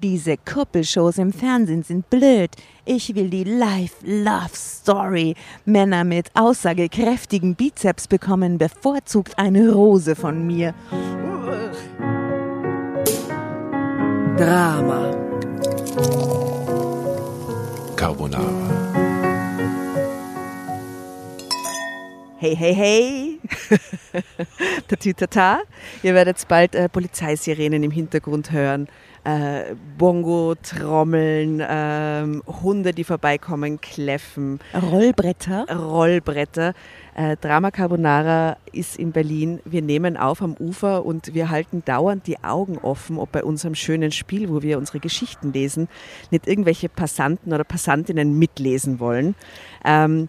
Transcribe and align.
Diese 0.00 0.36
Kuppelshows 0.36 1.18
im 1.18 1.32
Fernsehen 1.32 1.82
sind 1.82 2.08
blöd. 2.08 2.50
Ich 2.84 3.16
will 3.16 3.30
die 3.30 3.42
Life-Love-Story. 3.42 5.34
Männer 5.64 6.04
mit 6.04 6.28
aussagekräftigen 6.34 7.56
Bizeps 7.56 8.06
bekommen 8.06 8.58
bevorzugt 8.58 9.36
eine 9.36 9.72
Rose 9.72 10.14
von 10.14 10.46
mir. 10.46 10.72
Drama. 14.36 15.10
Carbonara. 17.96 18.78
Hey, 22.38 22.54
hey, 22.54 22.74
hey. 22.74 23.40
Tatütata. 24.88 25.62
Ihr 26.04 26.14
werdet 26.14 26.46
bald 26.46 26.76
äh, 26.76 26.88
Polizeisirenen 26.88 27.82
im 27.82 27.90
Hintergrund 27.90 28.52
hören. 28.52 28.86
Äh, 29.24 29.74
Bongo, 29.98 30.54
Trommeln, 30.62 31.62
ähm, 31.68 32.42
Hunde, 32.46 32.92
die 32.92 33.04
vorbeikommen, 33.04 33.80
kläffen. 33.80 34.60
Rollbretter. 34.74 35.66
Rollbretter. 35.70 36.74
Äh, 37.14 37.36
Drama 37.36 37.70
Carbonara 37.70 38.56
ist 38.72 38.96
in 38.96 39.12
Berlin. 39.12 39.60
Wir 39.64 39.82
nehmen 39.82 40.16
auf 40.16 40.40
am 40.40 40.54
Ufer 40.54 41.04
und 41.04 41.34
wir 41.34 41.50
halten 41.50 41.82
dauernd 41.84 42.26
die 42.26 42.42
Augen 42.44 42.78
offen, 42.78 43.18
ob 43.18 43.32
bei 43.32 43.42
unserem 43.42 43.74
schönen 43.74 44.12
Spiel, 44.12 44.48
wo 44.48 44.62
wir 44.62 44.78
unsere 44.78 45.00
Geschichten 45.00 45.52
lesen, 45.52 45.88
nicht 46.30 46.46
irgendwelche 46.46 46.88
Passanten 46.88 47.52
oder 47.52 47.64
Passantinnen 47.64 48.38
mitlesen 48.38 49.00
wollen. 49.00 49.34
Ähm, 49.84 50.28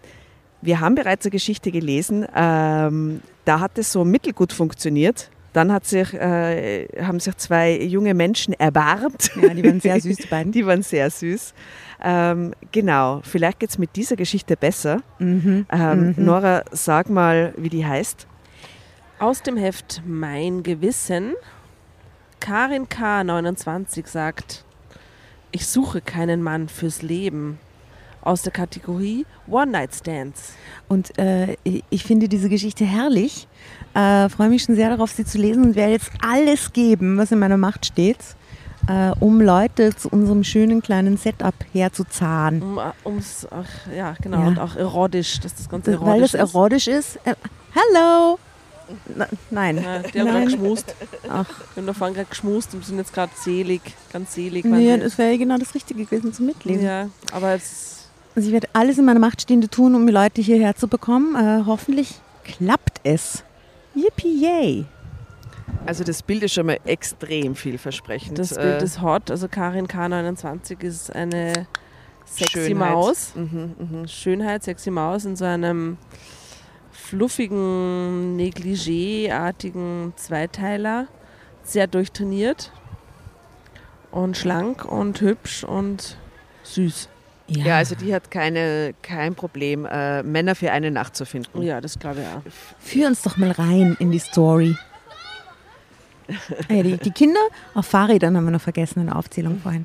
wir 0.62 0.80
haben 0.80 0.94
bereits 0.94 1.24
eine 1.24 1.30
Geschichte 1.30 1.70
gelesen, 1.70 2.26
ähm, 2.34 3.22
da 3.44 3.60
hat 3.60 3.78
es 3.78 3.92
so 3.92 4.04
mittelgut 4.04 4.52
funktioniert. 4.52 5.30
Dann 5.52 5.72
hat 5.72 5.84
sich, 5.84 6.14
äh, 6.14 6.86
haben 7.02 7.18
sich 7.18 7.36
zwei 7.38 7.76
junge 7.76 8.14
Menschen 8.14 8.54
erbarmt. 8.54 9.32
Ja, 9.40 9.48
die 9.52 9.64
waren 9.64 9.80
sehr 9.80 10.00
süß, 10.00 10.16
die 10.18 10.26
beiden. 10.28 10.52
Die 10.52 10.64
waren 10.64 10.82
sehr 10.82 11.10
süß. 11.10 11.54
Ähm, 12.02 12.54
genau, 12.72 13.20
vielleicht 13.24 13.58
geht 13.60 13.70
es 13.70 13.78
mit 13.78 13.96
dieser 13.96 14.16
Geschichte 14.16 14.56
besser. 14.56 15.02
Mhm. 15.18 15.66
Ähm, 15.70 16.14
Mhm. 16.16 16.24
Nora, 16.24 16.62
sag 16.70 17.10
mal, 17.10 17.52
wie 17.56 17.68
die 17.68 17.84
heißt. 17.84 18.26
Aus 19.18 19.42
dem 19.42 19.56
Heft 19.56 20.02
Mein 20.06 20.62
Gewissen. 20.62 21.34
Karin 22.38 22.88
K. 22.88 23.22
29 23.24 24.06
sagt, 24.06 24.64
ich 25.52 25.66
suche 25.66 26.00
keinen 26.00 26.42
Mann 26.42 26.68
fürs 26.68 27.02
Leben. 27.02 27.58
Aus 28.22 28.42
der 28.42 28.52
Kategorie 28.52 29.26
One-Night-Stands. 29.48 30.52
Und 30.88 31.18
äh, 31.18 31.56
ich 31.90 32.04
finde 32.04 32.28
diese 32.28 32.48
Geschichte 32.48 32.84
herrlich. 32.84 33.48
Äh, 33.94 34.28
Freue 34.28 34.48
mich 34.48 34.62
schon 34.62 34.76
sehr 34.76 34.90
darauf, 34.90 35.10
sie 35.10 35.24
zu 35.24 35.38
lesen 35.38 35.64
und 35.64 35.74
werde 35.74 35.92
jetzt 35.92 36.10
alles 36.22 36.72
geben, 36.72 37.18
was 37.18 37.32
in 37.32 37.38
meiner 37.38 37.56
Macht 37.56 37.86
steht, 37.86 38.18
äh, 38.88 39.10
um 39.18 39.40
Leute 39.40 39.94
zu 39.96 40.08
unserem 40.08 40.44
schönen 40.44 40.80
kleinen 40.82 41.16
Setup 41.16 41.54
herzuzahlen. 41.72 42.62
Um, 42.62 42.80
ums, 43.04 43.46
ach, 43.50 43.92
ja, 43.94 44.14
genau. 44.22 44.40
Ja. 44.40 44.46
Und 44.46 44.58
auch 44.58 44.76
erotisch, 44.76 45.40
dass 45.40 45.54
das 45.54 45.68
Ganze 45.68 45.92
erotisch 45.92 46.12
Weil 46.12 46.22
es 46.22 46.34
erotisch 46.34 46.86
ist. 46.88 47.16
Äh, 47.24 47.34
hello! 47.74 48.38
Na, 49.14 49.26
nein. 49.50 49.76
Ja, 49.76 49.98
die 50.00 50.20
haben 50.20 50.26
gerade 50.28 50.44
geschmust. 50.46 50.94
Ach, 51.28 51.46
Wir 51.74 51.80
haben 51.80 51.86
da 51.86 51.92
vorhin 51.92 52.14
gerade 52.14 52.28
geschmust 52.28 52.74
und 52.74 52.84
sind 52.84 52.98
jetzt 52.98 53.12
gerade 53.12 53.32
selig, 53.36 53.82
ganz 54.12 54.34
selig. 54.34 54.64
wir. 54.64 54.98
das 54.98 55.16
wäre 55.18 55.38
genau 55.38 55.58
das 55.58 55.74
Richtige 55.74 56.04
gewesen 56.04 56.32
zum 56.32 56.46
Mitlesen. 56.46 56.84
ja, 56.84 57.08
aber 57.32 57.54
es 57.54 58.08
Also 58.34 58.48
ich 58.48 58.52
werde 58.52 58.68
alles 58.72 58.98
in 58.98 59.04
meiner 59.04 59.20
Macht 59.20 59.42
Stehende 59.42 59.68
tun, 59.68 59.94
um 59.94 60.06
die 60.06 60.12
Leute 60.12 60.40
hierher 60.42 60.74
zu 60.74 60.88
bekommen. 60.88 61.36
Äh, 61.36 61.64
hoffentlich 61.66 62.14
klappt 62.44 63.00
es. 63.04 63.44
Yippie 63.94 64.42
yay! 64.42 64.84
Also 65.86 66.04
das 66.04 66.22
Bild 66.22 66.42
ist 66.42 66.54
schon 66.54 66.66
mal 66.66 66.78
extrem 66.84 67.54
vielversprechend. 67.56 68.38
Das 68.38 68.52
Äh, 68.52 68.60
Bild 68.62 68.82
ist 68.82 69.00
hot. 69.00 69.30
Also 69.30 69.48
Karin 69.48 69.86
K29 69.88 70.82
ist 70.82 71.14
eine 71.14 71.66
sexy 72.24 72.68
Schönheit. 72.68 72.92
Maus. 72.92 73.32
Mhm, 73.34 73.74
mhm. 73.78 74.08
Schönheit, 74.08 74.62
sexy 74.62 74.90
Maus 74.90 75.24
in 75.24 75.36
so 75.36 75.44
einem 75.44 75.96
fluffigen, 76.92 78.36
Negligé-artigen 78.36 80.12
Zweiteiler. 80.16 81.06
Sehr 81.62 81.86
durchtrainiert 81.86 82.72
und 84.10 84.36
schlank 84.36 84.84
und 84.84 85.20
hübsch 85.20 85.64
und 85.64 86.16
süß. 86.62 87.08
Ja, 87.50 87.78
also 87.78 87.94
die 87.94 88.14
hat 88.14 88.30
keine, 88.30 88.94
kein 89.02 89.34
Problem, 89.34 89.84
äh, 89.84 90.22
Männer 90.22 90.54
für 90.54 90.70
eine 90.72 90.90
Nacht 90.90 91.16
zu 91.16 91.24
finden. 91.26 91.62
Ja, 91.62 91.80
das 91.80 91.98
glaube 91.98 92.20
ich 92.20 92.26
auch. 92.26 92.42
Führ 92.78 93.08
uns 93.08 93.22
doch 93.22 93.36
mal 93.36 93.50
rein 93.50 93.96
in 93.98 94.12
die 94.12 94.18
Story. 94.18 94.76
Ah 96.68 96.74
ja, 96.74 96.82
die, 96.84 96.96
die 96.96 97.10
Kinder 97.10 97.40
auf 97.74 97.86
Fahrrädern 97.86 98.36
haben 98.36 98.44
wir 98.44 98.52
noch 98.52 98.60
vergessen 98.60 99.00
in 99.00 99.06
der 99.06 99.16
Aufzählung 99.16 99.60
vorhin. 99.60 99.84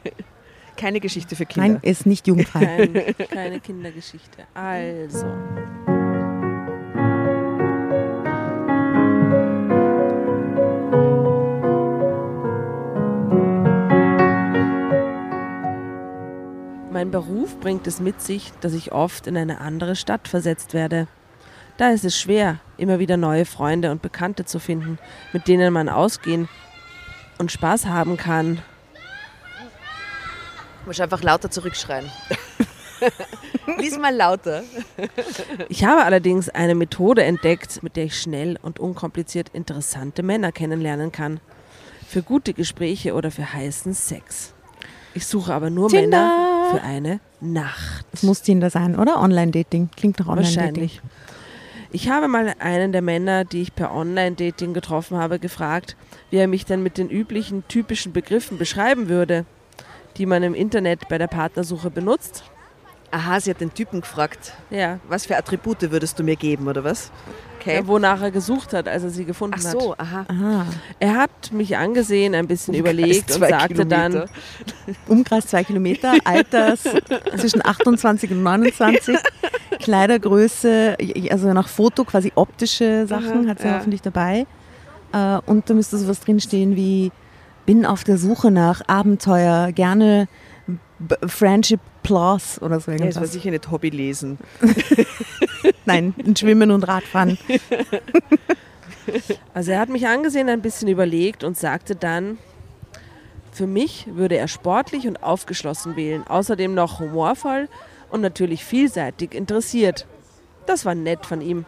Keine 0.76 1.00
Geschichte 1.00 1.36
für 1.36 1.46
Kinder. 1.46 1.68
Nein, 1.68 1.78
ist 1.82 2.06
nicht 2.06 2.26
jugendfrei. 2.26 2.86
Kein, 2.86 3.28
keine 3.28 3.60
Kindergeschichte. 3.60 4.44
Also. 4.54 5.26
Mein 16.96 17.10
Beruf 17.10 17.60
bringt 17.60 17.86
es 17.86 18.00
mit 18.00 18.22
sich, 18.22 18.54
dass 18.62 18.72
ich 18.72 18.90
oft 18.90 19.26
in 19.26 19.36
eine 19.36 19.60
andere 19.60 19.96
Stadt 19.96 20.28
versetzt 20.28 20.72
werde. 20.72 21.08
Da 21.76 21.90
ist 21.90 22.06
es 22.06 22.18
schwer, 22.18 22.58
immer 22.78 22.98
wieder 22.98 23.18
neue 23.18 23.44
Freunde 23.44 23.90
und 23.90 24.00
Bekannte 24.00 24.46
zu 24.46 24.58
finden, 24.58 24.98
mit 25.34 25.46
denen 25.46 25.74
man 25.74 25.90
ausgehen 25.90 26.48
und 27.36 27.52
Spaß 27.52 27.84
haben 27.84 28.16
kann. 28.16 28.62
Du 30.80 30.86
musst 30.86 31.02
einfach 31.02 31.22
lauter 31.22 31.50
zurückschreien. 31.50 32.10
Lies 33.78 33.98
mal 33.98 34.16
lauter. 34.16 34.62
Ich 35.68 35.84
habe 35.84 36.02
allerdings 36.02 36.48
eine 36.48 36.74
Methode 36.74 37.24
entdeckt, 37.24 37.82
mit 37.82 37.96
der 37.96 38.04
ich 38.04 38.18
schnell 38.18 38.58
und 38.62 38.80
unkompliziert 38.80 39.50
interessante 39.52 40.22
Männer 40.22 40.50
kennenlernen 40.50 41.12
kann. 41.12 41.40
Für 42.08 42.22
gute 42.22 42.54
Gespräche 42.54 43.12
oder 43.12 43.30
für 43.30 43.52
heißen 43.52 43.92
Sex. 43.92 44.54
Ich 45.12 45.26
suche 45.26 45.52
aber 45.52 45.68
nur 45.68 45.90
Tinder. 45.90 46.22
Männer 46.22 46.55
für 46.70 46.82
eine 46.82 47.20
Nacht. 47.40 48.06
Es 48.12 48.22
muss 48.22 48.42
Tinder 48.42 48.70
sein, 48.70 48.98
oder? 48.98 49.20
Online-Dating. 49.20 49.90
Klingt 49.96 50.18
nach 50.18 50.28
Online-Dating. 50.28 50.56
Wahrscheinlich. 50.66 51.00
Ich 51.92 52.10
habe 52.10 52.28
mal 52.28 52.54
einen 52.58 52.92
der 52.92 53.02
Männer, 53.02 53.44
die 53.44 53.62
ich 53.62 53.74
per 53.74 53.94
Online-Dating 53.94 54.74
getroffen 54.74 55.16
habe, 55.16 55.38
gefragt, 55.38 55.96
wie 56.30 56.36
er 56.36 56.48
mich 56.48 56.64
denn 56.64 56.82
mit 56.82 56.98
den 56.98 57.08
üblichen 57.08 57.66
typischen 57.68 58.12
Begriffen 58.12 58.58
beschreiben 58.58 59.08
würde, 59.08 59.44
die 60.16 60.26
man 60.26 60.42
im 60.42 60.54
Internet 60.54 61.08
bei 61.08 61.18
der 61.18 61.28
Partnersuche 61.28 61.90
benutzt. 61.90 62.44
Aha, 63.10 63.40
sie 63.40 63.50
hat 63.50 63.60
den 63.60 63.72
Typen 63.72 64.00
gefragt, 64.00 64.52
Ja, 64.70 64.98
was 65.08 65.26
für 65.26 65.36
Attribute 65.36 65.90
würdest 65.90 66.18
du 66.18 66.24
mir 66.24 66.36
geben, 66.36 66.66
oder 66.68 66.82
was? 66.84 67.10
Okay. 67.60 67.76
ja 67.76 67.86
wonach 67.86 68.20
er 68.22 68.30
gesucht 68.30 68.72
hat, 68.74 68.86
als 68.88 69.02
er 69.02 69.10
sie 69.10 69.24
gefunden 69.24 69.56
Ach 69.60 69.64
hat. 69.64 69.72
so, 69.72 69.94
aha. 69.96 70.24
Aha. 70.28 70.66
Er 71.00 71.16
hat 71.16 71.52
mich 71.52 71.76
angesehen, 71.76 72.34
ein 72.34 72.46
bisschen 72.46 72.74
Umkreis 72.74 72.92
überlegt 72.94 73.32
und 73.34 73.40
sagte 73.48 73.86
dann, 73.86 74.12
Kilometer. 74.12 74.32
Umkreis 75.08 75.46
zwei 75.48 75.64
Kilometer, 75.64 76.14
Alters 76.24 76.84
zwischen 77.36 77.64
28 77.66 78.30
und 78.30 78.42
29, 78.44 79.16
Kleidergröße, 79.80 80.96
also 81.30 81.52
nach 81.52 81.68
Foto 81.68 82.04
quasi 82.04 82.32
optische 82.34 83.06
Sachen 83.06 83.44
Aha, 83.44 83.50
hat 83.50 83.60
sie 83.60 83.68
ja. 83.68 83.76
hoffentlich 83.78 84.02
dabei. 84.02 84.46
Äh, 85.12 85.38
Und 85.46 85.68
da 85.70 85.74
müsste 85.74 85.96
sowas 85.98 86.20
drinstehen 86.20 86.76
wie, 86.76 87.10
bin 87.64 87.86
auf 87.86 88.04
der 88.04 88.18
Suche 88.18 88.50
nach 88.50 88.82
Abenteuer, 88.86 89.72
gerne 89.72 90.28
B 90.98 91.14
Friendship 91.26 91.80
Plus 92.06 92.60
oder 92.62 92.80
so 92.80 92.90
ja, 92.90 92.98
das 92.98 93.06
war 93.06 93.06
irgendwas. 93.06 93.32
sicher 93.32 93.50
nicht 93.50 93.70
Hobby 93.70 93.90
lesen. 93.90 94.38
Nein, 95.86 96.14
ein 96.24 96.36
Schwimmen 96.36 96.70
und 96.70 96.84
Radfahren. 96.84 97.38
also 99.54 99.72
er 99.72 99.80
hat 99.80 99.88
mich 99.88 100.06
angesehen, 100.06 100.48
ein 100.48 100.62
bisschen 100.62 100.88
überlegt 100.88 101.44
und 101.44 101.56
sagte 101.56 101.96
dann, 101.96 102.38
für 103.52 103.66
mich 103.66 104.06
würde 104.10 104.36
er 104.36 104.48
sportlich 104.48 105.08
und 105.08 105.22
aufgeschlossen 105.22 105.96
wählen, 105.96 106.26
außerdem 106.26 106.74
noch 106.74 107.00
humorvoll 107.00 107.68
und 108.10 108.20
natürlich 108.20 108.64
vielseitig 108.64 109.34
interessiert. 109.34 110.06
Das 110.66 110.84
war 110.84 110.94
nett 110.94 111.26
von 111.26 111.40
ihm. 111.40 111.64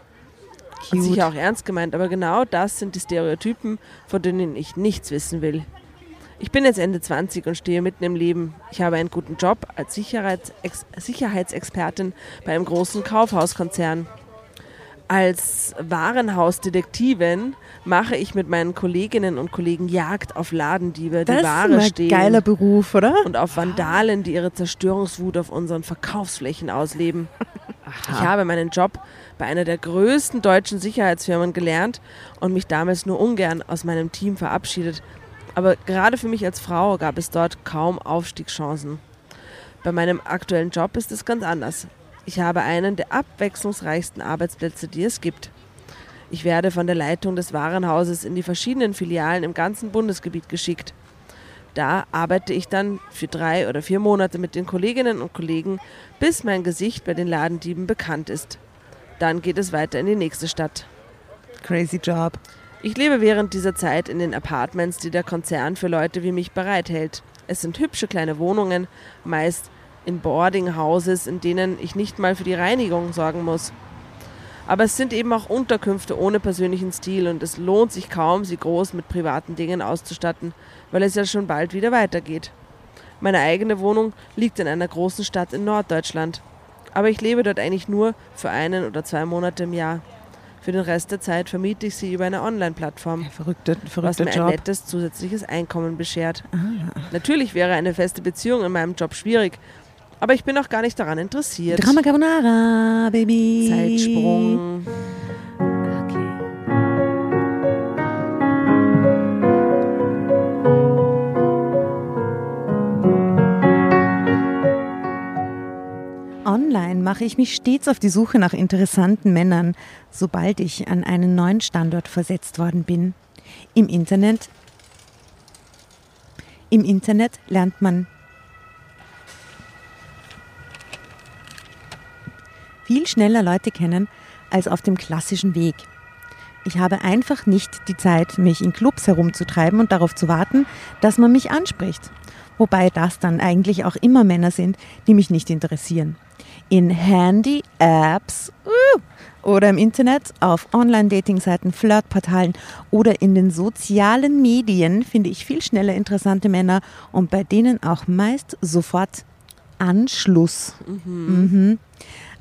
Und 0.92 1.00
Cute. 1.00 1.02
sicher 1.02 1.28
auch 1.28 1.34
ernst 1.34 1.64
gemeint, 1.64 1.94
aber 1.94 2.08
genau 2.08 2.44
das 2.44 2.78
sind 2.78 2.94
die 2.94 3.00
Stereotypen, 3.00 3.78
von 4.06 4.22
denen 4.22 4.54
ich 4.54 4.76
nichts 4.76 5.10
wissen 5.10 5.42
will. 5.42 5.64
Ich 6.40 6.52
bin 6.52 6.64
jetzt 6.64 6.78
Ende 6.78 7.00
20 7.00 7.46
und 7.46 7.56
stehe 7.56 7.82
mitten 7.82 8.04
im 8.04 8.14
Leben. 8.14 8.54
Ich 8.70 8.80
habe 8.80 8.96
einen 8.96 9.10
guten 9.10 9.36
Job 9.36 9.66
als 9.74 9.94
Sicherheitsex 9.94 10.86
Sicherheitsexpertin 10.96 12.12
bei 12.44 12.54
einem 12.54 12.64
großen 12.64 13.02
Kaufhauskonzern. 13.02 14.06
Als 15.08 15.74
Warenhausdetektivin 15.80 17.56
mache 17.84 18.14
ich 18.14 18.34
mit 18.34 18.48
meinen 18.48 18.74
Kolleginnen 18.74 19.38
und 19.38 19.50
Kollegen 19.50 19.88
Jagd 19.88 20.36
auf 20.36 20.52
Ladendiebe, 20.52 21.20
die 21.20 21.24
Das 21.24 21.38
ist 21.38 21.44
Ware 21.44 21.74
ein 21.74 21.80
stehlen 21.80 22.10
geiler 22.10 22.40
Beruf, 22.42 22.94
oder? 22.94 23.14
und 23.24 23.36
auf 23.36 23.56
Vandalen, 23.56 24.22
die 24.22 24.34
ihre 24.34 24.52
Zerstörungswut 24.52 25.38
auf 25.38 25.48
unseren 25.48 25.82
Verkaufsflächen 25.82 26.68
ausleben. 26.68 27.26
Ich 28.10 28.20
habe 28.20 28.44
meinen 28.44 28.68
Job 28.68 29.00
bei 29.38 29.46
einer 29.46 29.64
der 29.64 29.78
größten 29.78 30.42
deutschen 30.42 30.78
Sicherheitsfirmen 30.78 31.54
gelernt 31.54 32.02
und 32.38 32.52
mich 32.52 32.66
damals 32.66 33.06
nur 33.06 33.18
ungern 33.18 33.64
aus 33.66 33.84
meinem 33.84 34.12
Team 34.12 34.36
verabschiedet. 34.36 35.02
Aber 35.58 35.74
gerade 35.74 36.16
für 36.16 36.28
mich 36.28 36.44
als 36.44 36.60
Frau 36.60 36.98
gab 36.98 37.18
es 37.18 37.30
dort 37.30 37.64
kaum 37.64 37.98
Aufstiegschancen. 37.98 39.00
Bei 39.82 39.90
meinem 39.90 40.20
aktuellen 40.24 40.70
Job 40.70 40.96
ist 40.96 41.10
es 41.10 41.24
ganz 41.24 41.42
anders. 41.42 41.88
Ich 42.26 42.38
habe 42.38 42.60
einen 42.60 42.94
der 42.94 43.12
abwechslungsreichsten 43.12 44.22
Arbeitsplätze, 44.22 44.86
die 44.86 45.02
es 45.02 45.20
gibt. 45.20 45.50
Ich 46.30 46.44
werde 46.44 46.70
von 46.70 46.86
der 46.86 46.94
Leitung 46.94 47.34
des 47.34 47.52
Warenhauses 47.52 48.24
in 48.24 48.36
die 48.36 48.44
verschiedenen 48.44 48.94
Filialen 48.94 49.42
im 49.42 49.52
ganzen 49.52 49.90
Bundesgebiet 49.90 50.48
geschickt. 50.48 50.94
Da 51.74 52.04
arbeite 52.12 52.52
ich 52.52 52.68
dann 52.68 53.00
für 53.10 53.26
drei 53.26 53.68
oder 53.68 53.82
vier 53.82 53.98
Monate 53.98 54.38
mit 54.38 54.54
den 54.54 54.64
Kolleginnen 54.64 55.20
und 55.20 55.32
Kollegen, 55.32 55.80
bis 56.20 56.44
mein 56.44 56.62
Gesicht 56.62 57.02
bei 57.02 57.14
den 57.14 57.26
Ladendieben 57.26 57.88
bekannt 57.88 58.30
ist. 58.30 58.60
Dann 59.18 59.42
geht 59.42 59.58
es 59.58 59.72
weiter 59.72 59.98
in 59.98 60.06
die 60.06 60.14
nächste 60.14 60.46
Stadt. 60.46 60.86
Crazy 61.64 61.96
Job. 61.96 62.38
Ich 62.80 62.96
lebe 62.96 63.20
während 63.20 63.54
dieser 63.54 63.74
Zeit 63.74 64.08
in 64.08 64.20
den 64.20 64.32
Apartments, 64.32 64.98
die 64.98 65.10
der 65.10 65.24
Konzern 65.24 65.74
für 65.74 65.88
Leute 65.88 66.22
wie 66.22 66.30
mich 66.30 66.52
bereithält. 66.52 67.24
Es 67.48 67.60
sind 67.60 67.80
hübsche 67.80 68.06
kleine 68.06 68.38
Wohnungen, 68.38 68.86
meist 69.24 69.68
in 70.06 70.20
Boarding 70.20 70.76
Houses, 70.76 71.26
in 71.26 71.40
denen 71.40 71.76
ich 71.80 71.96
nicht 71.96 72.20
mal 72.20 72.36
für 72.36 72.44
die 72.44 72.54
Reinigung 72.54 73.12
sorgen 73.12 73.42
muss. 73.42 73.72
Aber 74.68 74.84
es 74.84 74.96
sind 74.96 75.12
eben 75.12 75.32
auch 75.32 75.50
Unterkünfte 75.50 76.16
ohne 76.16 76.38
persönlichen 76.38 76.92
Stil 76.92 77.26
und 77.26 77.42
es 77.42 77.58
lohnt 77.58 77.90
sich 77.90 78.10
kaum, 78.10 78.44
sie 78.44 78.56
groß 78.56 78.92
mit 78.92 79.08
privaten 79.08 79.56
Dingen 79.56 79.82
auszustatten, 79.82 80.54
weil 80.92 81.02
es 81.02 81.16
ja 81.16 81.24
schon 81.24 81.48
bald 81.48 81.74
wieder 81.74 81.90
weitergeht. 81.90 82.52
Meine 83.20 83.40
eigene 83.40 83.80
Wohnung 83.80 84.12
liegt 84.36 84.60
in 84.60 84.68
einer 84.68 84.86
großen 84.86 85.24
Stadt 85.24 85.52
in 85.52 85.64
Norddeutschland. 85.64 86.42
Aber 86.94 87.08
ich 87.10 87.20
lebe 87.20 87.42
dort 87.42 87.58
eigentlich 87.58 87.88
nur 87.88 88.14
für 88.36 88.50
einen 88.50 88.84
oder 88.84 89.02
zwei 89.02 89.24
Monate 89.24 89.64
im 89.64 89.72
Jahr. 89.72 90.00
Für 90.60 90.72
den 90.72 90.80
Rest 90.82 91.10
der 91.10 91.20
Zeit 91.20 91.48
vermiete 91.48 91.86
ich 91.86 91.96
sie 91.96 92.12
über 92.12 92.24
eine 92.24 92.42
Online-Plattform. 92.42 93.22
Ja, 93.22 93.30
verrückter, 93.30 93.76
was 93.82 93.92
verrückter 93.92 94.24
mir 94.24 94.30
Job. 94.32 94.44
ein 94.46 94.50
nettes 94.50 94.86
zusätzliches 94.86 95.44
Einkommen 95.44 95.96
beschert. 95.96 96.44
Ah. 96.52 96.90
Natürlich 97.12 97.54
wäre 97.54 97.72
eine 97.72 97.94
feste 97.94 98.22
Beziehung 98.22 98.64
in 98.64 98.72
meinem 98.72 98.94
Job 98.94 99.14
schwierig, 99.14 99.58
aber 100.20 100.34
ich 100.34 100.44
bin 100.44 100.58
auch 100.58 100.68
gar 100.68 100.82
nicht 100.82 100.98
daran 100.98 101.18
interessiert. 101.18 101.84
Drama 101.84 102.02
Carbonara, 102.02 103.10
Baby. 103.10 103.68
Zeitsprung. 103.70 104.86
Online 116.48 117.02
mache 117.02 117.24
ich 117.24 117.36
mich 117.36 117.54
stets 117.54 117.88
auf 117.88 117.98
die 117.98 118.08
Suche 118.08 118.38
nach 118.38 118.54
interessanten 118.54 119.34
Männern, 119.34 119.76
sobald 120.10 120.60
ich 120.60 120.88
an 120.88 121.04
einen 121.04 121.34
neuen 121.34 121.60
Standort 121.60 122.08
versetzt 122.08 122.58
worden 122.58 122.84
bin. 122.84 123.12
Im 123.74 123.86
Internet 123.86 124.48
im 126.70 126.84
Internet 126.84 127.38
lernt 127.48 127.82
man 127.82 128.06
viel 132.84 133.06
schneller 133.06 133.42
Leute 133.42 133.70
kennen 133.70 134.08
als 134.50 134.68
auf 134.68 134.80
dem 134.80 134.96
klassischen 134.96 135.54
Weg. 135.54 135.74
Ich 136.68 136.78
habe 136.78 137.00
einfach 137.00 137.46
nicht 137.46 137.88
die 137.88 137.96
Zeit, 137.96 138.36
mich 138.36 138.60
in 138.62 138.74
Clubs 138.74 139.06
herumzutreiben 139.06 139.80
und 139.80 139.90
darauf 139.90 140.14
zu 140.14 140.28
warten, 140.28 140.66
dass 141.00 141.16
man 141.16 141.32
mich 141.32 141.50
anspricht. 141.50 142.10
Wobei 142.58 142.90
das 142.90 143.18
dann 143.18 143.40
eigentlich 143.40 143.86
auch 143.86 143.96
immer 143.96 144.22
Männer 144.22 144.50
sind, 144.50 144.76
die 145.06 145.14
mich 145.14 145.30
nicht 145.30 145.48
interessieren. 145.48 146.16
In 146.68 146.90
Handy-Apps 146.90 148.52
uh, 148.66 149.00
oder 149.48 149.70
im 149.70 149.78
Internet, 149.78 150.34
auf 150.40 150.68
Online-Dating-Seiten, 150.74 151.72
Flirtportalen 151.72 152.52
oder 152.90 153.22
in 153.22 153.34
den 153.34 153.50
sozialen 153.50 154.42
Medien 154.42 155.04
finde 155.04 155.30
ich 155.30 155.46
viel 155.46 155.62
schneller 155.62 155.94
interessante 155.94 156.50
Männer 156.50 156.82
und 157.12 157.30
bei 157.30 157.44
denen 157.44 157.82
auch 157.82 158.06
meist 158.08 158.58
sofort 158.60 159.24
Anschluss. 159.78 160.74
Mhm. 160.86 161.78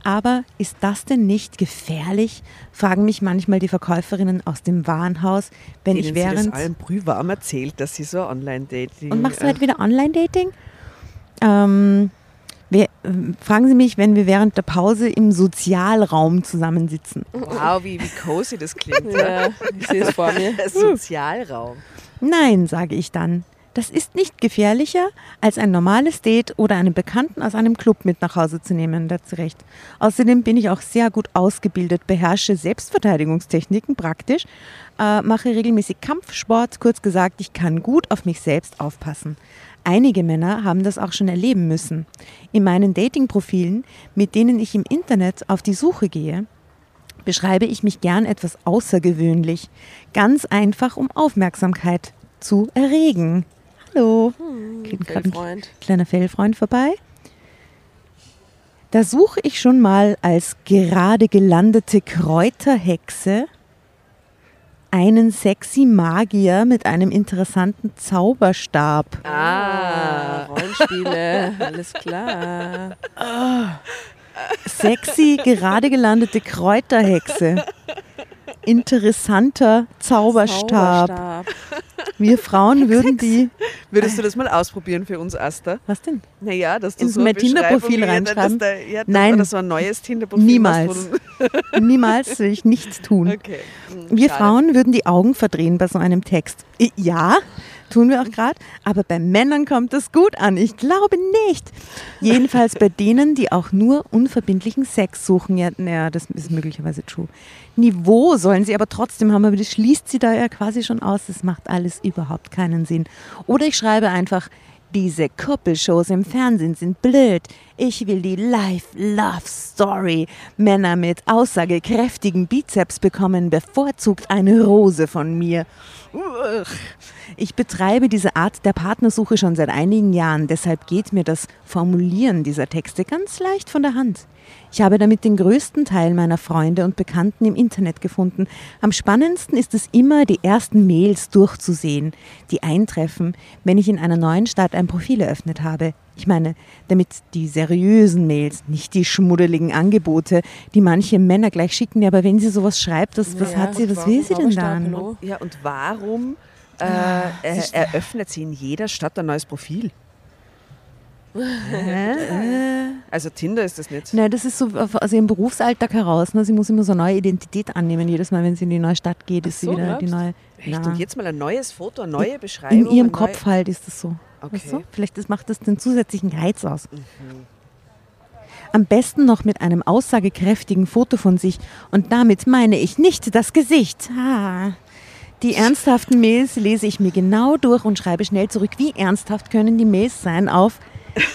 Aber 0.08 0.46
ist 0.58 0.78
das 0.80 1.04
denn 1.04 1.28
nicht 1.28 1.58
gefährlich? 1.58 2.42
Fragen 2.72 3.04
mich 3.04 3.22
manchmal 3.22 3.60
die 3.60 3.68
Verkäuferinnen 3.68 4.42
aus 4.48 4.64
dem 4.64 4.88
Warenhaus, 4.88 5.50
wenn 5.84 5.96
Denen 5.96 6.00
ich 6.00 6.06
sie 6.06 6.14
das 6.14 6.34
während. 6.34 6.54
allen 6.54 6.76
brühwarm 6.76 7.30
erzählt, 7.30 7.74
dass 7.82 7.96
sie 7.96 8.06
so 8.06 8.22
Online-Dating... 8.22 9.12
Und 9.12 9.22
machst 9.22 9.42
du 9.42 9.44
äh, 9.44 9.48
halt 9.48 9.60
wieder 9.60 9.82
Online-Dating? 9.82 10.52
Ähm, 11.42 12.10
wir, 12.70 12.88
fragen 13.42 13.68
Sie 13.68 13.76
mich, 13.76 13.98
wenn 13.98 14.16
wir 14.16 14.28
während 14.28 14.56
der 14.56 14.62
Pause 14.62 15.10
im 15.10 15.34
Sozialraum 15.34 16.42
zusammensitzen. 16.42 17.26
Wow, 17.34 17.84
wie, 17.84 18.00
wie 18.00 18.10
cozy 18.24 18.58
das 18.58 18.76
klingt. 18.76 19.12
Ja, 19.12 19.50
ich 19.78 19.88
sehe 19.88 20.04
es 20.04 20.12
vor 20.12 20.32
mir. 20.32 20.54
Sozialraum. 20.70 21.76
Nein, 22.22 22.68
sage 22.68 22.96
ich 22.96 23.12
dann. 23.12 23.44
Das 23.78 23.92
ist 23.92 24.16
nicht 24.16 24.42
gefährlicher, 24.42 25.10
als 25.40 25.60
ein 25.60 25.70
normales 25.70 26.24
Date 26.24 26.56
oder 26.58 26.78
einen 26.78 26.96
Bekannten 26.96 27.44
aus 27.44 27.54
einem 27.54 27.78
Club 27.78 28.06
mit 28.06 28.24
nach 28.24 28.36
Hause 28.36 28.60
zu 28.60 28.74
nehmen. 28.74 29.08
Dazu 29.08 29.36
recht. 29.36 29.64
Außerdem 30.00 30.42
bin 30.42 30.58
ich 30.58 30.72
auch 30.72 30.82
sehr 30.82 31.12
gut 31.12 31.28
ausgebildet, 31.36 32.08
beherrsche 32.08 32.56
Selbstverteidigungstechniken 32.56 33.96
praktisch, 33.96 34.46
äh, 34.98 35.22
mache 35.22 35.50
regelmäßig 35.50 36.02
Kampfsport. 36.02 36.80
Kurz 36.80 37.04
gesagt, 37.04 37.40
ich 37.40 37.54
kann 37.54 37.84
gut 37.84 38.10
auf 38.10 38.26
mich 38.26 38.42
selbst 38.42 38.80
aufpassen. 38.80 39.38
Einige 39.84 40.24
Männer 40.24 40.64
haben 40.64 40.82
das 40.82 40.98
auch 40.98 41.14
schon 41.14 41.28
erleben 41.28 41.68
müssen. 41.68 42.08
In 42.52 42.64
meinen 42.64 42.96
Dating-Profilen, 42.96 43.84
mit 44.16 44.34
denen 44.34 44.58
ich 44.58 44.74
im 44.74 44.86
Internet 44.90 45.48
auf 45.52 45.62
die 45.62 45.76
Suche 45.76 46.10
gehe, 46.10 46.48
beschreibe 47.26 47.66
ich 47.66 47.84
mich 47.84 48.02
gern 48.02 48.26
etwas 48.26 48.58
außergewöhnlich. 48.66 49.70
Ganz 50.16 50.46
einfach, 50.46 50.98
um 50.98 51.12
Aufmerksamkeit 51.12 52.16
zu 52.40 52.70
erregen. 52.74 53.46
Hallo. 53.98 54.32
Kommt 54.38 55.08
gerade 55.08 55.40
ein 55.40 55.62
kleiner 55.82 56.06
Fellfreund 56.06 56.56
vorbei. 56.56 56.94
Da 58.92 59.04
suche 59.04 59.40
ich 59.42 59.60
schon 59.60 59.82
mal 59.82 60.18
als 60.22 60.56
gerade 60.66 61.28
gelandete 61.28 62.02
Kräuterhexe 62.02 63.46
einen 64.92 65.32
sexy 65.32 65.86
Magier 65.86 66.66
mit 66.66 66.86
einem 66.86 67.10
interessanten 67.10 67.92
Zauberstab. 67.96 69.18
Ah, 69.24 70.46
Rollenspiele, 70.46 71.54
alles 71.60 71.92
klar. 71.94 72.98
Sexy, 74.68 75.40
gerade 75.44 75.90
gelandete 75.90 76.40
Kräuterhexe. 76.40 77.66
Interessanter 78.68 79.88
Zauberstab. 80.00 81.08
Zauberstab. 81.08 81.46
Wir 82.18 82.38
Frauen 82.38 82.90
würden 82.90 83.18
die. 83.18 83.50
Würdest 83.92 84.18
du 84.18 84.22
das 84.22 84.36
mal 84.36 84.48
ausprobieren 84.48 85.06
für 85.06 85.20
uns, 85.20 85.36
Asta? 85.36 85.80
Was 85.88 86.02
denn? 86.02 86.22
Naja, 86.42 86.78
dass 86.78 86.96
du 86.96 87.06
Ins 87.06 87.14
so 87.14 87.22
mein 87.22 87.36
Tinder-Profil 87.36 88.04
reinschreiben? 88.04 88.60
Da, 88.60 88.74
ja, 88.74 89.00
dass 89.04 89.08
Nein. 89.08 89.36
Oder 89.36 89.46
so 89.46 89.58
ein 89.58 89.68
neues 89.68 90.02
Tinder-Profil. 90.02 90.46
Niemals. 90.46 91.10
Niemals 91.80 92.40
will 92.40 92.52
ich 92.52 92.66
nichts 92.66 93.02
tun. 93.02 93.30
Okay. 93.30 93.60
Hm, 93.92 94.18
Wir 94.18 94.30
schade. 94.30 94.44
Frauen 94.44 94.76
würden 94.76 94.92
die 94.92 95.06
Augen 95.06 95.34
verdrehen 95.34 95.78
bei 95.78 95.88
so 95.88 96.00
einem 96.00 96.24
Text. 96.24 96.66
Ja, 96.96 97.38
tun 97.90 98.10
wir 98.10 98.22
auch 98.22 98.30
gerade, 98.30 98.60
aber 98.84 99.04
bei 99.04 99.20
Männern 99.20 99.66
kommt 99.66 99.94
das 99.94 100.12
gut 100.12 100.38
an. 100.40 100.58
Ich 100.58 100.78
glaube 100.78 101.18
nicht. 101.48 101.72
Jedenfalls 102.22 102.76
bei 102.76 102.90
denen, 102.90 103.36
die 103.36 103.52
auch 103.52 103.72
nur 103.72 104.06
unverbindlichen 104.12 104.86
Sex 104.86 105.26
suchen. 105.26 105.58
Ja, 105.58 105.70
naja, 105.78 106.10
das 106.10 106.26
ist 106.34 106.52
möglicherweise 106.52 107.04
true. 107.06 107.28
Niveau 107.76 108.38
sollen 108.38 108.66
sie 108.66 108.76
aber 108.76 108.88
trotzdem 108.88 109.32
haben, 109.32 109.46
aber 109.46 109.56
das 109.56 109.72
schließt 109.72 110.10
sie 110.10 110.20
da 110.20 110.34
ja 110.34 110.50
quasi 110.50 110.84
schon 110.84 111.02
aus. 111.02 111.22
Das 111.28 111.44
macht 111.44 111.70
alles 111.70 112.00
überhaupt 112.04 112.52
keinen 112.52 112.86
Sinn. 112.86 113.06
Oder 113.46 113.68
ich 113.68 113.78
schreibe 113.78 114.10
einfach, 114.10 114.50
diese 114.96 115.28
Kuppelshows 115.30 116.10
im 116.10 116.24
Fernsehen 116.24 116.74
sind 116.74 117.02
blöd. 117.02 117.42
Ich 117.76 118.08
will 118.08 118.22
die 118.22 118.38
Life-Love-Story. 118.38 120.28
Männer 120.56 120.96
mit 120.96 121.22
aussagekräftigen 121.26 122.48
Bizeps 122.48 123.00
bekommen 123.00 123.50
bevorzugt 123.50 124.30
eine 124.30 124.64
Rose 124.64 125.08
von 125.08 125.38
mir. 125.38 125.66
Uch. 126.14 126.72
Ich 127.40 127.54
betreibe 127.54 128.10
diese 128.10 128.36
Art 128.36 128.66
der 128.66 128.74
Partnersuche 128.74 129.38
schon 129.38 129.56
seit 129.56 129.70
einigen 129.70 130.12
Jahren, 130.12 130.48
deshalb 130.48 130.88
geht 130.88 131.14
mir 131.14 131.24
das 131.24 131.48
Formulieren 131.64 132.44
dieser 132.44 132.66
Texte 132.68 133.06
ganz 133.06 133.40
leicht 133.40 133.70
von 133.70 133.84
der 133.84 133.94
Hand. 133.94 134.26
Ich 134.72 134.82
habe 134.82 134.98
damit 134.98 135.24
den 135.24 135.38
größten 135.38 135.86
Teil 135.86 136.16
meiner 136.16 136.40
Freunde 136.40 136.84
und 136.84 136.96
Bekannten 136.96 137.46
im 137.46 137.54
Internet 137.54 138.02
gefunden. 138.02 138.48
Am 138.82 138.92
spannendsten 138.92 139.56
ist 139.56 139.76
es 139.76 139.88
immer, 139.92 140.26
die 140.26 140.40
ersten 140.42 140.88
Mails 140.88 141.30
durchzusehen, 141.30 142.14
die 142.50 142.64
eintreffen, 142.64 143.38
wenn 143.64 143.78
ich 143.78 143.88
in 143.88 144.00
einer 144.00 144.18
neuen 144.18 144.48
Stadt 144.48 144.74
ein 144.74 144.88
Profil 144.88 145.22
eröffnet 145.22 145.62
habe. 145.62 145.94
Ich 146.16 146.26
meine, 146.26 146.56
damit 146.88 147.10
die 147.36 147.48
seriösen 147.48 148.26
Mails, 148.26 148.64
nicht 148.68 148.96
die 148.96 149.06
schmuddeligen 149.06 149.74
Angebote, 149.74 150.42
die 150.74 150.82
manche 150.82 151.20
Männer 151.20 151.52
gleich 151.52 151.74
schicken. 151.74 152.02
Ja, 152.02 152.08
aber 152.08 152.24
wenn 152.24 152.40
sie 152.40 152.50
sowas 152.50 152.82
schreibt, 152.82 153.20
das, 153.20 153.40
was 153.40 153.52
Ja, 153.52 153.60
hat 153.60 153.76
sie, 153.76 153.96
was 153.96 154.08
will 154.08 154.24
sie 154.24 154.34
denn 154.34 154.50
dann? 154.56 155.18
Ja, 155.22 155.38
und 155.38 155.60
warum 155.62 156.36
äh, 156.80 156.84
Ah, 156.86 157.32
äh, 157.44 157.62
eröffnet 157.72 158.30
sie 158.30 158.44
in 158.44 158.54
jeder 158.54 158.88
Stadt 158.88 159.18
ein 159.20 159.26
neues 159.28 159.46
Profil? 159.46 159.92
Äh, 161.38 162.94
Also 163.12 163.30
Tinder 163.30 163.64
ist 163.64 163.78
das 163.78 163.92
nicht. 163.92 164.12
Nein, 164.14 164.32
das 164.32 164.44
ist 164.44 164.58
so 164.58 164.70
aus 164.76 165.14
ihrem 165.14 165.28
Berufsalltag 165.28 165.94
heraus. 165.94 166.34
Ne? 166.34 166.44
Sie 166.44 166.54
muss 166.54 166.70
immer 166.70 166.84
so 166.84 166.94
eine 166.94 167.04
neue 167.04 167.18
Identität 167.18 167.76
annehmen. 167.76 168.08
Jedes 168.08 168.32
Mal, 168.32 168.44
wenn 168.44 168.56
sie 168.56 168.64
in 168.64 168.72
die 168.72 168.80
neue 168.80 168.96
Stadt 168.96 169.26
geht, 169.28 169.46
ist 169.46 169.62
so, 169.62 169.72
sie 169.72 169.78
wieder 169.78 169.98
die 169.98 170.06
glaubst 170.08 170.14
du? 170.14 170.18
neue. 170.18 170.34
Echt? 170.58 170.68
Na, 170.84 170.90
Und 170.92 170.98
jetzt 171.00 171.16
mal 171.16 171.28
ein 171.28 171.38
neues 171.38 171.72
Foto, 171.72 172.02
eine 172.02 172.12
neue 172.12 172.40
Beschreibung. 172.40 172.80
in 172.80 172.92
ihrem 172.92 173.12
Kopf 173.12 173.46
halt 173.46 173.68
ist 173.70 173.88
es 173.88 174.02
so. 174.02 174.16
Okay. 174.42 174.56
Weißt 174.56 174.72
du? 174.74 174.84
Vielleicht 174.92 175.18
das 175.18 175.30
macht 175.30 175.50
das 175.50 175.60
den 175.60 175.78
zusätzlichen 175.78 176.30
Reiz 176.32 176.66
aus. 176.66 176.90
Am 178.74 178.86
besten 178.86 179.26
noch 179.26 179.44
mit 179.46 179.62
einem 179.62 179.82
aussagekräftigen 179.84 180.88
Foto 180.88 181.18
von 181.18 181.38
sich. 181.38 181.60
Und 181.92 182.12
damit 182.12 182.48
meine 182.48 182.78
ich 182.80 182.98
nicht 182.98 183.34
das 183.36 183.54
Gesicht. 183.54 184.10
Ah. 184.18 184.72
Die 185.44 185.54
ernsthaften 185.54 186.20
Mails 186.20 186.56
lese 186.56 186.88
ich 186.88 187.00
mir 187.00 187.12
genau 187.12 187.58
durch 187.58 187.86
und 187.86 188.00
schreibe 188.00 188.26
schnell 188.26 188.48
zurück. 188.48 188.72
Wie 188.78 188.92
ernsthaft 188.96 189.52
können 189.52 189.78
die 189.78 189.86
Mails 189.86 190.22
sein 190.22 190.50
auf 190.50 190.80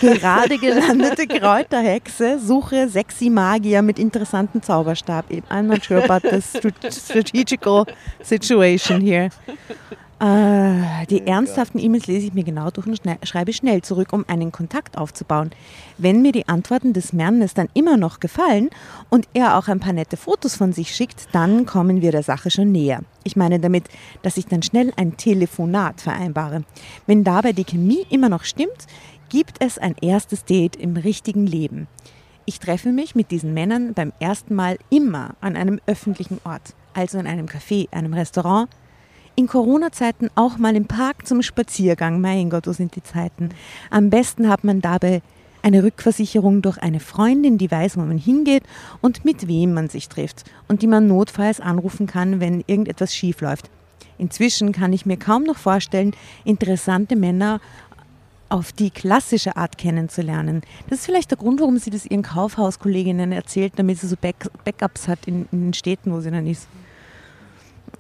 gerade 0.00 0.58
gelandete 0.58 1.26
Kräuterhexe, 1.26 2.38
suche 2.40 2.88
sexy 2.88 3.30
Magier 3.30 3.82
mit 3.82 3.98
interessantem 3.98 4.62
Zauberstab. 4.62 5.26
I'm 5.50 5.62
not 5.62 5.84
sure 5.84 6.02
about 6.02 6.28
the 6.28 6.40
strat- 6.40 6.92
strategical 6.92 7.86
situation 8.22 9.00
here. 9.00 9.30
Äh, 10.22 11.04
die 11.10 11.26
ernsthaften 11.26 11.80
E-Mails 11.80 12.06
lese 12.06 12.26
ich 12.26 12.32
mir 12.32 12.44
genau 12.44 12.70
durch 12.70 12.86
und 12.86 13.00
schreibe 13.24 13.52
schnell 13.52 13.82
zurück, 13.82 14.12
um 14.12 14.24
einen 14.28 14.52
Kontakt 14.52 14.96
aufzubauen. 14.96 15.50
Wenn 15.98 16.22
mir 16.22 16.30
die 16.30 16.46
Antworten 16.46 16.92
des 16.92 17.12
Mannes 17.12 17.54
dann 17.54 17.68
immer 17.74 17.96
noch 17.96 18.20
gefallen 18.20 18.70
und 19.10 19.26
er 19.34 19.58
auch 19.58 19.66
ein 19.66 19.80
paar 19.80 19.92
nette 19.92 20.16
Fotos 20.16 20.54
von 20.54 20.72
sich 20.72 20.94
schickt, 20.94 21.26
dann 21.32 21.66
kommen 21.66 22.02
wir 22.02 22.12
der 22.12 22.22
Sache 22.22 22.52
schon 22.52 22.70
näher. 22.70 23.00
Ich 23.24 23.34
meine 23.34 23.58
damit, 23.58 23.86
dass 24.22 24.36
ich 24.36 24.46
dann 24.46 24.62
schnell 24.62 24.92
ein 24.96 25.16
Telefonat 25.16 26.00
vereinbare. 26.00 26.62
Wenn 27.08 27.24
dabei 27.24 27.52
die 27.52 27.64
Chemie 27.64 28.06
immer 28.08 28.28
noch 28.28 28.44
stimmt, 28.44 28.86
gibt 29.28 29.56
es 29.58 29.78
ein 29.78 29.96
erstes 30.00 30.44
Date 30.44 30.76
im 30.76 30.96
richtigen 30.96 31.48
Leben. 31.48 31.88
Ich 32.44 32.60
treffe 32.60 32.92
mich 32.92 33.16
mit 33.16 33.32
diesen 33.32 33.54
Männern 33.54 33.92
beim 33.94 34.12
ersten 34.20 34.54
Mal 34.54 34.78
immer 34.88 35.34
an 35.40 35.56
einem 35.56 35.80
öffentlichen 35.86 36.38
Ort, 36.44 36.74
also 36.94 37.18
in 37.18 37.26
einem 37.26 37.46
Café, 37.46 37.88
einem 37.92 38.14
Restaurant, 38.14 38.68
in 39.34 39.46
Corona-Zeiten 39.46 40.30
auch 40.34 40.58
mal 40.58 40.76
im 40.76 40.86
Park 40.86 41.26
zum 41.26 41.42
Spaziergang. 41.42 42.20
Mein 42.20 42.50
Gott, 42.50 42.66
wo 42.66 42.72
sind 42.72 42.96
die 42.96 43.02
Zeiten? 43.02 43.50
Am 43.90 44.10
besten 44.10 44.48
hat 44.48 44.64
man 44.64 44.80
dabei 44.80 45.22
eine 45.62 45.82
Rückversicherung 45.82 46.60
durch 46.60 46.78
eine 46.78 47.00
Freundin, 47.00 47.56
die 47.56 47.70
weiß, 47.70 47.96
wo 47.96 48.00
man 48.00 48.18
hingeht 48.18 48.64
und 49.00 49.24
mit 49.24 49.46
wem 49.46 49.72
man 49.72 49.88
sich 49.88 50.08
trifft 50.08 50.44
und 50.68 50.82
die 50.82 50.86
man 50.86 51.06
notfalls 51.06 51.60
anrufen 51.60 52.06
kann, 52.06 52.40
wenn 52.40 52.64
irgendetwas 52.66 53.14
schief 53.14 53.40
läuft. 53.40 53.70
Inzwischen 54.18 54.72
kann 54.72 54.92
ich 54.92 55.06
mir 55.06 55.16
kaum 55.16 55.44
noch 55.44 55.56
vorstellen, 55.56 56.14
interessante 56.44 57.16
Männer 57.16 57.60
auf 58.48 58.70
die 58.70 58.90
klassische 58.90 59.56
Art 59.56 59.78
kennenzulernen. 59.78 60.60
Das 60.90 61.00
ist 61.00 61.06
vielleicht 61.06 61.30
der 61.30 61.38
Grund, 61.38 61.60
warum 61.60 61.78
sie 61.78 61.90
das 61.90 62.04
ihren 62.04 62.22
Kaufhauskolleginnen 62.22 63.32
erzählt, 63.32 63.72
damit 63.76 63.98
sie 63.98 64.08
so 64.08 64.16
Back 64.16 64.50
Backups 64.64 65.08
hat 65.08 65.20
in, 65.26 65.46
in 65.52 65.68
den 65.68 65.72
Städten, 65.72 66.12
wo 66.12 66.20
sie 66.20 66.30
dann 66.30 66.46
ist. 66.46 66.68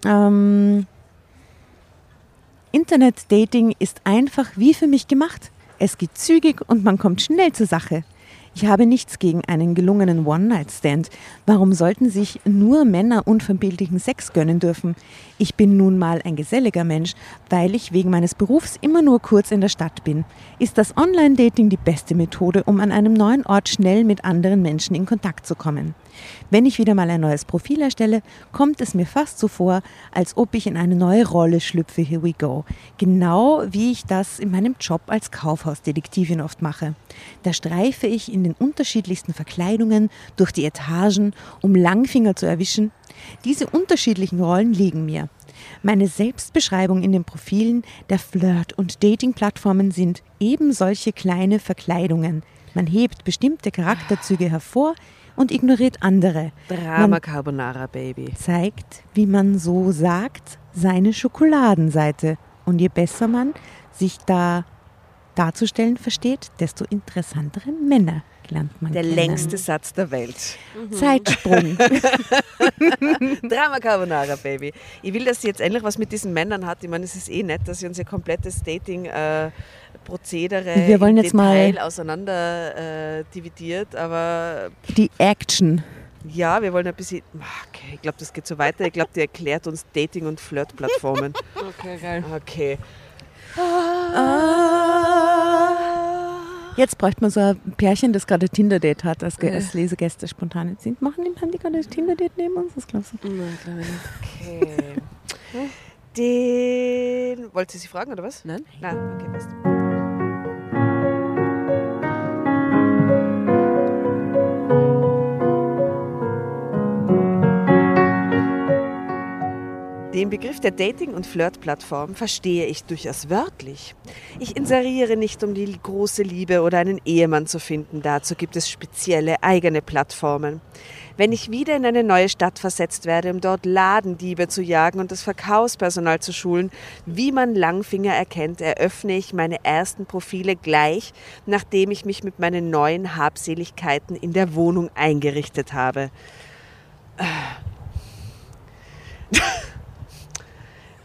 Ähm, 0.04 0.86
Internet-Dating 2.72 3.74
ist 3.78 4.00
einfach 4.04 4.48
wie 4.56 4.72
für 4.72 4.86
mich 4.86 5.06
gemacht. 5.06 5.50
Es 5.78 5.98
geht 5.98 6.16
zügig 6.16 6.62
und 6.66 6.82
man 6.82 6.96
kommt 6.96 7.20
schnell 7.20 7.52
zur 7.52 7.66
Sache. 7.66 8.02
Ich 8.54 8.64
habe 8.64 8.86
nichts 8.86 9.18
gegen 9.18 9.42
einen 9.46 9.74
gelungenen 9.74 10.26
One-Night-Stand. 10.26 11.10
Warum 11.44 11.74
sollten 11.74 12.08
sich 12.08 12.40
nur 12.46 12.86
Männer 12.86 13.26
unverbindlichen 13.26 13.98
Sex 13.98 14.32
gönnen 14.32 14.58
dürfen? 14.58 14.94
Ich 15.36 15.54
bin 15.54 15.76
nun 15.76 15.98
mal 15.98 16.22
ein 16.24 16.34
geselliger 16.34 16.84
Mensch, 16.84 17.12
weil 17.50 17.74
ich 17.74 17.92
wegen 17.92 18.08
meines 18.08 18.34
Berufs 18.34 18.78
immer 18.80 19.02
nur 19.02 19.20
kurz 19.20 19.50
in 19.50 19.60
der 19.60 19.68
Stadt 19.68 20.02
bin. 20.02 20.24
Ist 20.58 20.78
das 20.78 20.96
Online-Dating 20.96 21.68
die 21.68 21.76
beste 21.76 22.14
Methode, 22.14 22.64
um 22.64 22.80
an 22.80 22.90
einem 22.90 23.12
neuen 23.12 23.44
Ort 23.44 23.68
schnell 23.68 24.04
mit 24.04 24.24
anderen 24.24 24.62
Menschen 24.62 24.94
in 24.94 25.04
Kontakt 25.04 25.46
zu 25.46 25.54
kommen? 25.54 25.94
Wenn 26.50 26.66
ich 26.66 26.78
wieder 26.78 26.94
mal 26.94 27.08
ein 27.10 27.20
neues 27.20 27.44
Profil 27.44 27.80
erstelle, 27.80 28.22
kommt 28.52 28.80
es 28.80 28.94
mir 28.94 29.06
fast 29.06 29.38
so 29.38 29.48
vor, 29.48 29.82
als 30.12 30.36
ob 30.36 30.54
ich 30.54 30.66
in 30.66 30.76
eine 30.76 30.94
neue 30.94 31.26
Rolle 31.26 31.60
schlüpfe. 31.60 32.02
Here 32.02 32.22
we 32.22 32.32
go. 32.32 32.64
Genau 32.98 33.62
wie 33.70 33.92
ich 33.92 34.04
das 34.04 34.38
in 34.38 34.50
meinem 34.50 34.76
Job 34.80 35.02
als 35.06 35.30
Kaufhausdetektivin 35.30 36.40
oft 36.40 36.62
mache. 36.62 36.94
Da 37.42 37.52
streife 37.52 38.06
ich 38.06 38.32
in 38.32 38.44
den 38.44 38.54
unterschiedlichsten 38.54 39.34
Verkleidungen 39.34 40.10
durch 40.36 40.52
die 40.52 40.64
Etagen, 40.64 41.34
um 41.60 41.74
Langfinger 41.74 42.36
zu 42.36 42.46
erwischen. 42.46 42.90
Diese 43.44 43.66
unterschiedlichen 43.66 44.40
Rollen 44.40 44.72
liegen 44.72 45.04
mir. 45.04 45.28
Meine 45.82 46.08
Selbstbeschreibung 46.08 47.02
in 47.02 47.12
den 47.12 47.24
Profilen 47.24 47.84
der 48.08 48.18
Flirt- 48.18 48.72
und 48.72 49.02
Dating-Plattformen 49.02 49.90
sind 49.90 50.22
eben 50.40 50.72
solche 50.72 51.12
kleine 51.12 51.58
Verkleidungen. 51.58 52.42
Man 52.74 52.86
hebt 52.86 53.24
bestimmte 53.24 53.70
Charakterzüge 53.70 54.48
hervor 54.48 54.94
und 55.36 55.50
ignoriert 55.52 55.96
andere. 56.00 56.52
Drama 56.68 57.06
Man 57.08 57.20
Carbonara, 57.20 57.86
Baby. 57.86 58.32
zeigt, 58.34 59.02
wie 59.14 59.26
man 59.26 59.58
so 59.58 59.90
sagt, 59.92 60.58
seine 60.72 61.12
Schokoladenseite. 61.12 62.36
Und 62.64 62.80
je 62.80 62.88
besser 62.88 63.28
man 63.28 63.54
sich 63.90 64.18
da 64.18 64.64
darzustellen 65.34 65.96
versteht, 65.96 66.50
desto 66.60 66.84
interessantere 66.90 67.72
Männer 67.72 68.22
lernt 68.50 68.80
man 68.82 68.92
Der 68.92 69.02
kennen. 69.02 69.14
längste 69.14 69.56
Satz 69.56 69.92
der 69.94 70.10
Welt. 70.10 70.36
Zeitsprung. 70.90 71.76
Drama 73.48 73.78
Carbonara, 73.80 74.36
Baby. 74.36 74.72
Ich 75.02 75.12
will, 75.14 75.24
dass 75.24 75.40
sie 75.40 75.48
jetzt 75.48 75.60
endlich 75.60 75.82
was 75.82 75.98
mit 75.98 76.12
diesen 76.12 76.32
Männern 76.32 76.66
hat. 76.66 76.82
Ich 76.82 76.90
meine, 76.90 77.04
es 77.04 77.14
ist 77.16 77.28
eh 77.30 77.42
nett, 77.42 77.62
dass 77.66 77.80
sie 77.80 77.86
uns 77.86 77.98
ihr 77.98 78.04
komplettes 78.04 78.62
Dating-Prozedere 80.06 80.86
Wir 80.86 81.00
wollen 81.00 81.16
jetzt 81.16 81.34
mal- 81.34 81.54
Detail 81.66 81.82
auseinander 81.82 83.18
äh, 83.20 83.24
dividiert, 83.34 83.94
aber 83.96 84.70
Die 84.96 85.10
Action. 85.18 85.82
ja, 86.28 86.60
wir 86.62 86.72
wollen 86.72 86.86
ein 86.86 86.94
bisschen. 86.94 87.22
Okay, 87.34 87.94
ich 87.94 88.02
glaube, 88.02 88.18
das 88.18 88.32
geht 88.32 88.46
so 88.46 88.58
weiter. 88.58 88.84
Ich 88.86 88.92
glaube, 88.92 89.10
die 89.14 89.20
erklärt 89.20 89.66
uns 89.66 89.84
Dating- 89.92 90.26
und 90.26 90.40
Flirt-Plattformen. 90.40 91.32
Okay, 91.56 91.98
geil. 92.00 92.24
Okay. 92.34 92.78
Jetzt 96.76 96.96
bräuchte 96.96 97.20
man 97.20 97.30
so 97.30 97.40
ein 97.40 97.60
Pärchen, 97.76 98.14
das 98.14 98.26
gerade 98.26 98.48
Tinder-Date 98.48 99.04
hat, 99.04 99.22
als, 99.22 99.36
Ja. 99.42 99.50
als 99.52 99.74
Lesegäste 99.74 100.26
spontan 100.26 100.70
jetzt 100.70 100.84
sind. 100.84 101.02
Machen 101.02 101.24
die, 101.24 101.40
haben 101.40 101.50
die 101.50 101.58
gerade 101.58 101.76
ein 101.76 101.82
Tinder-Date 101.82 102.32
neben 102.38 102.54
uns? 102.56 102.72
Was 102.74 102.86
glaubst 102.86 103.12
du? 103.20 103.28
Nein, 103.28 103.58
nicht. 103.76 103.88
okay. 104.40 104.96
Den. 106.16 107.54
Wollt 107.54 107.72
ihr 107.74 107.80
sie 107.80 107.88
fragen 107.88 108.12
oder 108.12 108.22
was? 108.22 108.44
Nein? 108.44 108.64
Nein, 108.80 108.96
okay, 109.16 109.28
passt. 109.32 109.48
Den 120.22 120.30
Begriff 120.30 120.60
der 120.60 120.70
Dating- 120.70 121.14
und 121.14 121.26
Flirt-Plattform 121.26 122.14
verstehe 122.14 122.66
ich 122.66 122.84
durchaus 122.84 123.28
wörtlich. 123.28 123.96
Ich 124.38 124.56
inseriere 124.56 125.16
nicht, 125.16 125.42
um 125.42 125.52
die 125.52 125.76
große 125.82 126.22
Liebe 126.22 126.62
oder 126.62 126.78
einen 126.78 127.00
Ehemann 127.04 127.48
zu 127.48 127.58
finden. 127.58 128.02
Dazu 128.02 128.36
gibt 128.36 128.54
es 128.54 128.70
spezielle 128.70 129.42
eigene 129.42 129.82
Plattformen. 129.82 130.60
Wenn 131.16 131.32
ich 131.32 131.50
wieder 131.50 131.74
in 131.74 131.84
eine 131.84 132.04
neue 132.04 132.28
Stadt 132.28 132.60
versetzt 132.60 133.04
werde, 133.04 133.32
um 133.32 133.40
dort 133.40 133.66
Ladendiebe 133.66 134.46
zu 134.46 134.62
jagen 134.62 135.00
und 135.00 135.10
das 135.10 135.22
Verkaufspersonal 135.22 136.20
zu 136.20 136.32
schulen, 136.32 136.70
wie 137.04 137.32
man 137.32 137.56
Langfinger 137.56 138.14
erkennt, 138.14 138.60
eröffne 138.60 139.16
ich 139.16 139.32
meine 139.32 139.64
ersten 139.64 140.06
Profile 140.06 140.54
gleich, 140.54 141.12
nachdem 141.46 141.90
ich 141.90 142.04
mich 142.04 142.22
mit 142.22 142.38
meinen 142.38 142.70
neuen 142.70 143.16
Habseligkeiten 143.16 144.14
in 144.14 144.32
der 144.32 144.54
Wohnung 144.54 144.88
eingerichtet 144.94 145.72
habe. 145.72 146.12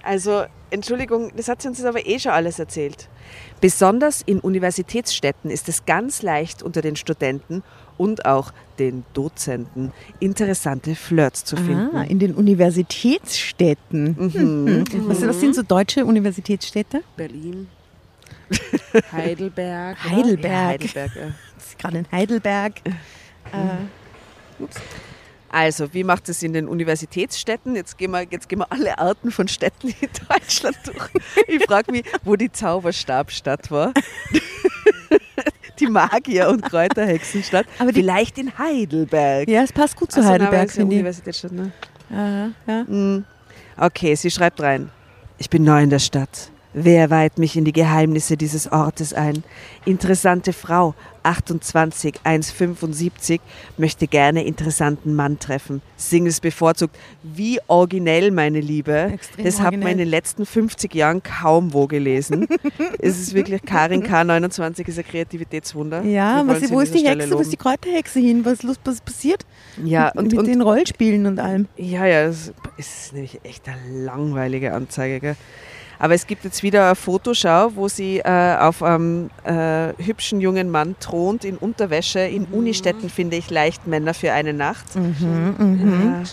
Also, 0.07 0.45
Entschuldigung, 0.69 1.33
das 1.35 1.49
hat 1.49 1.61
sie 1.61 1.67
uns 1.67 1.79
jetzt 1.79 1.87
aber 1.87 2.05
eh 2.07 2.17
schon 2.17 2.31
alles 2.31 2.59
erzählt. 2.59 3.09
Besonders 3.59 4.21
in 4.21 4.39
Universitätsstädten 4.39 5.51
ist 5.51 5.67
es 5.67 5.85
ganz 5.85 6.21
leicht 6.21 6.63
unter 6.63 6.81
den 6.81 6.95
Studenten 6.95 7.61
und 7.97 8.25
auch 8.25 8.53
den 8.79 9.03
Dozenten 9.13 9.91
interessante 10.21 10.95
Flirts 10.95 11.43
zu 11.43 11.57
finden. 11.57 11.93
Ah, 11.93 12.03
in 12.03 12.19
den 12.19 12.35
Universitätsstädten. 12.35 14.15
Mhm. 14.17 14.85
Was, 15.09 15.27
was 15.27 15.41
sind 15.41 15.55
so 15.55 15.61
deutsche 15.61 16.05
Universitätsstädte? 16.05 17.03
Berlin. 17.17 17.67
Heidelberg. 19.11 19.97
Heidelberg. 20.05 20.43
Ja, 20.43 20.67
Heidelberg. 20.67 21.15
Ja. 21.15 21.21
Das 21.55 21.65
ist 21.67 21.79
gerade 21.79 21.97
in 21.97 22.11
Heidelberg. 22.13 22.73
Also, 25.49 25.93
wie 25.93 26.03
macht 26.03 26.27
es 26.29 26.43
in 26.43 26.53
den 26.53 26.67
Universitätsstädten? 26.67 27.75
Jetzt 27.75 27.97
gehen, 27.97 28.11
wir, 28.11 28.25
jetzt 28.29 28.49
gehen 28.49 28.59
wir 28.59 28.71
alle 28.71 28.97
Arten 28.99 29.31
von 29.31 29.47
Städten 29.47 29.87
in 29.87 30.09
Deutschland 30.29 30.77
durch. 30.85 31.09
Ich 31.47 31.63
frage 31.65 31.91
mich, 31.91 32.03
wo 32.23 32.35
die 32.35 32.51
Zauberstabstadt 32.51 33.71
war. 33.71 33.93
Die 35.79 35.85
Magier- 35.87 36.49
und 36.49 36.63
Kräuterhexenstadt. 36.63 37.67
Aber 37.77 37.91
die- 37.91 37.99
Vielleicht 38.01 38.39
in 38.39 38.57
Heidelberg. 38.57 39.47
Ja, 39.47 39.61
es 39.61 39.71
passt 39.71 39.95
gut 39.95 40.11
zu 40.11 40.19
Ach 40.19 40.23
so, 40.23 40.29
nein, 40.31 40.41
aber 40.41 40.57
Heidelberg, 40.57 40.75
ich. 40.75 40.83
Universitätsstadt, 40.83 41.51
ne? 41.51 41.71
Aha, 42.11 42.49
ja. 42.65 42.83
Mm. 42.85 43.25
Okay, 43.77 44.15
sie 44.15 44.31
schreibt 44.31 44.59
rein. 44.59 44.89
Ich 45.37 45.51
bin 45.51 45.63
neu 45.63 45.83
in 45.83 45.91
der 45.91 45.99
Stadt. 45.99 46.49
Wer 46.79 47.09
weiht 47.09 47.39
mich 47.39 47.55
in 47.57 47.65
die 47.65 47.73
Geheimnisse 47.73 48.37
dieses 48.37 48.71
Ortes 48.71 49.11
ein? 49.11 49.43
Interessante 49.85 50.53
Frau, 50.53 50.93
28, 51.23 52.19
1,75, 52.23 53.39
möchte 53.77 54.05
gerne 54.05 54.45
interessanten 54.45 55.15
Mann 55.15 55.39
treffen. 55.39 55.81
Singles 55.95 56.39
bevorzugt. 56.39 56.95
Wie 57.23 57.59
originell, 57.65 58.29
meine 58.29 58.59
Liebe. 58.61 59.09
Extrem 59.11 59.43
das 59.45 59.55
man 59.57 59.65
originell. 59.65 59.91
in 59.93 59.97
den 59.97 60.07
letzten 60.07 60.45
50 60.45 60.93
Jahren 60.93 61.23
kaum 61.23 61.73
wo 61.73 61.87
gelesen. 61.87 62.47
es 62.99 63.19
ist 63.19 63.33
wirklich, 63.33 63.63
Karin 63.63 64.03
K29 64.03 64.87
ist 64.87 64.99
ein 64.99 65.05
Kreativitätswunder. 65.05 66.03
Ja, 66.03 66.43
was, 66.45 66.59
sie 66.59 66.69
wo 66.69 66.79
ist 66.79 66.93
die 66.93 66.99
Stelle 66.99 67.23
Hexe, 67.23 67.35
wo 67.35 67.39
ist 67.41 67.51
die 67.51 67.55
loben. 67.55 67.63
Kräuterhexe 67.79 68.19
hin? 68.19 68.45
Was, 68.45 68.61
los- 68.61 68.79
was 68.85 69.01
passiert 69.01 69.47
Ja, 69.83 70.09
und, 70.09 70.25
mit 70.31 70.37
und 70.37 70.45
den 70.45 70.61
Rollspielen 70.61 71.25
und 71.25 71.39
allem? 71.39 71.67
Ja, 71.75 72.05
ja, 72.05 72.27
das 72.27 72.53
ist 72.77 73.13
nämlich 73.13 73.39
echt 73.43 73.67
eine 73.67 74.03
langweilige 74.05 74.73
Anzeige. 74.73 75.19
Gell? 75.19 75.35
Aber 75.99 76.13
es 76.13 76.27
gibt 76.27 76.43
jetzt 76.43 76.63
wieder 76.63 76.85
eine 76.85 76.95
Fotoschau, 76.95 77.71
wo 77.75 77.87
sie 77.87 78.19
äh, 78.19 78.57
auf 78.57 78.83
einem 78.83 79.29
äh, 79.43 79.93
hübschen 79.97 80.41
jungen 80.41 80.69
Mann 80.69 80.95
thront 80.99 81.43
in 81.43 81.57
Unterwäsche. 81.57 82.19
In 82.19 82.45
Unistädten 82.45 83.09
finde 83.09 83.37
ich 83.37 83.49
leicht 83.49 83.87
Männer 83.87 84.13
für 84.13 84.31
eine 84.31 84.53
Nacht. 84.53 84.95
Mhm, 84.95 85.55
mhm. 85.57 86.23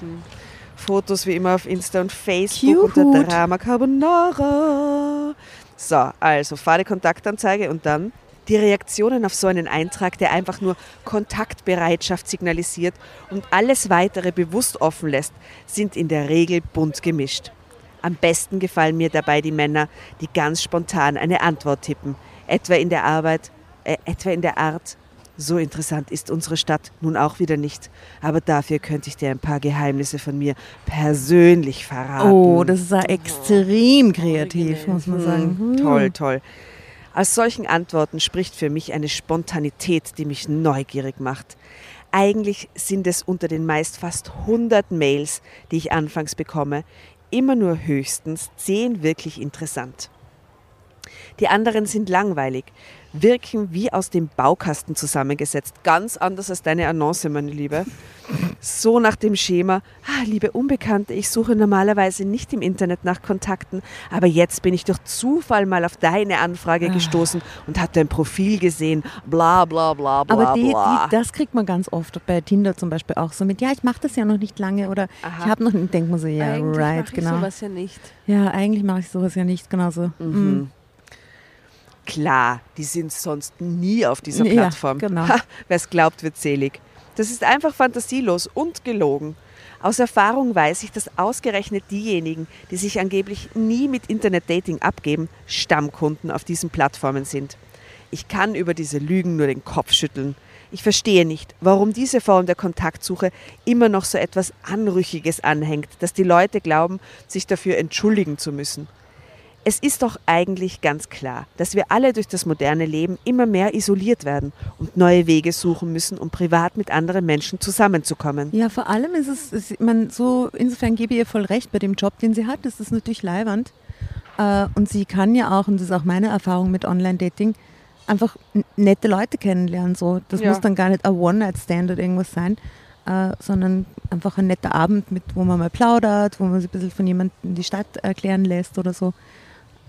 Fotos 0.76 1.26
wie 1.26 1.36
immer 1.36 1.54
auf 1.54 1.66
Insta 1.66 2.00
und 2.00 2.12
Facebook 2.12 2.92
Cute. 2.92 3.04
unter 3.06 3.24
Drama 3.24 3.58
Carbonara. 3.58 5.34
So, 5.76 6.10
also 6.20 6.56
fahre 6.56 6.84
Kontaktanzeige 6.84 7.70
und 7.70 7.86
dann 7.86 8.12
die 8.48 8.56
Reaktionen 8.56 9.24
auf 9.24 9.34
so 9.34 9.46
einen 9.46 9.68
Eintrag, 9.68 10.18
der 10.18 10.32
einfach 10.32 10.60
nur 10.60 10.76
Kontaktbereitschaft 11.04 12.28
signalisiert 12.28 12.94
und 13.30 13.44
alles 13.50 13.88
weitere 13.88 14.32
bewusst 14.32 14.80
offen 14.80 15.08
lässt, 15.08 15.32
sind 15.66 15.96
in 15.96 16.08
der 16.08 16.28
Regel 16.28 16.60
bunt 16.60 17.02
gemischt. 17.02 17.52
Am 18.04 18.16
besten 18.16 18.58
gefallen 18.58 18.98
mir 18.98 19.08
dabei 19.08 19.40
die 19.40 19.50
Männer, 19.50 19.88
die 20.20 20.28
ganz 20.34 20.62
spontan 20.62 21.16
eine 21.16 21.40
Antwort 21.40 21.80
tippen, 21.80 22.16
etwa 22.46 22.74
in 22.74 22.90
der 22.90 23.04
Arbeit, 23.04 23.50
äh, 23.84 23.96
etwa 24.04 24.28
in 24.30 24.42
der 24.42 24.58
Art. 24.58 24.98
So 25.38 25.56
interessant 25.56 26.10
ist 26.10 26.30
unsere 26.30 26.58
Stadt 26.58 26.92
nun 27.00 27.16
auch 27.16 27.38
wieder 27.38 27.56
nicht, 27.56 27.90
aber 28.20 28.42
dafür 28.42 28.78
könnte 28.78 29.08
ich 29.08 29.16
dir 29.16 29.30
ein 29.30 29.38
paar 29.38 29.58
Geheimnisse 29.58 30.18
von 30.18 30.36
mir 30.36 30.54
persönlich 30.84 31.86
verraten. 31.86 32.30
Oh, 32.30 32.62
das 32.62 32.80
ist 32.82 32.90
ja 32.92 33.00
extrem 33.04 34.12
kreativ, 34.12 34.86
muss 34.86 35.06
man 35.06 35.20
sagen. 35.20 35.56
Hm, 35.58 35.76
Toll, 35.78 36.10
toll. 36.10 36.42
Aus 37.14 37.34
solchen 37.34 37.66
Antworten 37.66 38.20
spricht 38.20 38.54
für 38.54 38.68
mich 38.68 38.92
eine 38.92 39.08
Spontanität, 39.08 40.18
die 40.18 40.26
mich 40.26 40.46
neugierig 40.46 41.20
macht. 41.20 41.56
Eigentlich 42.16 42.68
sind 42.76 43.08
es 43.08 43.22
unter 43.22 43.48
den 43.48 43.66
meist 43.66 43.98
fast 43.98 44.30
100 44.42 44.92
Mails, 44.92 45.42
die 45.72 45.78
ich 45.78 45.90
anfangs 45.90 46.36
bekomme, 46.36 46.84
immer 47.34 47.56
nur 47.56 47.84
höchstens 47.84 48.50
10 48.56 49.02
wirklich 49.02 49.40
interessant. 49.40 50.10
Die 51.40 51.48
anderen 51.48 51.84
sind 51.84 52.08
langweilig, 52.08 52.64
wirken 53.14 53.68
wie 53.72 53.92
aus 53.92 54.10
dem 54.10 54.28
Baukasten 54.36 54.96
zusammengesetzt, 54.96 55.82
ganz 55.84 56.16
anders 56.16 56.50
als 56.50 56.62
deine 56.62 56.88
Annonce, 56.88 57.28
meine 57.30 57.50
Liebe. 57.50 57.86
So 58.60 58.98
nach 59.00 59.16
dem 59.16 59.36
Schema, 59.36 59.82
ah, 60.06 60.24
liebe 60.24 60.50
Unbekannte, 60.50 61.12
ich 61.12 61.28
suche 61.28 61.54
normalerweise 61.54 62.24
nicht 62.24 62.52
im 62.52 62.62
Internet 62.62 63.04
nach 63.04 63.22
Kontakten, 63.22 63.82
aber 64.10 64.26
jetzt 64.26 64.62
bin 64.62 64.72
ich 64.72 64.84
durch 64.84 65.02
Zufall 65.04 65.66
mal 65.66 65.84
auf 65.84 65.98
deine 65.98 66.38
Anfrage 66.38 66.88
gestoßen 66.88 67.42
und 67.66 67.78
habe 67.78 67.90
dein 67.92 68.08
Profil 68.08 68.58
gesehen, 68.58 69.02
bla 69.26 69.64
bla 69.66 69.92
bla 69.94 70.24
bla 70.24 70.34
Aber 70.34 70.54
die, 70.54 70.70
bla. 70.70 71.06
die, 71.06 71.16
das 71.16 71.32
kriegt 71.32 71.54
man 71.54 71.66
ganz 71.66 71.92
oft 71.92 72.18
bei 72.26 72.40
Tinder 72.40 72.76
zum 72.76 72.88
Beispiel 72.88 73.16
auch 73.16 73.32
so 73.32 73.44
mit, 73.44 73.60
ja, 73.60 73.70
ich 73.72 73.82
mache 73.82 74.00
das 74.00 74.16
ja 74.16 74.24
noch 74.24 74.38
nicht 74.38 74.58
lange 74.58 74.88
oder 74.88 75.08
Aha. 75.22 75.44
ich 75.44 75.50
habe 75.50 75.62
noch 75.62 75.72
nicht, 75.72 75.92
denkt 75.92 76.10
man 76.10 76.18
so, 76.18 76.26
ja, 76.26 76.54
Eigentlich 76.54 76.78
right, 76.78 76.96
mache 76.96 77.08
ich 77.08 77.12
genau. 77.12 77.36
sowas 77.36 77.60
ja 77.60 77.68
nicht. 77.68 78.00
Ja, 78.26 78.50
eigentlich 78.50 78.82
mache 78.82 79.00
ich 79.00 79.10
sowas 79.10 79.34
ja 79.34 79.44
nicht, 79.44 79.68
genauso. 79.68 80.10
Mhm. 80.18 80.70
Klar, 82.06 82.60
die 82.76 82.84
sind 82.84 83.12
sonst 83.12 83.60
nie 83.60 84.04
auf 84.06 84.20
dieser 84.20 84.44
Ja, 84.44 84.52
Plattform. 84.54 84.98
genau. 84.98 85.26
Wer 85.68 85.76
es 85.76 85.88
glaubt, 85.88 86.22
wird 86.22 86.36
selig. 86.36 86.80
Das 87.16 87.30
ist 87.30 87.44
einfach 87.44 87.74
fantasielos 87.74 88.48
und 88.52 88.84
gelogen. 88.84 89.36
Aus 89.80 89.98
Erfahrung 89.98 90.54
weiß 90.54 90.82
ich, 90.82 90.92
dass 90.92 91.10
ausgerechnet 91.18 91.84
diejenigen, 91.90 92.46
die 92.70 92.76
sich 92.76 92.98
angeblich 92.98 93.50
nie 93.54 93.86
mit 93.88 94.06
Internetdating 94.06 94.80
abgeben, 94.82 95.28
Stammkunden 95.46 96.30
auf 96.30 96.44
diesen 96.44 96.70
Plattformen 96.70 97.24
sind. 97.24 97.56
Ich 98.10 98.28
kann 98.28 98.54
über 98.54 98.74
diese 98.74 98.98
Lügen 98.98 99.36
nur 99.36 99.46
den 99.46 99.64
Kopf 99.64 99.92
schütteln. 99.92 100.34
Ich 100.72 100.82
verstehe 100.82 101.24
nicht, 101.24 101.54
warum 101.60 101.92
diese 101.92 102.20
Form 102.20 102.46
der 102.46 102.54
Kontaktsuche 102.54 103.30
immer 103.64 103.88
noch 103.88 104.04
so 104.04 104.18
etwas 104.18 104.52
Anrüchiges 104.62 105.40
anhängt, 105.44 105.88
dass 106.00 106.12
die 106.12 106.22
Leute 106.24 106.60
glauben, 106.60 106.98
sich 107.28 107.46
dafür 107.46 107.76
entschuldigen 107.78 108.38
zu 108.38 108.50
müssen. 108.52 108.88
Es 109.66 109.78
ist 109.78 110.02
doch 110.02 110.18
eigentlich 110.26 110.82
ganz 110.82 111.08
klar, 111.08 111.46
dass 111.56 111.74
wir 111.74 111.84
alle 111.88 112.12
durch 112.12 112.28
das 112.28 112.44
moderne 112.44 112.84
Leben 112.84 113.18
immer 113.24 113.46
mehr 113.46 113.74
isoliert 113.74 114.24
werden 114.24 114.52
und 114.78 114.96
neue 114.96 115.26
Wege 115.26 115.52
suchen 115.52 115.92
müssen, 115.92 116.18
um 116.18 116.28
privat 116.30 116.76
mit 116.76 116.90
anderen 116.90 117.24
Menschen 117.24 117.60
zusammenzukommen. 117.60 118.50
Ja, 118.52 118.68
vor 118.68 118.88
allem 118.90 119.14
ist 119.14 119.28
es, 119.28 119.52
ist, 119.52 119.80
man, 119.80 120.10
so, 120.10 120.50
insofern 120.52 120.96
gebe 120.96 121.14
ich 121.14 121.20
ihr 121.20 121.26
voll 121.26 121.46
recht 121.46 121.72
bei 121.72 121.78
dem 121.78 121.94
Job, 121.94 122.18
den 122.18 122.34
sie 122.34 122.46
hat, 122.46 122.60
das 122.62 122.78
ist 122.78 122.92
natürlich 122.92 123.22
leiwand. 123.22 123.72
Äh, 124.36 124.66
und 124.74 124.88
sie 124.88 125.04
kann 125.06 125.34
ja 125.34 125.58
auch, 125.58 125.66
und 125.68 125.76
das 125.76 125.84
ist 125.86 125.92
auch 125.92 126.04
meine 126.04 126.28
Erfahrung 126.28 126.70
mit 126.70 126.84
Online-Dating, 126.84 127.54
einfach 128.06 128.36
nette 128.76 129.08
Leute 129.08 129.38
kennenlernen. 129.38 129.94
So. 129.94 130.20
Das 130.28 130.40
Ja. 130.40 130.48
muss 130.50 130.60
dann 130.60 130.74
gar 130.74 130.90
nicht 130.90 131.04
ein 131.06 131.12
One-Night-Stand 131.14 131.90
oder 131.90 132.02
irgendwas 132.02 132.32
sein, 132.32 132.58
äh, 133.06 133.30
sondern 133.40 133.86
einfach 134.10 134.36
ein 134.38 134.46
netter 134.46 134.74
Abend, 134.74 135.10
mit, 135.10 135.22
wo 135.34 135.44
man 135.44 135.58
mal 135.58 135.70
plaudert, 135.70 136.38
wo 136.38 136.44
man 136.44 136.60
sich 136.60 136.68
ein 136.68 136.72
bisschen 136.72 136.90
von 136.90 137.06
jemandem 137.06 137.54
die 137.54 137.64
Stadt 137.64 137.96
erklären 138.02 138.44
lässt 138.44 138.76
oder 138.78 138.92
so. 138.92 139.14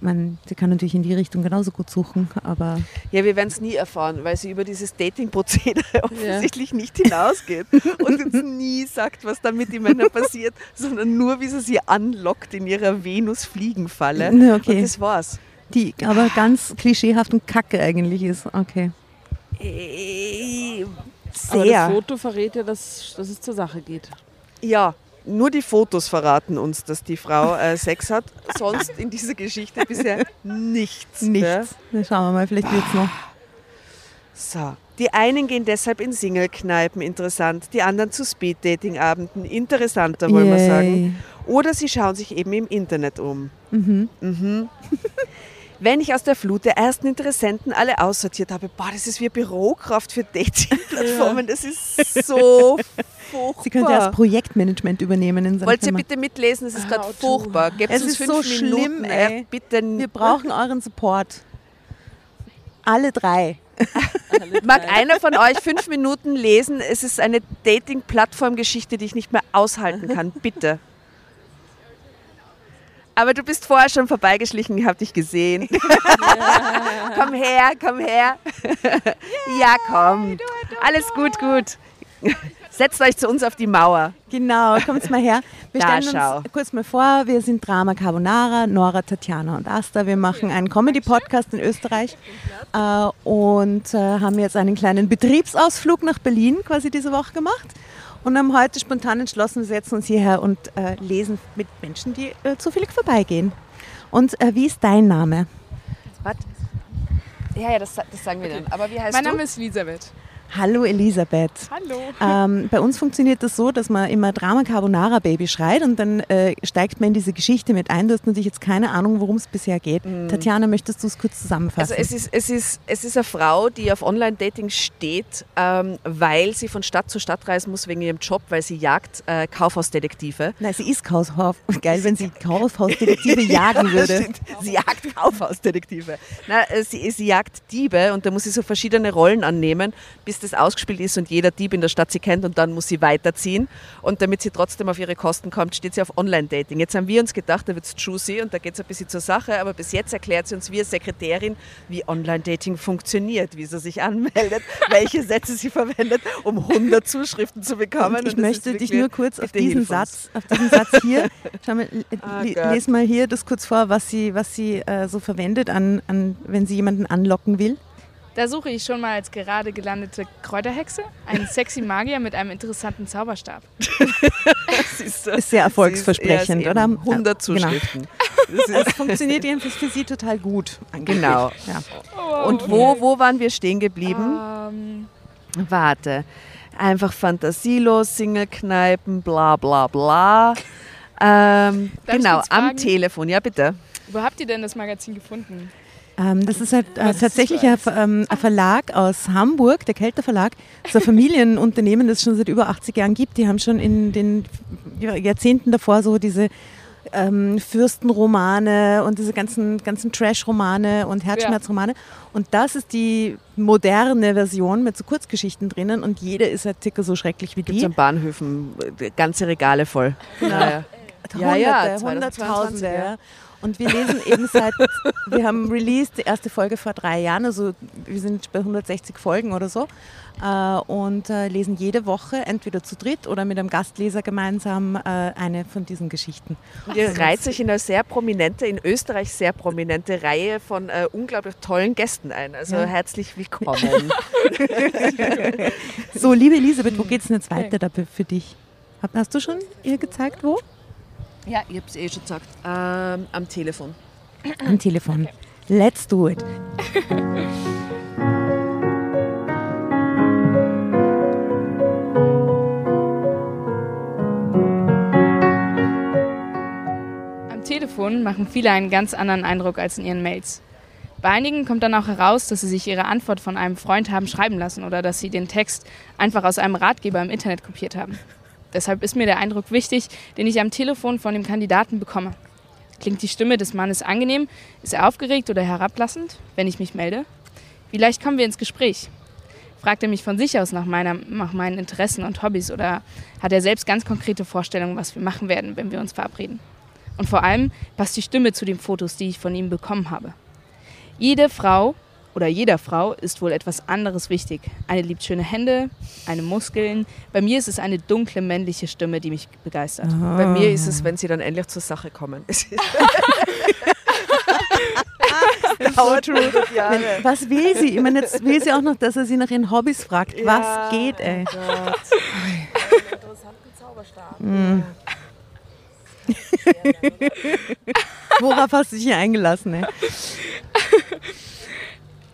Man, 0.05 0.37
sie 0.47 0.53
kann 0.55 0.69
natürlich 0.69 0.93
in 0.95 1.01
die 1.03 1.13
Richtung 1.15 1.41
genauso 1.43 1.71
gut 1.71 1.89
suchen, 1.89 2.29
aber 2.43 2.79
Ja, 3.11 3.23
wir 3.23 3.35
werden 3.35 3.47
es 3.49 3.59
nie 3.59 3.73
erfahren, 3.75 4.23
weil 4.23 4.37
sie 4.37 4.51
über 4.51 4.63
dieses 4.63 4.95
Dating-Prozedere 4.95 5.83
offensichtlich 6.03 6.73
nicht 6.73 6.97
hinausgeht 6.97 7.65
und 7.99 8.23
uns 8.23 8.43
nie 8.43 8.85
sagt, 8.85 9.25
was 9.25 9.41
da 9.41 9.51
mit 9.51 9.73
den 9.73 9.81
Männern 9.83 10.09
passiert, 10.11 10.53
sondern 10.75 11.17
nur, 11.17 11.41
wie 11.41 11.47
sie 11.47 11.59
sie 11.59 11.79
anlockt 11.87 12.53
in 12.53 12.67
ihrer 12.67 13.03
Venus-Fliegenfalle. 13.03 14.27
Okay. 14.55 14.75
Und 14.77 14.83
das 14.83 14.99
war's. 14.99 15.39
die 15.73 15.93
aber 16.05 16.29
ganz 16.35 16.75
klischeehaft 16.77 17.33
und 17.33 17.47
kacke 17.47 17.79
eigentlich 17.81 18.21
ist. 18.23 18.45
Okay. 18.53 18.91
Äh, 19.59 20.83
Aber 20.83 20.93
das 21.63 21.67
Sehr. 21.67 21.89
Foto 21.89 22.17
verrät 22.17 22.55
ja, 22.55 22.63
dass, 22.63 23.13
dass 23.17 23.29
es 23.29 23.41
zur 23.41 23.53
Sache 23.53 23.81
geht. 23.81 24.09
Ja, 24.61 24.93
nur 25.25 25.51
die 25.51 25.61
Fotos 25.61 26.07
verraten 26.07 26.57
uns, 26.57 26.83
dass 26.83 27.03
die 27.03 27.17
Frau 27.17 27.55
äh, 27.55 27.77
Sex 27.77 28.09
hat. 28.09 28.25
Sonst 28.57 28.91
in 28.97 29.09
dieser 29.09 29.33
Geschichte 29.33 29.85
bisher 29.85 30.25
nichts. 30.43 31.21
Ja? 31.21 31.27
Nichts. 31.27 31.75
Na, 31.91 32.03
schauen 32.03 32.27
wir 32.27 32.31
mal, 32.31 32.47
vielleicht 32.47 32.71
wird's 32.71 32.93
noch. 32.93 33.09
So. 34.33 34.75
Die 34.97 35.11
einen 35.11 35.47
gehen 35.47 35.65
deshalb 35.65 35.99
in 35.99 36.13
Single-Kneipen 36.13 37.01
interessant, 37.01 37.69
die 37.73 37.81
anderen 37.81 38.11
zu 38.11 38.23
Speed-Dating-Abenden 38.23 39.43
interessanter, 39.43 40.29
wollen 40.29 40.47
wir 40.49 40.57
Yay. 40.57 40.67
sagen. 40.67 41.23
Oder 41.47 41.73
sie 41.73 41.89
schauen 41.89 42.15
sich 42.15 42.35
eben 42.35 42.53
im 42.53 42.67
Internet 42.67 43.19
um. 43.19 43.49
Mhm. 43.71 44.09
Mhm. 44.21 44.69
Wenn 45.85 45.99
ich 45.99 46.15
aus 46.15 46.23
der 46.23 46.35
Flut 46.35 46.65
der 46.65 46.77
ersten 46.77 47.05
Interessenten 47.05 47.71
alle 47.71 47.99
aussortiert 47.99 48.51
habe, 48.51 48.69
boah, 48.75 48.89
das 48.91 49.05
ist 49.05 49.21
wie 49.21 49.29
Bürokraft 49.29 50.11
für 50.11 50.23
Dating-Plattformen, 50.23 51.45
das 51.45 51.63
ist 51.63 52.25
so 52.25 52.79
furchtbar. 53.29 53.63
Sie 53.63 53.69
könnte 53.69 53.91
erst 53.91 54.11
Projektmanagement 54.13 55.03
übernehmen 55.03 55.45
in 55.45 55.63
Wollt 55.63 55.85
ihr 55.85 55.93
bitte 55.93 56.17
mitlesen? 56.17 56.65
Es 56.65 56.73
ist 56.73 56.87
gerade 56.87 57.13
furchtbar. 57.13 57.69
Gebt 57.69 57.93
Es 57.93 58.01
uns 58.01 58.13
ist 58.13 58.17
fünf 58.17 58.31
so 58.31 58.41
Minuten. 58.65 58.81
schlimm, 58.81 59.03
ey. 59.03 59.45
Bitte. 59.47 59.83
Wir 59.83 60.07
brauchen 60.07 60.51
euren 60.51 60.81
Support. 60.81 61.41
Alle 62.83 63.11
drei. 63.11 63.59
Mag 64.63 64.91
einer 64.91 65.19
von 65.19 65.37
euch 65.37 65.59
fünf 65.59 65.87
Minuten 65.87 66.35
lesen? 66.35 66.79
Es 66.79 67.03
ist 67.03 67.19
eine 67.19 67.41
Dating-Plattform-Geschichte, 67.63 68.97
die 68.97 69.05
ich 69.05 69.13
nicht 69.13 69.31
mehr 69.31 69.43
aushalten 69.51 70.07
kann. 70.07 70.31
Bitte. 70.31 70.79
Aber 73.15 73.33
du 73.33 73.43
bist 73.43 73.65
vorher 73.65 73.89
schon 73.89 74.07
vorbeigeschlichen, 74.07 74.77
ich 74.77 74.85
habe 74.85 74.97
dich 74.97 75.13
gesehen. 75.13 75.67
komm 77.17 77.33
her, 77.33 77.71
komm 77.79 77.99
her. 77.99 78.37
ja, 79.59 79.75
komm. 79.87 80.37
Alles 80.81 81.05
gut, 81.13 81.39
gut. 81.39 81.77
Setzt 82.69 82.99
euch 82.99 83.15
zu 83.15 83.29
uns 83.29 83.41
auf 83.41 83.55
die 83.55 83.67
Mauer. 83.67 84.11
Genau, 84.29 84.77
kommt 84.85 85.09
mal 85.09 85.21
her. 85.21 85.39
Wir 85.71 85.79
Da, 85.79 86.01
stellen 86.01 86.17
schau. 86.17 86.37
uns 86.39 86.51
kurz 86.51 86.73
mal 86.73 86.83
vor, 86.83 87.23
wir 87.25 87.41
sind 87.41 87.65
Drama 87.65 87.93
Carbonara, 87.93 88.67
Nora, 88.67 89.01
Tatjana 89.01 89.55
und 89.55 89.65
Asta. 89.65 90.05
Wir 90.05 90.17
machen 90.17 90.51
einen 90.51 90.67
Comedy-Podcast 90.67 91.53
in 91.53 91.61
Österreich 91.61 92.17
äh, 92.73 93.07
und 93.23 93.93
äh, 93.93 93.97
haben 93.97 94.37
jetzt 94.39 94.57
einen 94.57 94.75
kleinen 94.75 95.07
Betriebsausflug 95.07 96.03
nach 96.03 96.19
Berlin 96.19 96.57
quasi 96.65 96.91
diese 96.91 97.13
Woche 97.13 97.31
gemacht 97.31 97.67
und 98.25 98.37
haben 98.37 98.57
heute 98.57 98.79
spontan 98.79 99.19
entschlossen, 99.21 99.61
wir 99.61 99.67
setzen 99.67 99.95
uns 99.95 100.07
hierher 100.07 100.41
und 100.41 100.57
äh, 100.75 100.95
lesen 100.95 101.39
mit 101.55 101.67
Menschen, 101.81 102.13
die 102.13 102.33
äh, 102.43 102.57
zufällig 102.57 102.91
vorbeigehen. 102.91 103.53
Und 104.11 104.39
äh, 104.41 104.53
wie 104.55 104.65
ist 104.65 104.83
dein 104.83 105.07
Name? 105.07 105.47
Was? 106.23 106.35
Ja, 107.55 107.71
ja, 107.71 107.79
das, 107.79 107.95
das 107.95 108.23
sagen 108.23 108.41
wir 108.41 108.49
dann. 108.49 108.65
Aber 108.71 108.89
wie 108.89 108.99
heißt 108.99 109.13
Mein 109.13 109.23
du? 109.23 109.29
Name 109.29 109.43
ist 109.43 109.57
Elisabeth. 109.57 110.11
Hallo 110.57 110.85
Elisabeth. 110.85 111.51
Hallo. 111.69 111.99
Ähm, 112.21 112.69
bei 112.69 112.79
uns 112.79 112.97
funktioniert 112.97 113.43
das 113.43 113.57
so, 113.57 113.71
dass 113.71 113.89
man 113.89 114.09
immer 114.09 114.31
Drama 114.31 114.63
Carbonara 114.63 115.19
Baby 115.19 115.49
schreit 115.49 115.83
und 115.83 115.97
dann 115.99 116.21
äh, 116.21 116.55
steigt 116.63 117.01
man 117.01 117.07
in 117.07 117.13
diese 117.13 117.33
Geschichte 117.33 117.73
mit 117.73 117.89
ein. 117.89 118.07
Du 118.07 118.13
hast 118.13 118.25
natürlich 118.25 118.45
jetzt 118.45 118.61
keine 118.61 118.91
Ahnung, 118.91 119.19
worum 119.19 119.35
es 119.35 119.47
bisher 119.47 119.81
geht. 119.81 120.05
Mhm. 120.05 120.29
Tatjana, 120.29 120.67
möchtest 120.67 121.03
du 121.03 121.07
es 121.07 121.17
kurz 121.17 121.41
zusammenfassen? 121.41 121.91
Also 121.91 122.01
es 122.01 122.11
ist, 122.13 122.29
es, 122.31 122.49
ist, 122.49 122.79
es 122.87 123.03
ist 123.03 123.17
eine 123.17 123.25
Frau, 123.25 123.67
die 123.67 123.91
auf 123.91 124.01
Online-Dating 124.01 124.69
steht, 124.69 125.45
ähm, 125.57 125.97
weil 126.05 126.53
sie 126.53 126.69
von 126.69 126.83
Stadt 126.83 127.09
zu 127.09 127.19
Stadt 127.19 127.45
reisen 127.47 127.71
muss 127.71 127.89
wegen 127.89 128.01
ihrem 128.01 128.19
Job, 128.19 128.41
weil 128.47 128.61
sie 128.61 128.77
jagt 128.77 129.23
äh, 129.25 129.47
Kaufhausdetektive. 129.47 130.53
Nein, 130.59 130.73
sie 130.73 130.89
ist 130.89 131.03
Kaufhaus. 131.03 131.57
Geil, 131.81 132.01
wenn 132.05 132.15
sie 132.15 132.29
Kaufhausdetektive 132.41 133.41
jagen 133.41 133.91
würde. 133.91 134.27
Sie 134.61 134.71
jagt 134.71 135.15
Kaufhausdetektive. 135.15 136.17
Na, 136.47 136.63
äh, 136.69 136.83
sie, 136.83 137.11
sie 137.11 137.25
jagt 137.25 137.63
Diebe 137.73 138.13
und 138.13 138.25
da 138.25 138.31
muss 138.31 138.43
sie 138.43 138.51
so 138.51 138.61
verschiedene 138.61 139.11
Rollen 139.11 139.43
annehmen, 139.43 139.93
bis 140.23 140.44
das 140.45 140.53
ausgespielt 140.59 140.99
ist 140.99 141.17
und 141.17 141.29
jeder 141.29 141.51
Dieb 141.51 141.73
in 141.73 141.81
der 141.81 141.89
Stadt 141.89 142.11
sie 142.11 142.19
kennt 142.19 142.45
und 142.45 142.57
dann 142.57 142.71
muss 142.73 142.87
sie 142.87 143.01
weiterziehen. 143.01 143.67
Und 144.01 144.21
damit 144.21 144.41
sie 144.41 144.49
trotzdem 144.51 144.87
auf 144.89 144.99
ihre 144.99 145.15
Kosten 145.15 145.49
kommt, 145.49 145.75
steht 145.75 145.95
sie 145.95 146.01
auf 146.01 146.17
Online-Dating. 146.17 146.79
Jetzt 146.79 146.95
haben 146.95 147.07
wir 147.07 147.21
uns 147.21 147.33
gedacht, 147.33 147.67
da 147.67 147.75
wird 147.75 147.85
es 147.85 147.93
juicy 147.97 148.41
und 148.41 148.53
da 148.53 148.57
geht 148.57 148.75
es 148.75 148.79
ein 148.79 148.85
bisschen 148.85 149.09
zur 149.09 149.21
Sache, 149.21 149.59
aber 149.59 149.73
bis 149.73 149.91
jetzt 149.91 150.13
erklärt 150.13 150.47
sie 150.47 150.55
uns 150.55 150.71
wie 150.71 150.83
Sekretärin, 150.83 151.55
wie 151.89 152.07
Online-Dating 152.07 152.77
funktioniert, 152.77 153.57
wie 153.57 153.65
sie 153.65 153.79
sich 153.79 154.01
anmeldet, 154.01 154.61
welche 154.89 155.23
Sätze 155.23 155.55
sie 155.55 155.69
verwendet, 155.69 156.21
um 156.43 156.57
100 156.59 157.07
Zuschriften 157.07 157.63
zu 157.63 157.77
bekommen. 157.77 158.17
Und 158.17 158.27
ich 158.27 158.35
Und 158.35 158.41
möchte 158.41 158.73
dich 158.75 158.91
nur 158.91 159.09
kurz 159.09 159.39
auf 159.39 159.51
diesen. 159.51 159.85
Satz, 159.85 160.29
auf 160.33 160.45
diesen 160.45 160.69
Satz 160.69 160.89
hier, 161.01 161.27
schau 161.65 161.75
mal, 161.75 161.87
Ah, 162.21 162.43
Gott. 162.43 162.73
les 162.73 162.87
mal 162.87 163.05
hier 163.05 163.27
das 163.27 163.45
kurz 163.45 163.65
vor, 163.65 163.89
was 163.89 164.09
sie, 164.09 164.33
was 164.33 164.55
sie 164.55 164.77
äh, 164.85 165.07
so 165.07 165.19
verwendet, 165.19 165.69
an, 165.69 166.01
an, 166.07 166.35
wenn 166.45 166.65
sie 166.65 166.75
jemanden 166.75 167.05
anlocken 167.05 167.59
will. 167.59 167.77
Da 168.35 168.47
suche 168.49 168.69
ich 168.69 168.83
schon 168.83 168.99
mal 169.01 169.13
als 169.15 169.31
gerade 169.31 169.71
gelandete 169.71 170.25
Kräuterhexe 170.41 171.03
einen 171.25 171.47
sexy 171.51 171.81
Magier 171.81 172.19
mit 172.19 172.35
einem 172.35 172.51
interessanten 172.51 173.07
Zauberstab. 173.07 173.63
Das 174.67 174.99
ist, 174.99 175.27
Ist 175.27 175.49
sehr 175.49 175.63
erfolgsversprechend, 175.63 176.61
ist, 176.61 176.65
ja, 176.65 176.71
oder? 176.71 176.81
es 176.81 176.87
eben 176.91 176.99
100 176.99 177.23
Genau. 177.25 177.33
Zuschriften. 177.39 178.07
Das 178.49 178.67
ist, 178.67 178.87
Es 178.87 178.93
funktioniert 178.93 179.43
jedenfalls 179.43 179.75
für 179.75 179.89
sie 179.89 180.03
total 180.03 180.37
gut. 180.37 180.79
angeblich. 180.91 181.15
Genau. 181.21 181.51
Ja. 181.67 182.43
Und 182.45 182.69
wo, 182.69 182.99
wo 182.99 183.17
waren 183.19 183.39
wir 183.39 183.49
stehen 183.49 183.79
geblieben? 183.79 184.37
Ähm, 184.37 185.07
Warte. 185.69 186.23
Einfach 186.77 187.13
fantasielos, 187.13 188.15
Single-Kneipen, 188.17 189.21
bla 189.21 189.55
bla 189.55 189.87
bla. 189.87 190.53
Ähm, 191.21 191.91
genau, 192.05 192.41
am? 192.49 192.75
Telefon, 192.75 193.29
ja 193.29 193.39
bitte. 193.39 193.73
wo 194.09 194.21
habt 194.21 194.39
ihr 194.41 194.45
denn 194.45 194.61
das 194.61 194.75
Magazin 194.75 195.15
gefunden? 195.15 195.71
Ähm, 196.17 196.45
das 196.45 196.61
ist 196.61 196.71
halt 196.73 196.85
äh, 196.97 197.13
tatsächlich 197.13 197.61
ein, 197.63 197.77
ähm, 197.95 198.25
ein 198.29 198.37
Verlag 198.37 198.93
aus 198.93 199.29
Hamburg, 199.29 199.85
der 199.85 199.93
Kelter 199.93 200.23
Verlag. 200.23 200.53
Das 200.83 200.95
ist 200.95 201.01
ein 201.01 201.01
Familienunternehmen, 201.05 202.07
das 202.07 202.19
es 202.19 202.23
schon 202.23 202.37
seit 202.37 202.49
über 202.49 202.69
80 202.69 202.95
Jahren 202.97 203.13
gibt. 203.13 203.37
Die 203.37 203.47
haben 203.47 203.59
schon 203.59 203.79
in 203.79 204.11
den 204.11 204.45
Jahrzehnten 204.99 205.71
davor 205.71 206.03
so 206.03 206.17
diese 206.17 206.49
ähm, 207.11 207.59
Fürstenromane 207.59 209.03
und 209.03 209.19
diese 209.19 209.33
ganzen, 209.33 209.77
ganzen 209.83 210.11
Trash-Romane 210.11 211.07
und 211.07 211.25
Herzschmerzromane. 211.25 211.93
Und 212.33 212.47
das 212.51 212.75
ist 212.75 212.93
die 212.93 213.37
moderne 213.55 214.33
Version 214.33 214.83
mit 214.83 214.97
so 214.97 215.03
Kurzgeschichten 215.03 215.69
drinnen 215.69 216.03
und 216.03 216.19
jede 216.19 216.45
ist 216.45 216.65
halt 216.65 216.77
circa 216.81 217.03
so 217.03 217.15
schrecklich 217.15 217.57
wie 217.57 217.63
Gibt 217.63 217.77
es 217.77 217.79
die. 217.79 217.85
an 217.85 217.93
Bahnhöfen 217.93 218.73
äh, 218.99 219.11
ganze 219.15 219.47
Regale 219.47 219.85
voll. 219.85 220.15
Naja. 220.41 220.83
Ja, 221.39 221.55
ja, 221.55 221.81
Hunderte, 221.81 221.99
2022, 222.01 222.01
Hunderttausende. 222.01 222.93
ja. 222.93 223.17
Und 223.61 223.79
wir 223.79 223.89
lesen 223.89 224.19
eben 224.25 224.47
seit, 224.51 224.73
wir 225.27 225.45
haben 225.45 225.71
released 225.71 226.17
die 226.17 226.21
erste 226.21 226.49
Folge 226.49 226.77
vor 226.77 226.93
drei 226.93 227.19
Jahren, 227.21 227.45
also 227.45 227.73
wir 228.05 228.19
sind 228.19 228.51
bei 228.51 228.59
160 228.59 229.17
Folgen 229.17 229.53
oder 229.53 229.69
so 229.69 229.87
äh, 230.41 230.77
und 230.91 231.29
äh, 231.29 231.47
lesen 231.47 231.75
jede 231.77 232.05
Woche 232.05 232.45
entweder 232.45 232.83
zu 232.83 232.95
dritt 232.95 233.27
oder 233.27 233.45
mit 233.45 233.57
einem 233.57 233.69
Gastleser 233.69 234.21
gemeinsam 234.21 234.95
äh, 234.95 234.99
eine 235.03 235.65
von 235.65 235.85
diesen 235.85 236.09
Geschichten. 236.09 236.57
Und 236.85 236.95
ihr 236.95 237.17
reiht 237.17 237.41
sich 237.41 237.59
in 237.59 237.69
eine 237.69 237.79
sehr 237.79 238.03
prominente, 238.03 238.67
in 238.67 238.79
Österreich 238.83 239.31
sehr 239.33 239.53
prominente 239.53 240.21
Reihe 240.21 240.59
von 240.59 240.89
äh, 240.89 241.07
unglaublich 241.11 241.55
tollen 241.61 241.95
Gästen 241.95 242.31
ein. 242.31 242.55
Also 242.55 242.75
Ja. 242.75 242.85
herzlich 242.85 243.37
willkommen. 243.37 243.77
So, 246.13 246.33
liebe 246.33 246.55
Elisabeth, 246.55 246.97
wo 246.97 247.03
geht's 247.03 247.27
denn 247.27 247.37
jetzt 247.37 247.51
weiter 247.51 247.79
da 247.79 247.89
für 247.89 248.23
dich? 248.23 248.55
Hast 249.13 249.33
du 249.33 249.39
schon 249.39 249.59
ihr 249.83 249.97
gezeigt, 249.97 250.43
wo? 250.43 250.59
Ja, 251.45 251.63
ich 251.69 251.77
habe 251.77 251.87
es 251.87 251.95
eh 251.95 252.09
schon 252.09 252.21
gesagt. 252.21 252.47
Ähm, 252.65 253.27
am 253.31 253.47
Telefon. 253.47 253.93
Am 254.65 254.79
Telefon. 254.79 255.27
Let's 255.67 256.07
do 256.07 256.27
it. 256.27 256.43
Am 267.49 267.63
Telefon 267.63 268.23
machen 268.23 268.47
viele 268.47 268.71
einen 268.71 268.89
ganz 268.89 269.13
anderen 269.13 269.43
Eindruck 269.43 269.79
als 269.79 269.97
in 269.97 270.05
ihren 270.05 270.21
Mails. 270.21 270.61
Bei 271.21 271.29
einigen 271.31 271.65
kommt 271.65 271.81
dann 271.81 271.95
auch 271.95 272.07
heraus, 272.07 272.47
dass 272.49 272.61
sie 272.61 272.67
sich 272.67 272.85
ihre 272.85 273.05
Antwort 273.05 273.39
von 273.39 273.57
einem 273.57 273.77
Freund 273.77 274.11
haben 274.11 274.27
schreiben 274.27 274.59
lassen 274.59 274.83
oder 274.83 275.01
dass 275.01 275.19
sie 275.19 275.31
den 275.31 275.47
Text 275.47 275.87
einfach 276.19 276.43
aus 276.43 276.59
einem 276.59 276.75
Ratgeber 276.75 277.21
im 277.21 277.31
Internet 277.31 277.63
kopiert 277.63 277.95
haben. 277.95 278.19
Deshalb 278.75 279.01
ist 279.03 279.15
mir 279.15 279.25
der 279.25 279.37
Eindruck 279.37 279.71
wichtig, 279.71 280.09
den 280.37 280.45
ich 280.45 280.59
am 280.59 280.69
Telefon 280.69 281.17
von 281.17 281.33
dem 281.33 281.43
Kandidaten 281.43 281.97
bekomme. 281.97 282.31
Klingt 282.99 283.21
die 283.21 283.27
Stimme 283.27 283.57
des 283.57 283.73
Mannes 283.73 284.01
angenehm? 284.01 284.47
Ist 284.83 284.93
er 284.93 285.07
aufgeregt 285.07 285.49
oder 285.49 285.63
herablassend, 285.63 286.37
wenn 286.55 286.67
ich 286.67 286.77
mich 286.77 286.93
melde? 286.93 287.25
Wie 287.91 287.97
leicht 287.97 288.21
kommen 288.21 288.37
wir 288.37 288.45
ins 288.45 288.57
Gespräch? 288.57 289.09
Fragt 289.81 290.03
er 290.03 290.09
mich 290.09 290.23
von 290.23 290.37
sich 290.37 290.59
aus 290.59 290.71
nach, 290.71 290.85
meiner, 290.85 291.13
nach 291.13 291.53
meinen 291.53 291.79
Interessen 291.79 292.23
und 292.23 292.43
Hobbys 292.43 292.69
oder 292.69 293.01
hat 293.41 293.53
er 293.53 293.61
selbst 293.61 293.85
ganz 293.85 294.03
konkrete 294.03 294.43
Vorstellungen, 294.43 294.97
was 294.97 295.15
wir 295.15 295.21
machen 295.21 295.47
werden, 295.47 295.77
wenn 295.77 295.91
wir 295.91 295.99
uns 295.99 296.11
verabreden? 296.11 296.59
Und 297.17 297.29
vor 297.29 297.43
allem 297.43 297.71
passt 297.95 298.17
die 298.17 298.21
Stimme 298.21 298.51
zu 298.51 298.65
den 298.65 298.77
Fotos, 298.77 299.15
die 299.15 299.29
ich 299.29 299.39
von 299.39 299.55
ihm 299.55 299.69
bekommen 299.69 300.09
habe. 300.09 300.33
Jede 301.17 301.47
Frau 301.47 301.95
oder 302.35 302.47
jeder 302.47 302.77
Frau 302.77 303.13
ist 303.13 303.41
wohl 303.41 303.51
etwas 303.51 303.87
anderes 303.87 304.29
wichtig. 304.29 304.61
Eine 304.87 305.01
liebt 305.01 305.23
schöne 305.23 305.41
Hände, 305.43 305.89
eine 306.27 306.41
Muskeln. 306.41 307.05
Bei 307.33 307.41
mir 307.41 307.57
ist 307.57 307.67
es 307.67 307.79
eine 307.79 307.97
dunkle 307.97 308.41
männliche 308.41 308.87
Stimme, 308.87 309.19
die 309.21 309.29
mich 309.31 309.47
begeistert. 309.63 310.09
Bei 310.19 310.45
mir 310.45 310.69
ist 310.71 310.85
es, 310.87 311.03
wenn 311.03 311.15
sie 311.17 311.27
dann 311.27 311.39
endlich 311.39 311.67
zur 311.67 311.81
Sache 311.81 312.11
kommen. 312.11 312.43
Es 315.77 315.87
ist- 315.89 315.97
dauert 315.97 316.29
100 316.29 316.71
Jahre. 316.71 316.93
Wenn, 316.93 317.23
was 317.23 317.49
will 317.49 317.75
sie? 317.77 317.95
Ich 317.97 318.01
meine, 318.01 318.21
jetzt 318.21 318.43
will 318.43 318.61
sie 318.63 318.71
auch 318.71 318.81
noch, 318.81 318.95
dass 318.95 319.15
er 319.17 319.25
sie 319.25 319.35
nach 319.37 319.49
ihren 319.49 319.69
Hobbys 319.71 320.03
fragt. 320.05 320.37
Ja, 320.39 320.45
Was 320.45 320.91
geht, 320.91 321.19
ey? 321.19 321.43
Gott. 321.43 321.99
Worauf 328.39 328.71
hast 328.71 328.91
du 328.91 328.95
dich 328.95 329.05
hier 329.05 329.17
eingelassen, 329.17 329.73
ey? 329.75 329.85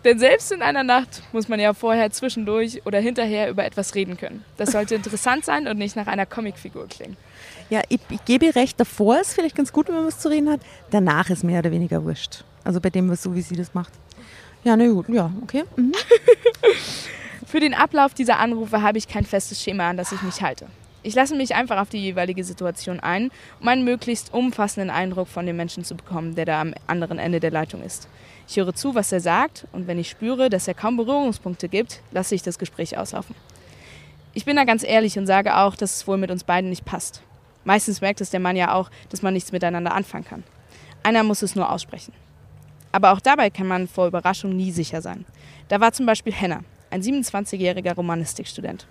Denn 0.04 0.18
selbst 0.18 0.52
in 0.52 0.62
einer 0.62 0.84
Nacht 0.84 1.22
muss 1.32 1.48
man 1.48 1.60
ja 1.60 1.74
vorher 1.74 2.10
zwischendurch 2.12 2.86
oder 2.86 3.00
hinterher 3.00 3.50
über 3.50 3.66
etwas 3.66 3.94
reden 3.94 4.18
können. 4.18 4.44
Das 4.58 4.72
sollte 4.72 4.96
interessant 4.96 5.46
sein 5.46 5.68
und 5.68 5.78
nicht 5.78 5.96
nach 5.96 6.08
einer 6.08 6.26
Comicfigur 6.26 6.88
klingen. 6.88 7.18
Ja, 7.70 7.82
ich, 7.88 8.00
ich 8.10 8.26
gebe 8.26 8.54
recht, 8.56 8.80
davor 8.80 9.20
ist 9.20 9.34
vielleicht 9.34 9.56
ganz 9.56 9.72
gut, 9.72 9.88
wenn 9.88 9.96
man 9.96 10.08
was 10.08 10.20
zu 10.20 10.30
reden 10.30 10.50
hat. 10.50 10.62
Danach 10.90 11.30
ist 11.30 11.44
mehr 11.44 11.60
oder 11.60 11.72
weniger 11.72 12.04
wurscht. 12.04 12.44
Also 12.64 12.82
bei 12.82 12.90
dem, 12.90 13.10
was 13.10 13.22
so 13.22 13.36
wie 13.36 13.42
sie 13.42 13.56
das 13.56 13.74
macht. 13.74 13.94
Ja, 14.64 14.76
na 14.76 14.88
gut, 14.88 15.10
ja, 15.10 15.32
okay. 15.44 15.64
Mhm. 15.76 15.94
Für 17.46 17.60
den 17.60 17.74
Ablauf 17.74 18.14
dieser 18.14 18.40
Anrufe 18.40 18.82
habe 18.82 18.98
ich 18.98 19.08
kein 19.08 19.26
festes 19.26 19.62
Schema, 19.62 19.90
an 19.90 19.98
das 19.98 20.12
ich 20.12 20.22
mich 20.22 20.42
halte. 20.42 20.68
Ich 21.04 21.16
lasse 21.16 21.36
mich 21.36 21.56
einfach 21.56 21.80
auf 21.80 21.90
die 21.90 21.98
jeweilige 21.98 22.44
Situation 22.44 23.00
ein, 23.00 23.32
um 23.60 23.68
einen 23.68 23.84
möglichst 23.84 24.34
umfassenden 24.34 24.90
Eindruck 24.90 25.28
von 25.28 25.46
dem 25.46 25.58
Menschen 25.58 25.84
zu 25.84 25.96
bekommen, 25.96 26.36
der 26.36 26.46
da 26.46 26.62
am 26.62 26.74
anderen 26.88 27.18
Ende 27.18 27.40
der 27.40 27.52
Leitung 27.52 27.82
ist. 27.82 28.08
Ich 28.52 28.58
höre 28.58 28.76
zu, 28.76 28.96
was 28.96 29.14
er 29.14 29.22
sagt, 29.22 29.66
und 29.72 29.88
wenn 29.88 29.98
ich 29.98 30.10
spüre, 30.10 30.50
dass 30.50 30.68
er 30.68 30.74
kaum 30.74 30.98
Berührungspunkte 30.98 31.70
gibt, 31.70 32.02
lasse 32.12 32.36
ich 32.36 32.42
das 32.42 32.60
Gespräch 32.60 32.98
auslaufen. 32.98 33.34
Ich 34.34 34.44
bin 34.44 34.58
da 34.58 34.66
ganz 34.66 34.84
ehrlich 34.84 35.18
und 35.18 35.26
sage 35.26 35.56
auch, 35.56 35.78
dass 35.78 35.96
es 35.96 36.06
wohl 36.06 36.18
mit 36.18 36.32
uns 36.32 36.44
beiden 36.44 36.70
nicht 36.70 36.84
passt. 36.84 37.22
Meistens 37.64 38.02
merkt 38.02 38.20
es 38.20 38.30
der 38.30 38.42
Mann 38.42 38.58
ja 38.58 38.74
auch, 38.74 38.92
dass 39.08 39.22
man 39.22 39.34
nichts 39.34 39.54
miteinander 39.54 39.94
anfangen 39.94 40.26
kann. 40.26 40.44
Einer 41.02 41.24
muss 41.24 41.44
es 41.44 41.56
nur 41.56 41.72
aussprechen. 41.72 42.12
Aber 42.92 43.14
auch 43.14 43.22
dabei 43.22 43.50
kann 43.50 43.68
man 43.68 43.88
vor 43.88 44.08
Überraschung 44.08 44.54
nie 44.54 44.74
sicher 44.74 45.02
sein. 45.02 45.24
Da 45.70 45.80
war 45.80 45.94
zum 45.94 46.06
Beispiel 46.06 46.34
Henna, 46.34 46.60
ein 46.90 47.02
27-jähriger 47.02 47.96
Romanistikstudent. 47.96 48.86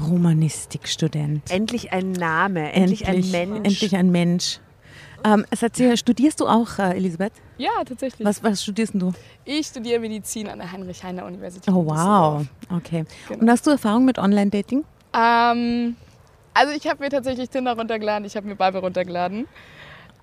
Romanistikstudent. 0.00 1.50
Endlich 1.50 1.92
ein 1.92 2.12
Name, 2.12 2.72
endlich, 2.72 3.08
ein 3.08 3.28
Mensch. 3.28 3.56
Endlich 3.56 3.96
ein 3.96 4.12
Mensch. 4.12 4.60
Ähm, 5.24 5.44
sie, 5.72 5.96
studierst 5.96 6.40
du 6.40 6.46
auch, 6.46 6.78
äh, 6.78 6.96
Elisabeth? 6.96 7.32
Ja, 7.56 7.70
tatsächlich. 7.86 8.26
Was, 8.26 8.42
was 8.42 8.62
studierst 8.62 8.94
denn 8.94 9.00
du? 9.00 9.12
Ich 9.44 9.66
studiere 9.66 9.98
Medizin 10.00 10.48
an 10.48 10.58
der 10.58 10.70
Heinrich-Heine-Universität. 10.70 11.72
Oh, 11.72 11.84
wow. 11.86 12.46
Okay. 12.70 13.04
Genau. 13.28 13.40
Und 13.40 13.50
hast 13.50 13.66
du 13.66 13.70
Erfahrung 13.70 14.04
mit 14.04 14.18
Online-Dating? 14.18 14.84
Ähm, 15.14 15.96
also 16.54 16.72
ich 16.72 16.86
habe 16.86 17.02
mir 17.02 17.10
tatsächlich 17.10 17.50
Tinder 17.50 17.76
runtergeladen, 17.76 18.24
ich 18.24 18.36
habe 18.36 18.46
mir 18.46 18.56
Bubble 18.56 18.80
runtergeladen. 18.80 19.46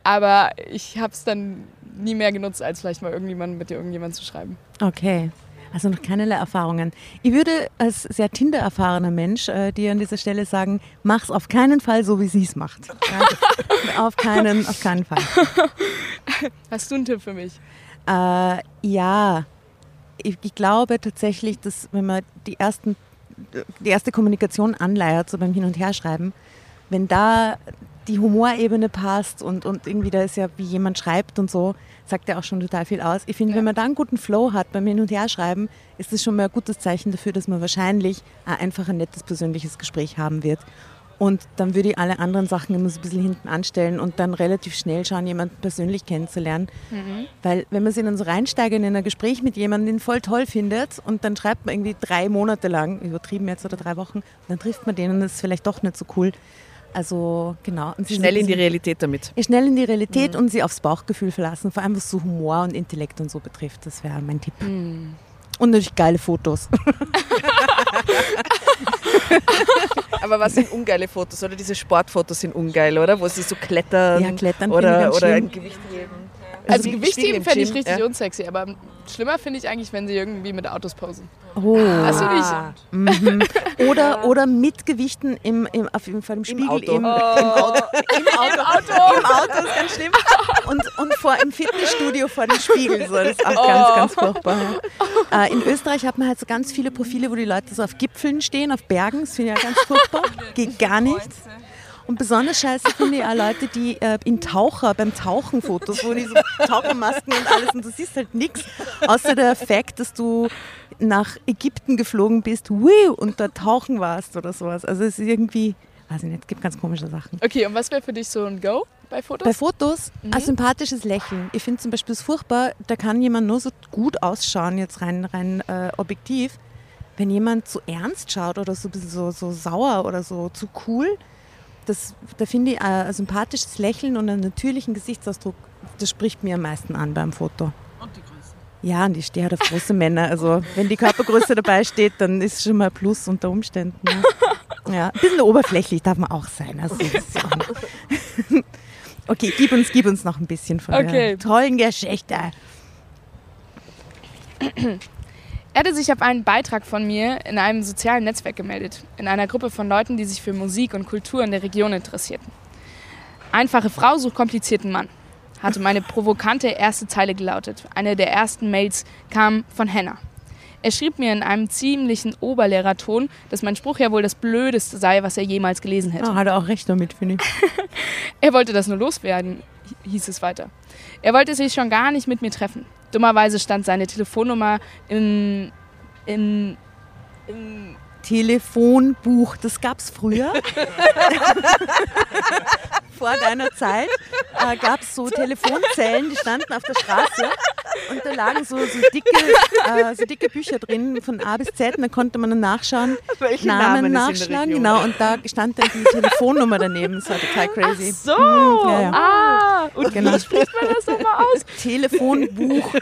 Aber 0.04 0.52
ich 0.72 0.98
habe 1.00 1.14
es 1.14 1.24
dann 1.24 1.64
nie 1.98 2.14
mehr 2.14 2.32
genutzt, 2.32 2.62
als 2.62 2.82
vielleicht 2.82 3.02
mal 3.02 3.12
irgendjemand 3.12 3.58
mit 3.58 3.70
dir 3.70 3.78
irgendjemand 3.78 4.16
zu 4.16 4.24
schreiben. 4.24 4.58
Okay. 4.82 5.32
Also 5.76 5.90
noch 5.90 6.02
keinerlei 6.02 6.36
Erfahrungen. 6.36 6.94
Ich 7.22 7.34
würde 7.34 7.52
als 7.78 8.04
sehr 8.04 8.30
Tinder-erfahrener 8.30 9.12
Mensch 9.12 9.50
äh, 9.50 9.74
dir 9.74 9.92
an 9.92 10.00
dieser 10.00 10.16
Stelle 10.16 10.46
sagen, 10.46 10.80
mach's 11.04 11.30
auf 11.30 11.50
keinen 11.50 11.82
Fall 11.82 12.06
so, 12.06 12.22
wie 12.22 12.30
sie 12.30 12.44
es 12.44 12.56
macht. 12.56 12.88
Ja? 12.88 14.06
auf, 14.08 14.16
keinen, 14.16 14.66
auf 14.66 14.80
keinen 14.80 15.04
Fall. 15.04 15.22
Hast 16.72 16.90
du 16.90 16.96
einen 16.96 17.04
Tipp 17.04 17.22
für 17.22 17.34
mich? 17.34 17.60
Äh, 18.08 18.60
ja, 18.84 19.44
ich, 20.24 20.38
ich, 20.42 20.56
glaube 20.56 20.98
tatsächlich, 21.02 21.60
dass 21.60 21.90
wenn 21.92 22.06
man 22.06 22.22
die, 22.48 22.58
ersten, 22.58 22.96
die 23.82 23.90
erste 23.90 24.14
Kommunikation 24.14 24.76
anleiert, 24.76 25.30
so 25.30 25.38
beim 25.38 25.54
Hin- 25.54 25.66
und 25.66 25.78
Herschreiben, 25.78 26.32
wenn 26.90 27.10
da 27.10 27.58
die 28.08 28.20
Humorebene 28.20 28.90
passt 28.90 29.42
und, 29.42 29.66
und 29.66 29.88
irgendwie 29.88 30.12
da 30.12 30.22
ist 30.22 30.38
ja, 30.38 30.48
wie 30.58 30.64
jemand 30.64 30.98
schreibt 30.98 31.40
und 31.40 31.50
so, 31.50 31.76
sagt 32.06 32.30
ja 32.30 32.38
auch 32.38 32.44
schon 32.44 32.60
total 32.60 32.86
viel 32.86 33.02
aus. 33.02 33.22
Ich 33.26 33.36
finde, 33.36 33.54
ja. 33.54 33.58
wenn 33.58 33.66
man 33.66 33.76
da 33.76 33.84
einen 33.84 33.96
guten 33.96 34.18
Flow 34.18 34.54
hat 34.54 34.72
beim 34.72 34.86
Hin- 34.86 35.00
und 35.00 35.12
Herschreiben, 35.12 35.70
ist 35.98 36.14
das 36.14 36.24
schon 36.24 36.36
mal 36.36 36.44
ein 36.44 36.52
gutes 36.52 36.80
Zeichen 36.80 37.12
dafür, 37.12 37.32
dass 37.32 37.48
man 37.48 37.62
wahrscheinlich 37.62 38.22
einfach 38.46 38.90
ein 38.90 38.98
nettes 38.98 39.24
persönliches 39.24 39.78
Gespräch 39.78 40.18
haben 40.18 40.44
wird. 40.44 40.60
Und 41.18 41.48
dann 41.56 41.76
würde 41.76 41.90
ich 41.90 41.98
alle 41.98 42.20
anderen 42.20 42.46
Sachen 42.48 42.76
immer 42.76 42.90
so 42.90 43.00
ein 43.00 43.02
bisschen 43.02 43.22
hinten 43.22 43.48
anstellen 43.48 44.00
und 44.00 44.20
dann 44.20 44.34
relativ 44.34 44.76
schnell 44.76 45.06
schauen, 45.06 45.26
jemanden 45.26 45.56
persönlich 45.62 46.06
kennenzulernen. 46.06 46.68
Mhm. 46.92 47.28
Weil 47.42 47.66
wenn 47.70 47.84
man 47.84 47.94
sich 47.94 48.04
dann 48.04 48.18
so 48.18 48.26
reinsteigert 48.26 48.82
in 48.82 48.96
ein 48.96 49.04
Gespräch 49.04 49.42
mit 49.42 49.56
jemandem, 49.56 49.96
den 49.96 50.00
voll 50.00 50.20
toll 50.20 50.46
findet 50.46 51.02
und 51.06 51.24
dann 51.24 51.38
schreibt 51.38 51.66
man 51.66 51.76
irgendwie 51.76 51.96
drei 52.00 52.28
Monate 52.28 52.68
lang, 52.68 53.00
übertrieben 53.00 53.48
jetzt 53.48 53.64
oder 53.64 53.78
drei 53.78 53.96
Wochen, 53.96 54.24
dann 54.50 54.60
trifft 54.60 54.86
man 54.86 54.96
den 54.96 55.12
und 55.12 55.22
das 55.22 55.36
ist 55.36 55.42
vielleicht 55.42 55.66
doch 55.66 55.82
nicht 55.84 55.96
so 55.96 56.06
cool. 56.18 56.34
Also 56.96 57.58
genau. 57.62 57.94
schnell 58.08 58.38
in 58.38 58.48
die 58.48 58.54
Realität 58.54 59.04
damit. 59.04 59.34
Schnell 59.38 59.68
in 59.68 59.76
die 59.76 59.84
Realität 59.84 60.34
mhm. 60.34 60.40
und 60.40 60.50
sie 60.50 60.64
aufs 60.64 60.80
Bauchgefühl 60.80 61.30
verlassen, 61.30 61.70
vor 61.70 61.84
allem 61.84 61.94
was 61.94 62.10
so 62.10 62.24
Humor 62.24 62.64
und 62.64 62.74
Intellekt 62.74 63.20
und 63.20 63.30
so 63.30 63.42
betrifft. 63.42 63.86
Das 63.86 64.02
wäre 64.02 64.22
mein 64.22 64.40
Tipp. 64.40 64.54
Mhm. 64.62 65.14
Und 65.60 65.72
natürlich 65.72 65.94
geile 65.94 66.18
Fotos. 66.18 66.70
Aber 70.22 70.40
was 70.40 70.56
sind 70.56 70.72
ungeile 70.72 71.10
Fotos? 71.10 71.44
Oder 71.44 71.58
diese 71.58 71.76
Sportfotos 71.76 72.40
sind 72.40 72.56
ungeil, 72.56 72.98
oder? 72.98 73.20
Wo 73.20 73.28
sie 73.28 73.42
so 73.42 73.56
klettern, 73.56 74.24
ja, 74.24 74.32
klettern 74.32 74.72
oder, 74.72 75.14
oder 75.14 75.28
ein 75.28 75.52
Gewicht 75.52 75.78
heben. 75.92 76.30
Also, 76.68 76.90
also 76.90 76.98
Gewichtheben 76.98 77.44
fände 77.44 77.62
ich 77.62 77.74
richtig 77.74 77.98
ja. 77.98 78.06
unsexy, 78.06 78.46
aber 78.46 78.76
schlimmer 79.14 79.38
finde 79.38 79.60
ich 79.60 79.68
eigentlich, 79.68 79.94
wenn 79.94 80.08
sie 80.08 80.16
irgendwie 80.16 80.54
mit 80.54 80.68
Autos 80.68 80.96
posen. 80.96 81.30
Oh. 81.56 81.78
Das 81.78 82.18
finde 82.18 82.36
ich. 82.40 82.92
Mhm. 82.92 83.44
Oder, 83.88 84.26
oder 84.26 84.46
mit 84.46 84.86
Gewichten 84.86 85.38
im, 85.44 85.68
im, 85.72 85.88
auf 85.90 86.08
jeden 86.08 86.22
Fall 86.22 86.38
im 86.38 86.46
Spiegel. 86.46 86.64
Im 86.64 86.70
Auto. 86.70 86.96
Im, 86.96 87.06
oh. 87.06 87.08
im 87.08 87.46
Auto. 87.46 87.84
Im 88.18 88.28
Auto. 88.28 88.54
Im 88.54 88.60
Auto. 88.60 89.18
Im 89.18 89.26
Auto 89.26 89.68
ist 89.68 89.76
ganz 89.76 89.96
schlimm. 89.96 90.12
Und, 90.68 90.98
und 90.98 91.14
vor, 91.16 91.38
im 91.42 91.52
Fitnessstudio 91.52 92.28
vor 92.28 92.48
dem 92.48 92.60
Spiegel. 92.60 93.08
So. 93.08 93.16
Das 93.16 93.30
ist 93.30 93.46
auch 93.46 93.52
oh. 93.52 93.68
ganz, 93.68 93.96
ganz 93.96 94.14
furchtbar. 94.14 94.58
Äh, 95.32 95.52
in 95.52 95.62
Österreich 95.64 96.06
hat 96.06 96.18
man 96.18 96.28
halt 96.28 96.40
so 96.40 96.46
ganz 96.46 96.72
viele 96.72 96.92
Profile, 96.92 97.32
wo 97.32 97.36
die 97.36 97.46
Leute 97.46 97.74
so 97.74 97.84
auf 97.84 97.98
Gipfeln 97.98 98.42
stehen, 98.42 98.72
auf 98.72 98.84
Bergen. 98.84 99.22
Das 99.22 99.36
finde 99.36 99.54
ich 99.54 99.58
ja 99.58 99.70
ganz 99.70 99.80
furchtbar. 99.82 100.24
Geht 100.54 100.80
gar 100.80 101.02
nicht. 101.02 101.30
Und 102.08 102.20
besonders 102.20 102.60
scheiße 102.60 102.92
finde 102.92 103.18
ich 103.18 103.24
auch 103.24 103.34
Leute, 103.34 103.68
die 103.68 104.00
äh, 104.02 104.20
in 104.26 104.40
Taucher, 104.40 104.94
beim 104.94 105.14
Tauchen 105.14 105.62
Fotos, 105.62 106.04
wo 106.04 106.14
die 106.14 106.26
so 106.26 106.36
Tauchermasken 106.66 107.34
und 107.34 107.52
alles 107.52 107.74
und 107.74 107.84
du 107.84 107.90
siehst 107.90 108.16
halt 108.16 108.34
nichts, 108.36 108.64
außer 109.08 109.36
der 109.36 109.52
Effekt, 109.52 110.00
dass 110.00 110.14
du 110.14 110.48
nach 111.00 111.38
Ägypten 111.48 111.98
geflogen 111.98 112.42
bist 112.42 112.70
und 112.70 113.40
da 113.40 113.48
tauchen 113.48 114.00
warst 114.00 114.38
oder 114.38 114.54
sowas. 114.54 114.86
Also 114.86 115.04
es 115.04 115.20
ist 115.20 115.28
irgendwie, 115.28 115.76
weiß 116.10 116.24
ich 116.24 116.30
nicht, 116.30 116.42
es 116.42 116.48
gibt 116.48 116.62
ganz 116.62 116.80
komische 116.80 117.08
Sachen. 117.08 117.40
Okay, 117.44 117.66
und 117.66 117.74
was 117.74 117.90
wäre 117.92 118.02
für 118.02 118.14
dich 118.14 118.30
so 118.30 118.46
ein 118.46 118.62
Go? 118.62 118.86
Bei 119.10 119.22
Fotos? 119.22 119.46
Bei 119.46 119.54
Fotos 119.54 120.12
mhm. 120.22 120.34
ein 120.34 120.42
sympathisches 120.42 121.04
Lächeln. 121.04 121.50
Ich 121.54 121.64
finde 121.64 121.82
zum 121.82 121.92
Beispiel 121.92 122.14
es 122.14 122.22
furchtbar, 122.22 122.72
da 122.88 122.96
kann 122.96 123.22
jemand 123.22 123.48
nur 123.48 123.60
so 123.60 123.70
gut 123.92 124.22
ausschauen, 124.24 124.78
jetzt 124.78 125.02
rein, 125.02 125.26
rein 125.26 125.62
äh, 125.68 125.92
objektiv, 125.98 126.58
wenn 127.18 127.30
jemand 127.30 127.68
zu 127.68 127.82
ernst 127.88 128.32
schaut 128.32 128.58
oder 128.58 128.76
so 128.76 128.88
ein 128.88 128.92
bisschen 128.92 129.10
so, 129.10 129.32
so 129.32 129.52
sauer 129.52 130.06
oder 130.06 130.24
so 130.24 130.50
zu 130.50 130.68
cool 130.88 131.18
das, 131.86 132.16
da 132.38 132.46
finde 132.46 132.74
ich 132.74 132.82
ein 132.82 133.12
sympathisches 133.14 133.78
Lächeln 133.78 134.18
und 134.18 134.30
einen 134.30 134.42
natürlichen 134.42 134.94
Gesichtsausdruck, 134.94 135.56
das 136.00 136.10
spricht 136.10 136.44
mir 136.44 136.56
am 136.56 136.62
meisten 136.62 136.96
an 136.96 137.14
beim 137.14 137.32
Foto. 137.32 137.72
Und 138.00 138.16
die 138.16 138.22
Größe? 138.22 138.56
Ja, 138.82 139.06
und 139.06 139.18
ich 139.18 139.28
stehe 139.28 139.44
halt 139.44 139.54
auf 139.54 139.68
große 139.68 139.94
Männer. 139.94 140.30
Also 140.30 140.62
wenn 140.76 140.90
die 140.90 140.98
Körpergröße 140.98 141.56
dabei 141.56 141.84
steht, 141.84 142.14
dann 142.20 142.42
ist 142.42 142.58
es 142.58 142.64
schon 142.64 142.78
mal 142.78 142.88
ein 142.88 142.92
Plus 142.92 143.28
unter 143.28 143.50
Umständen. 143.50 144.00
Ja. 144.88 144.94
ja. 144.94 145.06
ein 145.08 145.20
bisschen 145.20 145.42
oberflächlich 145.42 146.02
darf 146.02 146.18
man 146.18 146.30
auch 146.30 146.48
sein. 146.48 146.80
Also, 146.80 146.96
okay, 149.28 149.54
gib 149.58 149.72
uns, 149.72 149.92
gib 149.92 150.06
uns 150.06 150.24
noch 150.24 150.40
ein 150.40 150.46
bisschen 150.46 150.80
von 150.80 150.94
okay. 150.94 151.12
der 151.12 151.40
tollen 151.40 151.78
Geschichte. 151.78 152.36
Er 155.76 155.80
hatte 155.80 155.94
sich 155.94 156.10
auf 156.14 156.22
einen 156.22 156.46
Beitrag 156.46 156.86
von 156.86 157.06
mir 157.06 157.46
in 157.46 157.58
einem 157.58 157.84
sozialen 157.84 158.24
Netzwerk 158.24 158.56
gemeldet, 158.56 159.04
in 159.18 159.28
einer 159.28 159.46
Gruppe 159.46 159.70
von 159.70 159.90
Leuten, 159.90 160.16
die 160.16 160.24
sich 160.24 160.42
für 160.42 160.54
Musik 160.54 160.94
und 160.94 161.06
Kultur 161.06 161.44
in 161.44 161.52
der 161.52 161.64
Region 161.64 161.92
interessierten. 161.92 162.48
Einfache 163.52 163.90
Frau 163.90 164.18
sucht 164.18 164.36
komplizierten 164.36 164.90
Mann, 164.90 165.10
hatte 165.62 165.82
meine 165.82 166.02
provokante 166.02 166.70
erste 166.70 167.08
Zeile 167.08 167.36
gelautet. 167.36 167.84
Eine 167.94 168.16
der 168.16 168.32
ersten 168.32 168.72
Mails 168.72 169.04
kam 169.30 169.66
von 169.68 169.90
Henna. 169.90 170.18
Er 170.82 170.92
schrieb 170.92 171.20
mir 171.20 171.34
in 171.34 171.44
einem 171.44 171.70
ziemlichen 171.70 172.38
Oberlehrerton, 172.40 173.28
dass 173.50 173.62
mein 173.62 173.76
Spruch 173.76 174.00
ja 174.00 174.14
wohl 174.14 174.22
das 174.22 174.36
Blödeste 174.36 174.96
sei, 174.98 175.24
was 175.24 175.36
er 175.36 175.44
jemals 175.44 175.82
gelesen 175.82 176.10
hätte. 176.10 176.32
Oh, 176.32 176.36
hat 176.36 176.48
er 176.48 176.56
auch 176.56 176.70
recht 176.70 176.88
damit, 176.88 177.12
finde 177.12 177.36
ich. 177.36 177.42
er 178.40 178.54
wollte 178.54 178.72
das 178.72 178.88
nur 178.88 178.96
loswerden, 178.96 179.62
hieß 180.04 180.30
es 180.30 180.42
weiter. 180.42 180.70
Er 181.22 181.34
wollte 181.34 181.54
sich 181.54 181.74
schon 181.74 181.90
gar 181.90 182.14
nicht 182.14 182.30
mit 182.30 182.42
mir 182.42 182.52
treffen. 182.52 182.86
Dummerweise 183.16 183.60
stand 183.60 183.86
seine 183.86 184.08
Telefonnummer 184.08 184.80
im, 185.08 185.72
im, 186.26 186.76
im 187.48 187.95
Telefonbuch. 188.26 189.56
Das 189.58 189.80
gab 189.80 190.00
es 190.00 190.10
früher. 190.10 190.52
Vor 193.18 193.34
deiner 193.40 193.70
Zeit 193.72 194.10
äh, 194.60 194.76
gab 194.76 195.02
es 195.02 195.16
so 195.16 195.30
Telefonzellen, 195.30 196.32
die 196.32 196.36
standen 196.36 196.74
auf 196.74 196.84
der 196.84 196.96
Straße 196.96 197.50
und 198.10 198.26
da 198.26 198.34
lagen 198.34 198.66
so, 198.66 198.78
so, 198.78 199.00
dicke, 199.14 199.30
äh, 199.86 200.14
so 200.16 200.26
dicke 200.26 200.50
Bücher 200.50 200.80
drin 200.80 201.22
von 201.22 201.40
A 201.40 201.56
bis 201.56 201.70
Z 201.70 201.96
und 201.96 202.02
da 202.02 202.10
konnte 202.10 202.38
man 202.40 202.50
dann 202.50 202.60
nachschauen, 202.60 203.18
Welche 203.40 203.68
Namen, 203.68 204.12
Namen 204.12 204.14
nachschlagen. 204.14 204.74
Genau, 204.74 205.02
und 205.02 205.16
da 205.18 205.38
stand 205.46 205.80
dann 205.80 205.90
die 205.94 206.04
Telefonnummer 206.04 206.78
daneben. 206.78 207.16
Das 207.16 207.30
war 207.30 207.40
total 207.40 207.70
crazy. 207.70 208.14
Ach 208.14 208.18
so! 208.26 208.38
Mhm, 208.38 208.90
ja, 208.90 209.02
ja. 209.02 209.12
Ah, 209.14 209.90
und 209.94 210.14
genau. 210.14 210.34
wie 210.34 210.40
spricht 210.40 210.74
man 210.82 210.94
das 210.94 211.08
nochmal 211.08 211.36
aus? 211.36 211.66
Telefonbuch. 211.82 212.94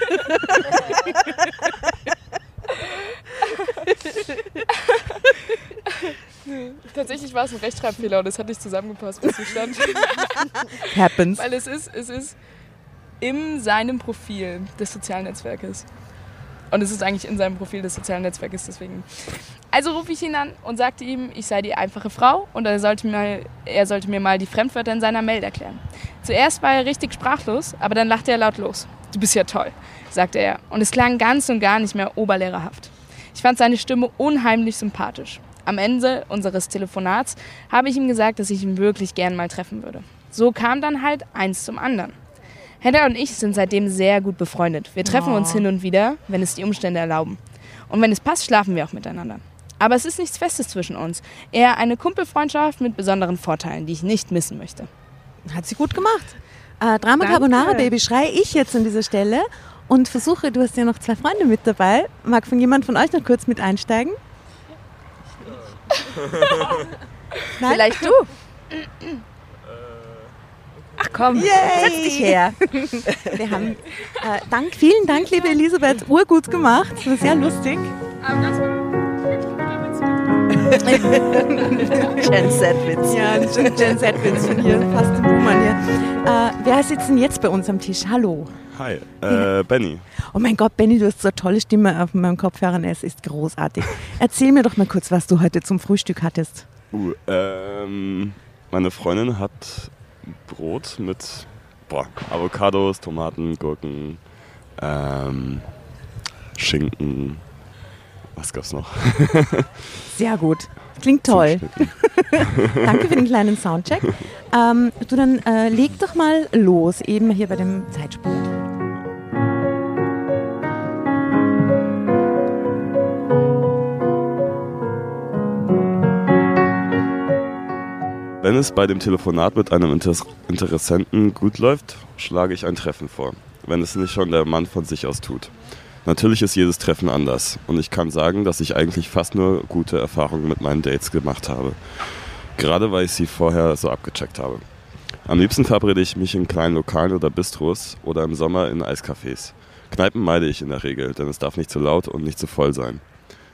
Tatsächlich 6.94 7.34
war 7.34 7.46
es 7.46 7.54
ein 7.54 7.60
Rechtschreibfehler 7.60 8.20
und 8.20 8.28
es 8.28 8.38
hat 8.38 8.48
nicht 8.48 8.62
zusammengepasst, 8.62 9.24
was 9.24 9.36
hier 9.36 9.46
stand. 9.46 9.78
Happens. 10.96 11.40
Weil 11.40 11.54
es 11.54 11.68
ist, 11.68 11.94
es 11.94 12.10
ist 12.10 12.36
in 13.20 13.60
seinem 13.62 14.00
Profil 14.00 14.62
des 14.80 14.92
sozialen 14.92 15.26
Netzwerkes. 15.26 15.86
Und 16.72 16.82
es 16.82 16.90
ist 16.90 17.04
eigentlich 17.04 17.30
in 17.30 17.38
seinem 17.38 17.56
Profil 17.56 17.84
des 17.84 17.94
sozialen 17.94 18.24
Netzwerkes, 18.24 18.66
deswegen. 18.66 19.04
Also 19.70 19.96
rufe 19.96 20.12
ich 20.12 20.24
ihn 20.24 20.34
an 20.34 20.54
und 20.64 20.78
sagte 20.78 21.04
ihm, 21.04 21.30
ich 21.36 21.46
sei 21.46 21.62
die 21.62 21.76
einfache 21.76 22.10
Frau 22.10 22.48
und 22.54 22.66
er 22.66 22.80
sollte, 22.80 23.08
mir, 23.08 23.42
er 23.66 23.86
sollte 23.86 24.10
mir 24.10 24.20
mal 24.20 24.40
die 24.40 24.48
Fremdwörter 24.48 24.92
in 24.92 25.00
seiner 25.00 25.22
Mail 25.22 25.44
erklären. 25.44 25.80
Zuerst 26.24 26.64
war 26.64 26.74
er 26.74 26.86
richtig 26.86 27.14
sprachlos, 27.14 27.76
aber 27.80 27.94
dann 27.94 28.08
lachte 28.08 28.32
er 28.32 28.40
laut 28.40 28.58
los. 28.58 28.88
Du 29.14 29.20
bist 29.20 29.36
ja 29.36 29.44
toll, 29.44 29.72
sagte 30.10 30.40
er. 30.40 30.60
Und 30.72 30.82
es 30.82 30.90
klang 30.90 31.20
ganz 31.20 31.48
und 31.50 31.60
gar 31.60 31.80
nicht 31.80 31.94
mehr 31.94 32.18
oberlehrerhaft. 32.18 32.90
Ich 33.36 33.42
fand 33.42 33.60
seine 33.60 33.78
Stimme 33.78 34.10
unheimlich 34.18 34.76
sympathisch. 34.76 35.40
Am 35.66 35.78
Ende 35.78 36.26
unseres 36.30 36.68
Telefonats 36.68 37.36
habe 37.72 37.90
ich 37.90 37.98
ihm 37.98 38.08
gesagt, 38.08 38.40
dass 38.40 38.50
ich 38.50 38.64
ihn 38.64 38.78
wirklich 38.78 39.16
gern 39.16 39.36
mal 39.36 39.48
treffen 39.48 39.84
würde. 39.84 40.04
So 40.30 40.52
kam 40.52 40.82
dann 40.82 41.02
halt 41.02 41.24
eins 41.34 41.64
zum 41.64 41.78
anderen. 41.78 42.14
Hedda 42.80 43.06
und 43.06 43.16
ich 43.16 43.32
sind 43.32 43.56
seitdem 43.56 43.88
sehr 43.88 44.20
gut 44.20 44.38
befreundet. 44.38 44.92
Wir 44.94 45.06
treffen 45.06 45.34
oh. 45.34 45.38
uns 45.38 45.54
hin 45.54 45.66
und 45.68 45.84
wieder, 45.84 46.18
wenn 46.28 46.42
es 46.42 46.56
die 46.56 46.64
Umstände 46.64 47.00
erlauben. 47.00 47.38
Und 47.88 48.02
wenn 48.02 48.12
es 48.12 48.20
passt, 48.20 48.46
schlafen 48.46 48.76
wir 48.76 48.84
auch 48.84 48.92
miteinander. 48.94 49.40
Aber 49.80 49.96
es 49.96 50.06
ist 50.06 50.20
nichts 50.20 50.38
Festes 50.38 50.68
zwischen 50.68 50.96
uns. 50.96 51.22
Eher 51.52 51.78
eine 51.78 51.98
Kumpelfreundschaft 51.98 52.82
mit 52.82 52.98
besonderen 52.98 53.38
Vorteilen, 53.38 53.86
die 53.86 53.94
ich 53.94 54.04
nicht 54.04 54.32
missen 54.32 54.58
möchte. 54.58 54.88
Hat 55.54 55.66
sie 55.66 55.76
gut 55.76 55.94
gemacht. 55.94 56.36
Äh, 56.80 57.00
Drama 57.00 57.26
Danke. 57.26 57.28
Carbonara 57.28 57.74
Baby 57.74 58.00
schreie 58.00 58.30
ich 58.30 58.54
jetzt 58.54 58.76
an 58.76 58.84
dieser 58.84 59.04
Stelle 59.04 59.42
und 59.88 60.08
versuche, 60.10 60.52
du 60.52 60.62
hast 60.62 60.76
ja 60.76 60.86
noch 60.86 60.98
zwei 61.00 61.16
Freunde 61.16 61.46
mit 61.46 61.62
dabei. 61.64 62.06
Mag 62.24 62.48
von 62.48 62.60
jemand 62.60 62.86
von 62.86 62.98
euch 62.98 63.12
noch 63.14 63.24
kurz 63.24 63.48
mit 63.48 63.60
einsteigen? 63.60 64.14
Vielleicht 67.60 68.04
du. 68.04 68.12
Ach 70.98 71.10
komm, 71.12 71.36
Yay. 71.38 71.44
setz 71.84 72.04
dich 72.04 72.20
her. 72.20 72.54
Wir 73.34 73.50
haben, 73.50 73.70
äh, 73.70 74.40
Dank, 74.50 74.76
vielen 74.76 75.06
Dank, 75.06 75.30
liebe 75.32 75.48
Elisabeth, 75.50 76.06
urgut 76.08 76.50
gemacht. 76.50 76.94
Das 76.96 77.08
war 77.08 77.18
sehr 77.18 77.36
lustig. 77.36 77.80
Jen 82.22 82.50
Z-Witz. 82.52 83.14
Ja, 83.14 83.38
Gen 83.38 83.98
Z-Witz 83.98 84.46
von 84.48 84.60
hier, 84.60 84.80
fast 84.94 85.18
im 85.18 85.24
Buhmann 85.24 85.62
hier. 85.62 85.76
Äh, 86.26 86.52
wer 86.64 86.84
sitzt 86.84 87.10
denn 87.10 87.18
jetzt 87.18 87.42
bei 87.42 87.50
uns 87.50 87.70
am 87.70 87.80
Tisch? 87.80 88.04
Hallo. 88.10 88.46
Hi, 88.80 89.00
äh, 89.22 89.64
Benny. 89.64 90.00
Oh 90.34 90.40
mein 90.40 90.58
Gott, 90.58 90.76
Benny, 90.76 90.98
du 90.98 91.06
hast 91.06 91.22
so 91.22 91.28
eine 91.28 91.36
tolle 91.36 91.62
Stimme 91.62 92.04
auf 92.04 92.16
meinem 92.16 92.38
Kopfhörern. 92.38 92.84
Es 92.84 93.04
ist 93.04 93.22
großartig. 93.22 93.84
Erzähl 94.20 94.52
mir 94.52 94.64
doch 94.64 94.78
mal 94.78 94.88
kurz, 94.88 95.12
was 95.12 95.28
du 95.28 95.42
heute 95.42 95.62
zum 95.62 95.80
Frühstück 95.80 96.24
hattest. 96.24 96.66
Uh, 96.92 97.14
ähm, 97.28 98.34
meine 98.72 98.90
Freundin 98.90 99.38
hat 99.38 99.92
Brot 100.48 100.96
mit 100.98 101.46
boah, 101.88 102.08
Avocados, 102.32 103.00
Tomaten, 103.00 103.56
Gurken, 103.60 104.18
ähm, 104.82 105.62
Schinken. 106.58 107.38
Was 108.36 108.52
gab's 108.52 108.74
noch? 108.74 108.90
Sehr 110.18 110.36
gut. 110.38 110.68
Klingt 111.00 111.24
toll. 111.24 111.60
Danke 112.86 113.08
für 113.08 113.16
den 113.16 113.26
kleinen 113.26 113.58
Soundcheck. 113.58 114.02
Ähm, 114.52 114.92
du, 115.08 115.16
dann 115.16 115.40
äh, 115.46 115.70
leg 115.70 116.00
doch 116.00 116.16
mal 116.16 116.48
los, 116.54 117.02
eben 117.02 117.30
hier 117.32 117.48
bei 117.48 117.56
dem 117.56 117.84
Zeitsprung. 117.92 118.53
Wenn 128.44 128.58
es 128.58 128.74
bei 128.74 128.88
dem 128.88 129.00
Telefonat 129.00 129.56
mit 129.56 129.72
einem 129.72 129.94
Inter 129.94 130.12
Interessenten 130.50 131.34
gut 131.34 131.60
läuft, 131.60 131.96
schlage 132.18 132.54
ich 132.54 132.66
ein 132.66 132.76
Treffen 132.76 133.08
vor, 133.08 133.32
wenn 133.68 133.82
es 133.82 133.96
nicht 133.96 134.12
schon 134.12 134.32
der 134.32 134.44
Mann 134.44 134.66
von 134.66 134.84
sich 134.84 135.08
aus 135.08 135.22
tut. 135.22 135.50
Natürlich 136.06 136.42
ist 136.42 136.54
jedes 136.54 136.78
Treffen 136.78 137.08
anders 137.08 137.58
und 137.68 137.80
ich 137.80 137.90
kann 137.90 138.12
sagen, 138.12 138.44
dass 138.44 138.60
ich 138.60 138.76
eigentlich 138.76 139.08
fast 139.08 139.34
nur 139.34 139.64
gute 139.70 139.98
Erfahrungen 139.98 140.50
mit 140.50 140.60
meinen 140.60 140.82
Dates 140.82 141.10
gemacht 141.10 141.48
habe. 141.48 141.72
Gerade 142.58 142.92
weil 142.92 143.06
ich 143.06 143.14
sie 143.14 143.28
vorher 143.28 143.78
so 143.78 143.90
abgecheckt 143.90 144.40
habe. 144.40 144.60
Am 145.26 145.40
liebsten 145.40 145.64
verabrede 145.64 146.02
ich 146.02 146.18
mich 146.18 146.36
in 146.36 146.46
kleinen 146.46 146.76
Lokalen 146.76 147.14
oder 147.14 147.30
Bistros 147.30 147.96
oder 148.04 148.26
im 148.26 148.36
Sommer 148.36 148.70
in 148.70 148.84
Eiscafés. 148.84 149.54
Kneipen 149.92 150.22
meide 150.22 150.48
ich 150.48 150.62
in 150.62 150.68
der 150.68 150.84
Regel, 150.84 151.14
denn 151.14 151.30
es 151.30 151.40
darf 151.40 151.56
nicht 151.56 151.70
zu 151.70 151.80
laut 151.80 152.10
und 152.10 152.26
nicht 152.26 152.40
zu 152.40 152.48
voll 152.48 152.74
sein. 152.74 153.00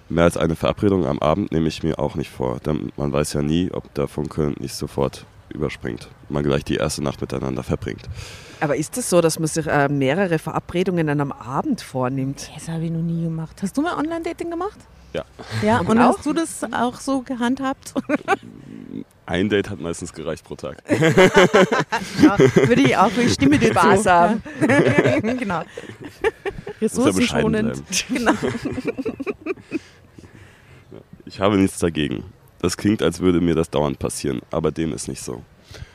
Mehr 0.10 0.24
als 0.24 0.38
eine 0.38 0.56
Verabredung 0.56 1.06
am 1.06 1.19
Abend 1.19 1.52
nehme 1.52 1.67
ich 1.67 1.84
mir 1.84 2.00
auch 2.00 2.15
nicht 2.15 2.32
vor, 2.32 2.60
denn 2.60 2.91
man 2.98 3.13
weiß 3.13 3.34
ja 3.34 3.43
nie, 3.43 3.69
ob 3.72 3.93
der 3.93 4.08
Funke 4.08 4.54
nicht 4.60 4.74
sofort 4.74 5.26
überspringt. 5.54 6.10
Man 6.30 6.43
gleich 6.43 6.63
die 6.63 6.76
erste 6.78 7.04
Nacht 7.04 7.22
miteinander 7.22 7.62
verbringt. 7.62 8.10
Aber 8.60 8.76
ist 8.76 8.98
es 8.98 9.10
so, 9.10 9.22
dass 9.22 9.38
man 9.38 9.48
sich 9.48 9.67
äh, 9.67 9.88
mehrere 9.88 10.39
Verabredungen 10.39 11.10
an 11.10 11.22
einem 11.22 11.32
Abend 11.32 11.82
vornimmt? 11.82 12.50
Das 12.56 12.67
habe 12.67 12.86
ich 12.86 12.91
noch 12.91 13.02
nie 13.02 13.24
gemacht. 13.24 13.56
Hast 13.62 13.78
du 13.78 13.82
mal 13.82 13.98
Online-Dating 13.98 14.50
gemacht? 14.50 14.80
Ja. 15.13 15.26
Ja, 15.62 15.80
Und 15.86 16.00
hast 16.00 16.26
du 16.26 16.34
das 16.34 16.63
auch 16.72 17.00
so 17.00 17.22
gehandhabt? 17.22 17.93
Ein 19.28 19.48
Date 19.48 19.69
hat 19.69 19.80
meistens 19.80 20.12
gereicht 20.12 20.43
pro 20.43 20.56
Tag. 20.56 20.82
ja, 20.89 22.39
würde 22.39 22.82
ich 22.82 22.98
auch, 22.98 23.12
ich 23.15 23.34
stimme 23.34 23.60
dir 23.60 23.76
zu. 23.76 24.00
Ja. 24.00 24.39
genau. 25.19 25.62
Ressourcenschonend. 26.82 27.84
Genau. 28.08 28.34
Ich 31.30 31.39
habe 31.39 31.58
nichts 31.58 31.78
dagegen. 31.78 32.24
Das 32.58 32.76
klingt, 32.76 33.04
als 33.04 33.20
würde 33.20 33.39
mir 33.39 33.54
das 33.54 33.70
dauernd 33.70 34.00
passieren, 34.00 34.42
aber 34.50 34.72
dem 34.72 34.92
ist 34.94 35.08
nicht 35.08 35.22
so. 35.22 35.44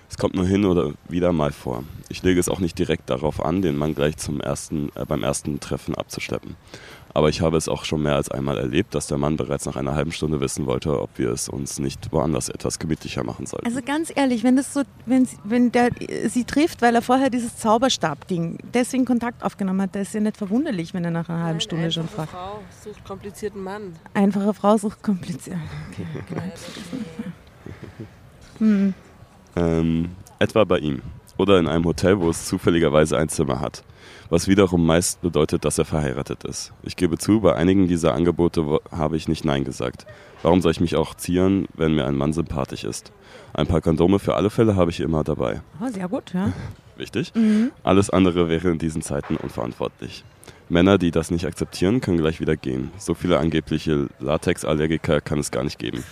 Es 0.08 0.16
kommt 0.16 0.36
nur 0.36 0.46
hin 0.46 0.64
oder 0.64 0.92
wieder 1.08 1.32
mal 1.32 1.50
vor. 1.50 1.82
Ich 2.08 2.22
lege 2.22 2.38
es 2.38 2.48
auch 2.48 2.60
nicht 2.60 2.78
direkt 2.78 3.10
darauf 3.10 3.44
an, 3.44 3.60
den 3.60 3.76
Mann 3.76 3.96
gleich 3.96 4.16
zum 4.16 4.40
ersten, 4.40 4.92
äh, 4.94 5.04
beim 5.04 5.24
ersten 5.24 5.58
Treffen 5.58 5.96
abzuschleppen. 5.96 6.54
Aber 7.16 7.28
ich 7.28 7.40
habe 7.40 7.56
es 7.56 7.68
auch 7.68 7.84
schon 7.84 8.02
mehr 8.02 8.16
als 8.16 8.28
einmal 8.28 8.58
erlebt, 8.58 8.92
dass 8.94 9.06
der 9.06 9.18
Mann 9.18 9.36
bereits 9.36 9.66
nach 9.66 9.76
einer 9.76 9.94
halben 9.94 10.10
Stunde 10.10 10.40
wissen 10.40 10.66
wollte, 10.66 11.00
ob 11.00 11.10
wir 11.16 11.30
es 11.30 11.48
uns 11.48 11.78
nicht 11.78 12.10
woanders 12.12 12.48
etwas 12.48 12.80
gemütlicher 12.80 13.22
machen 13.22 13.46
sollten. 13.46 13.64
Also 13.66 13.80
ganz 13.82 14.12
ehrlich, 14.14 14.42
wenn 14.42 14.56
das 14.56 14.74
so, 14.74 14.82
wenn, 15.06 15.24
sie- 15.24 15.38
wenn 15.44 15.70
der 15.70 15.90
äh, 16.02 16.28
sie 16.28 16.42
trifft, 16.44 16.82
weil 16.82 16.92
er 16.96 17.02
vorher 17.02 17.30
dieses 17.30 17.56
Zauberstab-Ding 17.58 18.58
deswegen 18.74 19.04
Kontakt 19.04 19.44
aufgenommen 19.44 19.80
hat, 19.82 19.94
das 19.94 20.08
ist 20.08 20.14
ja 20.14 20.20
nicht 20.20 20.36
verwunderlich, 20.36 20.92
wenn 20.92 21.04
er 21.04 21.12
nach 21.12 21.28
einer 21.28 21.44
halben 21.44 21.60
Stunde 21.60 21.92
schon 21.92 22.02
Einfache 22.02 22.26
fragt. 22.26 22.32
Frau 22.32 22.58
sucht 22.84 23.04
komplizierten 23.04 23.62
Mann. 23.62 23.92
Einfache 24.14 24.52
Frau 24.52 24.76
sucht 24.76 25.00
kompliziert. 25.02 25.58
Okay. 25.92 26.06
Hm. 28.58 28.94
Ähm, 29.56 30.10
etwa 30.38 30.64
bei 30.64 30.78
ihm. 30.78 31.02
Oder 31.36 31.58
in 31.58 31.66
einem 31.66 31.84
Hotel, 31.84 32.20
wo 32.20 32.30
es 32.30 32.46
zufälligerweise 32.46 33.16
ein 33.18 33.28
Zimmer 33.28 33.60
hat. 33.60 33.82
Was 34.30 34.48
wiederum 34.48 34.86
meist 34.86 35.20
bedeutet, 35.20 35.64
dass 35.64 35.78
er 35.78 35.84
verheiratet 35.84 36.44
ist. 36.44 36.72
Ich 36.82 36.96
gebe 36.96 37.18
zu, 37.18 37.40
bei 37.40 37.54
einigen 37.54 37.88
dieser 37.88 38.14
Angebote 38.14 38.80
habe 38.90 39.16
ich 39.16 39.28
nicht 39.28 39.44
Nein 39.44 39.64
gesagt. 39.64 40.06
Warum 40.42 40.60
soll 40.60 40.72
ich 40.72 40.80
mich 40.80 40.96
auch 40.96 41.14
zieren, 41.14 41.66
wenn 41.74 41.94
mir 41.94 42.06
ein 42.06 42.16
Mann 42.16 42.32
sympathisch 42.32 42.84
ist? 42.84 43.12
Ein 43.52 43.66
paar 43.66 43.80
Kondome 43.80 44.18
für 44.18 44.34
alle 44.34 44.50
Fälle 44.50 44.76
habe 44.76 44.90
ich 44.90 45.00
immer 45.00 45.24
dabei. 45.24 45.62
Oh, 45.80 45.88
sehr 45.88 46.08
gut, 46.08 46.32
ja. 46.34 46.52
Wichtig. 46.96 47.32
Alles 47.82 48.10
andere 48.10 48.48
wäre 48.48 48.70
in 48.70 48.78
diesen 48.78 49.02
Zeiten 49.02 49.36
unverantwortlich. 49.36 50.24
Männer, 50.68 50.98
die 50.98 51.10
das 51.10 51.30
nicht 51.30 51.46
akzeptieren, 51.46 52.00
können 52.00 52.18
gleich 52.18 52.40
wieder 52.40 52.56
gehen. 52.56 52.90
So 52.98 53.14
viele 53.14 53.38
angebliche 53.38 54.08
Latexallergiker 54.18 55.20
kann 55.20 55.38
es 55.38 55.50
gar 55.50 55.64
nicht 55.64 55.78
geben. 55.78 56.02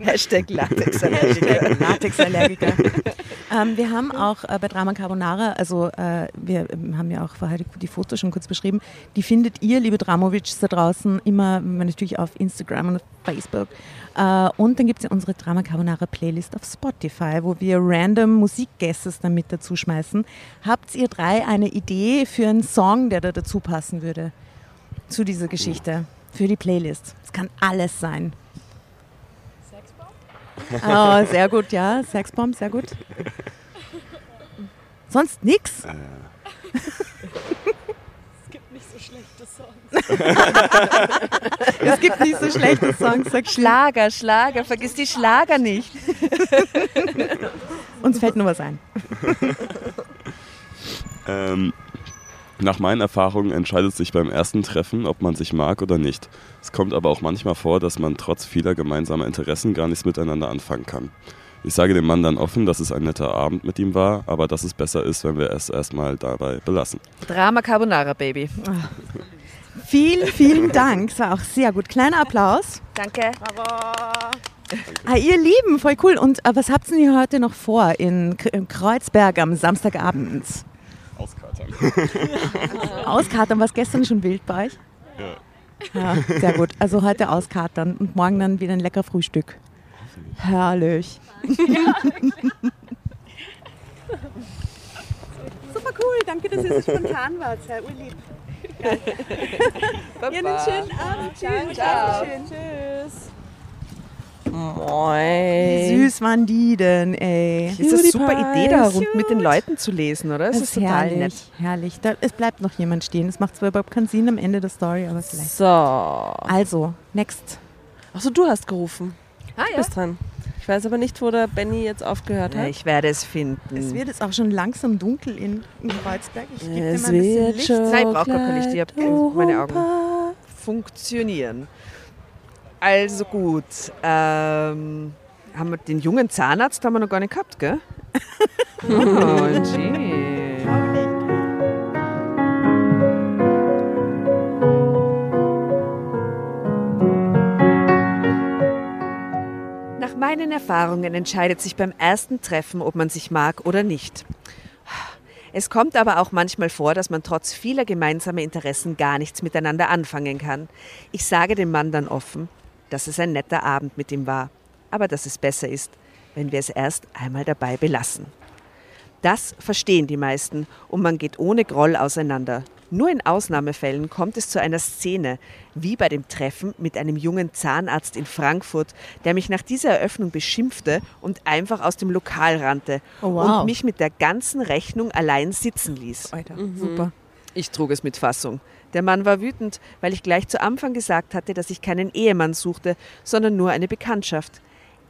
Hashtag 0.00 0.50
Latex. 0.50 1.02
Hashtag 1.02 1.80
Latexallergiker. 1.80 2.72
ähm, 3.52 3.76
wir 3.76 3.90
haben 3.90 4.10
auch 4.10 4.44
äh, 4.44 4.58
bei 4.60 4.68
Drama 4.68 4.92
Carbonara, 4.94 5.52
also 5.52 5.88
äh, 5.96 6.28
wir 6.36 6.68
ähm, 6.70 6.98
haben 6.98 7.10
ja 7.10 7.24
auch 7.24 7.36
vorher 7.36 7.58
die, 7.58 7.64
die 7.80 7.86
Fotos 7.86 8.20
schon 8.20 8.30
kurz 8.30 8.48
beschrieben, 8.48 8.80
die 9.14 9.22
findet 9.22 9.62
ihr, 9.62 9.80
liebe 9.80 9.98
Dramovics 9.98 10.58
da 10.58 10.66
draußen, 10.66 11.20
immer 11.24 11.60
natürlich 11.60 12.18
auf 12.18 12.30
Instagram 12.38 12.88
und 12.88 12.96
auf 12.96 13.02
Facebook. 13.24 13.68
Äh, 14.16 14.48
und 14.56 14.78
dann 14.78 14.86
gibt 14.86 15.00
es 15.00 15.04
ja 15.04 15.10
unsere 15.10 15.34
Drama 15.34 15.62
Carbonara 15.62 16.06
Playlist 16.06 16.56
auf 16.56 16.64
Spotify, 16.64 17.40
wo 17.42 17.56
wir 17.60 17.78
random 17.80 18.32
Musikgästes 18.34 19.20
dann 19.20 19.34
mit 19.34 19.46
dazu 19.50 19.76
schmeißen. 19.76 20.24
Habt 20.64 20.94
ihr 20.94 21.08
drei 21.08 21.46
eine 21.46 21.68
Idee 21.68 22.24
für 22.24 22.48
einen 22.48 22.62
Song, 22.62 23.10
der 23.10 23.20
da 23.20 23.32
dazu 23.32 23.60
passen 23.60 24.02
würde? 24.02 24.32
Zu 25.08 25.24
dieser 25.24 25.48
Geschichte? 25.48 26.04
Für 26.32 26.48
die 26.48 26.56
Playlist. 26.56 27.14
Es 27.24 27.32
kann 27.32 27.50
alles 27.60 28.00
sein. 28.00 28.32
Oh, 30.88 31.24
sehr 31.30 31.48
gut, 31.48 31.70
ja. 31.70 32.02
Sexbomb, 32.02 32.56
sehr 32.56 32.70
gut. 32.70 32.86
Sonst 35.08 35.44
nix? 35.44 35.82
es 41.80 42.00
gibt 42.00 42.20
nicht 42.20 42.38
so 42.40 42.50
schlechte 42.50 42.92
Songs, 42.94 43.30
sag 43.30 43.48
Schlager, 43.48 44.10
Schlager, 44.10 44.64
vergiss 44.64 44.94
die 44.94 45.06
Schlager 45.06 45.58
nicht. 45.58 45.90
Uns 48.02 48.18
fällt 48.18 48.36
nur 48.36 48.46
was 48.46 48.60
ein. 48.60 48.78
Ähm, 51.28 51.72
nach 52.60 52.78
meinen 52.78 53.00
Erfahrungen 53.00 53.50
entscheidet 53.50 53.94
sich 53.94 54.12
beim 54.12 54.30
ersten 54.30 54.62
Treffen, 54.62 55.06
ob 55.06 55.22
man 55.22 55.34
sich 55.34 55.52
mag 55.52 55.82
oder 55.82 55.98
nicht. 55.98 56.28
Es 56.62 56.72
kommt 56.72 56.94
aber 56.94 57.10
auch 57.10 57.20
manchmal 57.20 57.54
vor, 57.54 57.80
dass 57.80 57.98
man 57.98 58.16
trotz 58.16 58.44
vieler 58.44 58.74
gemeinsamer 58.74 59.26
Interessen 59.26 59.74
gar 59.74 59.88
nichts 59.88 60.04
miteinander 60.04 60.48
anfangen 60.48 60.86
kann. 60.86 61.10
Ich 61.64 61.74
sage 61.74 61.94
dem 61.94 62.06
Mann 62.06 62.22
dann 62.22 62.38
offen, 62.38 62.64
dass 62.64 62.80
es 62.80 62.92
ein 62.92 63.02
netter 63.02 63.34
Abend 63.34 63.64
mit 63.64 63.78
ihm 63.78 63.92
war, 63.92 64.22
aber 64.26 64.46
dass 64.46 64.62
es 64.62 64.72
besser 64.72 65.02
ist, 65.02 65.24
wenn 65.24 65.36
wir 65.36 65.50
es 65.50 65.68
erstmal 65.68 66.16
dabei 66.16 66.60
belassen. 66.64 67.00
Drama 67.26 67.60
Carbonara, 67.60 68.12
Baby. 68.14 68.48
Vielen, 69.84 70.26
vielen 70.28 70.72
Dank. 70.72 71.10
Es 71.10 71.18
war 71.18 71.34
auch 71.34 71.40
sehr 71.40 71.72
gut. 71.72 71.88
Kleiner 71.88 72.20
Applaus. 72.20 72.82
Danke. 72.94 73.32
Ah, 75.04 75.16
ihr 75.16 75.38
Lieben, 75.38 75.78
voll 75.78 75.96
cool. 76.02 76.18
Und 76.18 76.44
äh, 76.44 76.50
was 76.54 76.70
habt 76.70 76.90
ihr 76.90 77.18
heute 77.18 77.38
noch 77.38 77.52
vor 77.52 77.98
in, 77.98 78.36
K 78.36 78.48
in 78.50 78.66
Kreuzberg 78.66 79.38
am 79.38 79.54
Samstagabend? 79.54 80.44
Auskatern. 81.18 81.68
Auskatern, 83.04 83.60
was 83.60 83.72
gestern 83.72 84.04
schon 84.04 84.22
wild 84.22 84.44
bei 84.46 84.66
euch? 84.66 84.72
Ja. 85.18 85.36
Ja, 85.92 86.16
sehr 86.40 86.54
gut. 86.54 86.70
Also 86.78 87.02
heute 87.02 87.28
auskatern 87.28 87.96
und 87.98 88.16
morgen 88.16 88.38
dann 88.38 88.60
wieder 88.60 88.72
ein 88.72 88.80
lecker 88.80 89.02
Frühstück. 89.02 89.58
Herrlich. 90.36 91.20
Super 95.74 95.90
cool, 95.98 96.18
danke, 96.24 96.48
dass 96.48 96.64
ihr 96.64 96.80
so 96.80 96.92
spontan 96.92 97.38
wart. 97.38 97.62
Sehr 97.66 97.84
urlieb. 97.84 98.14
Ja, 98.82 100.28
einen 100.28 100.58
schönen 100.64 100.98
Abend. 100.98 101.32
Tschüss. 101.34 101.76
Dankeschön. 101.76 102.44
Tschüss. 102.48 103.12
Wie 104.44 104.50
Moin. 104.50 106.02
süß 106.08 106.20
waren 106.22 106.46
die 106.46 106.76
denn, 106.76 107.14
ey? 107.14 107.68
Das 107.76 107.80
ist 107.80 107.92
eine 107.92 108.10
super 108.10 108.32
Idee, 108.52 108.68
da 108.68 108.88
rund 108.88 109.14
mit 109.14 109.28
den 109.28 109.40
Leuten 109.40 109.76
zu 109.76 109.90
lesen, 109.90 110.30
oder? 110.30 110.46
Das, 110.46 110.52
Das 110.52 110.62
ist 110.62 110.68
ist 110.68 110.74
total 110.82 111.08
herrlich, 111.08 111.18
nett. 111.18 111.34
herrlich. 111.58 112.00
Da, 112.00 112.14
es 112.20 112.32
bleibt 112.32 112.60
noch 112.60 112.72
jemand 112.78 113.04
stehen. 113.04 113.28
Es 113.28 113.38
macht 113.40 113.56
zwar 113.56 113.68
überhaupt 113.68 113.90
keinen 113.90 114.06
Sinn 114.06 114.28
am 114.28 114.38
Ende 114.38 114.60
der 114.60 114.70
Story, 114.70 115.06
aber 115.08 115.20
vielleicht. 115.22 115.50
So. 115.50 115.64
Also, 115.66 116.94
next. 117.12 117.58
Achso, 118.14 118.30
du 118.30 118.46
hast 118.46 118.66
gerufen. 118.66 119.14
Ah, 119.56 119.64
Du 119.70 119.76
bist 119.78 119.94
dran. 119.96 120.16
Ich 120.66 120.68
weiß 120.68 120.84
aber 120.86 120.98
nicht, 120.98 121.22
wo 121.22 121.30
der 121.30 121.46
Benny 121.46 121.84
jetzt 121.84 122.02
aufgehört 122.02 122.54
Ja, 122.54 122.62
hat. 122.62 122.68
ich 122.70 122.84
werde 122.84 123.06
es 123.06 123.22
finden. 123.22 123.76
Es 123.76 123.94
wird 123.94 124.08
jetzt 124.08 124.20
auch 124.20 124.32
schon 124.32 124.50
langsam 124.50 124.98
dunkel 124.98 125.38
in, 125.38 125.62
in 125.80 125.90
Kreuzberg. 126.02 126.46
Ich 126.56 126.62
gebe 126.62 126.74
dir 126.74 126.86
Es 126.88 127.02
mal 127.02 127.08
ein 127.10 127.18
bisschen 127.20 127.44
wird 127.46 127.54
Licht. 127.54 127.66
schon 127.68 127.82
Nein, 127.92 128.08
ich 128.08 128.12
brauche 128.12 128.30
gar 128.30 128.38
kein 128.38 128.56
Licht. 128.56 128.74
Ich 128.74 128.80
hab- 128.80 128.92
Kleid, 128.96 129.08
meine 129.36 129.60
Augen. 129.62 129.74
Funktionieren. 130.56 131.68
Also 132.80 133.24
gut. 133.26 133.62
Ähm, 134.02 135.14
haben 135.56 135.70
wir 135.70 135.76
den 135.76 136.00
jungen 136.00 136.28
Zahnarzt 136.28 136.84
haben 136.84 136.94
wir 136.94 136.98
noch 136.98 137.08
gar 137.08 137.20
nicht 137.20 137.30
gehabt, 137.30 137.60
gell? 137.60 137.78
oh, 138.88 139.62
gee. 139.72 140.35
Nach 149.98 150.14
meinen 150.14 150.52
Erfahrungen 150.52 151.14
entscheidet 151.14 151.62
sich 151.62 151.74
beim 151.74 151.94
ersten 151.96 152.42
Treffen, 152.42 152.82
ob 152.82 152.94
man 152.94 153.08
sich 153.08 153.30
mag 153.30 153.64
oder 153.64 153.82
nicht. 153.82 154.26
Es 155.54 155.70
kommt 155.70 155.96
aber 155.96 156.20
auch 156.20 156.32
manchmal 156.32 156.68
vor, 156.68 156.92
dass 156.92 157.08
man 157.08 157.22
trotz 157.22 157.54
vieler 157.54 157.86
gemeinsamer 157.86 158.42
Interessen 158.42 158.98
gar 158.98 159.16
nichts 159.18 159.42
miteinander 159.42 159.88
anfangen 159.88 160.36
kann. 160.36 160.68
Ich 161.12 161.24
sage 161.24 161.54
dem 161.54 161.70
Mann 161.70 161.92
dann 161.92 162.08
offen, 162.08 162.50
dass 162.90 163.06
es 163.06 163.18
ein 163.18 163.32
netter 163.32 163.62
Abend 163.62 163.96
mit 163.96 164.12
ihm 164.12 164.26
war, 164.26 164.50
aber 164.90 165.08
dass 165.08 165.24
es 165.24 165.38
besser 165.38 165.68
ist, 165.68 165.90
wenn 166.34 166.52
wir 166.52 166.58
es 166.58 166.68
erst 166.68 167.06
einmal 167.14 167.46
dabei 167.46 167.78
belassen. 167.78 168.26
Das 169.26 169.56
verstehen 169.58 170.06
die 170.06 170.16
meisten 170.16 170.68
und 170.86 171.02
man 171.02 171.18
geht 171.18 171.40
ohne 171.40 171.64
Groll 171.64 171.96
auseinander. 171.96 172.62
Nur 172.92 173.10
in 173.10 173.26
Ausnahmefällen 173.26 174.08
kommt 174.08 174.36
es 174.36 174.48
zu 174.50 174.60
einer 174.60 174.78
Szene, 174.78 175.40
wie 175.74 175.96
bei 175.96 176.08
dem 176.08 176.28
Treffen 176.28 176.76
mit 176.78 176.96
einem 176.96 177.16
jungen 177.16 177.52
Zahnarzt 177.52 178.16
in 178.16 178.24
Frankfurt, 178.24 178.94
der 179.24 179.34
mich 179.34 179.48
nach 179.48 179.62
dieser 179.62 179.90
Eröffnung 179.90 180.30
beschimpfte 180.30 181.00
und 181.20 181.40
einfach 181.44 181.80
aus 181.80 181.96
dem 181.96 182.10
Lokal 182.12 182.58
rannte 182.58 183.02
Oh, 183.20 183.34
wow. 183.34 183.48
und 183.62 183.64
mich 183.66 183.82
mit 183.82 183.98
der 183.98 184.10
ganzen 184.10 184.60
Rechnung 184.60 185.10
allein 185.10 185.50
sitzen 185.50 185.96
ließ. 185.96 186.32
Alter, 186.32 186.54
super. 186.76 187.10
Ich 187.52 187.72
trug 187.72 187.90
es 187.90 188.04
mit 188.04 188.16
Fassung. 188.16 188.60
Der 188.92 189.02
Mann 189.02 189.24
war 189.24 189.40
wütend, 189.40 189.80
weil 190.00 190.12
ich 190.12 190.22
gleich 190.22 190.46
zu 190.46 190.60
Anfang 190.60 190.92
gesagt 190.94 191.34
hatte, 191.34 191.52
dass 191.52 191.70
ich 191.70 191.80
keinen 191.82 192.12
Ehemann 192.14 192.54
suchte, 192.54 192.94
sondern 193.24 193.56
nur 193.56 193.70
eine 193.70 193.88
Bekanntschaft. 193.88 194.62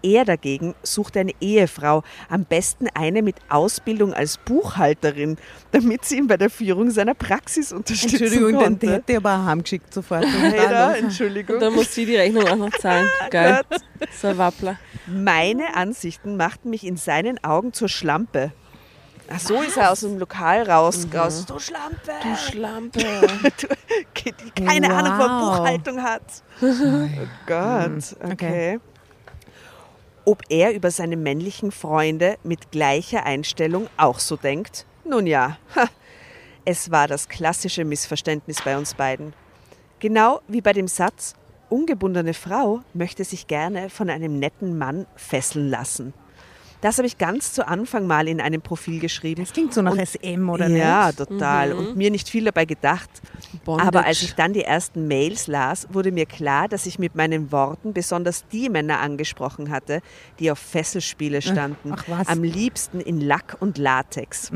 Er 0.02 0.24
dagegen 0.24 0.74
suchte 0.82 1.20
eine 1.20 1.32
Ehefrau, 1.40 2.02
am 2.28 2.44
besten 2.44 2.86
eine 2.94 3.22
mit 3.22 3.36
Ausbildung 3.48 4.12
als 4.14 4.38
Buchhalterin, 4.38 5.36
damit 5.72 6.04
sie 6.04 6.18
ihn 6.18 6.26
bei 6.26 6.36
der 6.36 6.50
Führung 6.50 6.90
seiner 6.90 7.14
Praxis 7.14 7.72
unterstützen 7.72 8.22
Entschuldigung, 8.22 8.52
den 8.52 8.58
konnte. 8.60 8.92
hätte 8.92 9.12
ich 9.12 9.18
aber 9.18 9.44
heimgeschickt 9.44 9.92
sofort. 9.92 10.24
Leider, 10.42 10.98
Entschuldigung. 10.98 11.56
Und 11.56 11.62
dann 11.62 11.74
muss 11.74 11.94
sie 11.94 12.06
die 12.06 12.16
Rechnung 12.16 12.46
auch 12.46 12.56
noch 12.56 12.70
zahlen. 12.78 13.08
Geil. 13.30 13.62
So 14.20 14.28
ein 14.28 14.38
Wappler. 14.38 14.78
Meine 15.06 15.74
Ansichten 15.74 16.36
machten 16.36 16.70
mich 16.70 16.84
in 16.84 16.96
seinen 16.96 17.42
Augen 17.42 17.72
zur 17.72 17.88
Schlampe. 17.88 18.52
Ach, 19.28 19.40
so 19.40 19.60
ist 19.60 19.76
er 19.76 19.90
aus 19.90 20.00
dem 20.00 20.18
Lokal 20.18 20.62
raus. 20.70 21.04
raus. 21.12 21.44
Du 21.46 21.58
Schlampe! 21.58 22.12
Du 22.22 22.36
Schlampe. 22.36 23.00
die 24.24 24.64
keine 24.64 24.94
Ahnung 24.94 25.20
von 25.20 25.30
Wow. 25.30 25.58
Buchhaltung 25.58 26.02
hat. 26.02 26.22
Oh 26.62 26.66
Gott, 27.46 28.16
okay. 28.32 28.78
Ob 30.28 30.42
er 30.48 30.74
über 30.74 30.90
seine 30.90 31.16
männlichen 31.16 31.70
Freunde 31.70 32.36
mit 32.42 32.72
gleicher 32.72 33.24
Einstellung 33.24 33.86
auch 33.96 34.18
so 34.18 34.34
denkt? 34.34 34.84
Nun 35.04 35.24
ja, 35.24 35.56
es 36.64 36.90
war 36.90 37.06
das 37.06 37.28
klassische 37.28 37.84
Missverständnis 37.84 38.60
bei 38.60 38.76
uns 38.76 38.94
beiden. 38.94 39.34
Genau 40.00 40.40
wie 40.48 40.60
bei 40.60 40.72
dem 40.72 40.88
Satz, 40.88 41.36
ungebundene 41.68 42.34
Frau 42.34 42.80
möchte 42.92 43.22
sich 43.22 43.46
gerne 43.46 43.88
von 43.88 44.10
einem 44.10 44.40
netten 44.40 44.76
Mann 44.76 45.06
fesseln 45.14 45.70
lassen. 45.70 46.12
Das 46.82 46.98
habe 46.98 47.06
ich 47.06 47.18
ganz 47.18 47.52
zu 47.52 47.66
Anfang 47.66 48.06
mal 48.06 48.28
in 48.28 48.40
einem 48.40 48.60
Profil 48.60 49.00
geschrieben. 49.00 49.42
Das 49.44 49.52
klingt 49.52 49.72
so 49.72 49.82
nach 49.82 49.92
Und- 49.92 49.98
SM, 50.00 50.48
oder 50.50 50.68
ja, 50.68 51.06
nicht? 51.06 51.18
total. 51.18 51.72
Und 51.72 51.96
mir 51.96 52.10
nicht 52.10 52.28
viel 52.28 52.44
dabei 52.44 52.64
gedacht. 52.64 53.08
Bondage. 53.64 53.88
Aber 53.88 54.04
als 54.04 54.22
ich 54.22 54.34
dann 54.34 54.52
die 54.52 54.62
ersten 54.62 55.08
Mails 55.08 55.46
las, 55.46 55.86
wurde 55.90 56.12
mir 56.12 56.26
klar, 56.26 56.68
dass 56.68 56.86
ich 56.86 56.98
mit 56.98 57.14
meinen 57.14 57.50
Worten 57.50 57.92
besonders 57.92 58.44
die 58.52 58.68
Männer 58.68 59.00
angesprochen 59.00 59.70
hatte, 59.70 60.00
die 60.38 60.50
auf 60.50 60.58
Fesselspiele 60.58 61.42
standen. 61.42 61.92
ach 61.94 62.04
was. 62.08 62.28
Am 62.28 62.42
liebsten 62.42 63.00
in 63.00 63.20
Lack 63.20 63.56
und 63.60 63.78
Latex. 63.78 64.52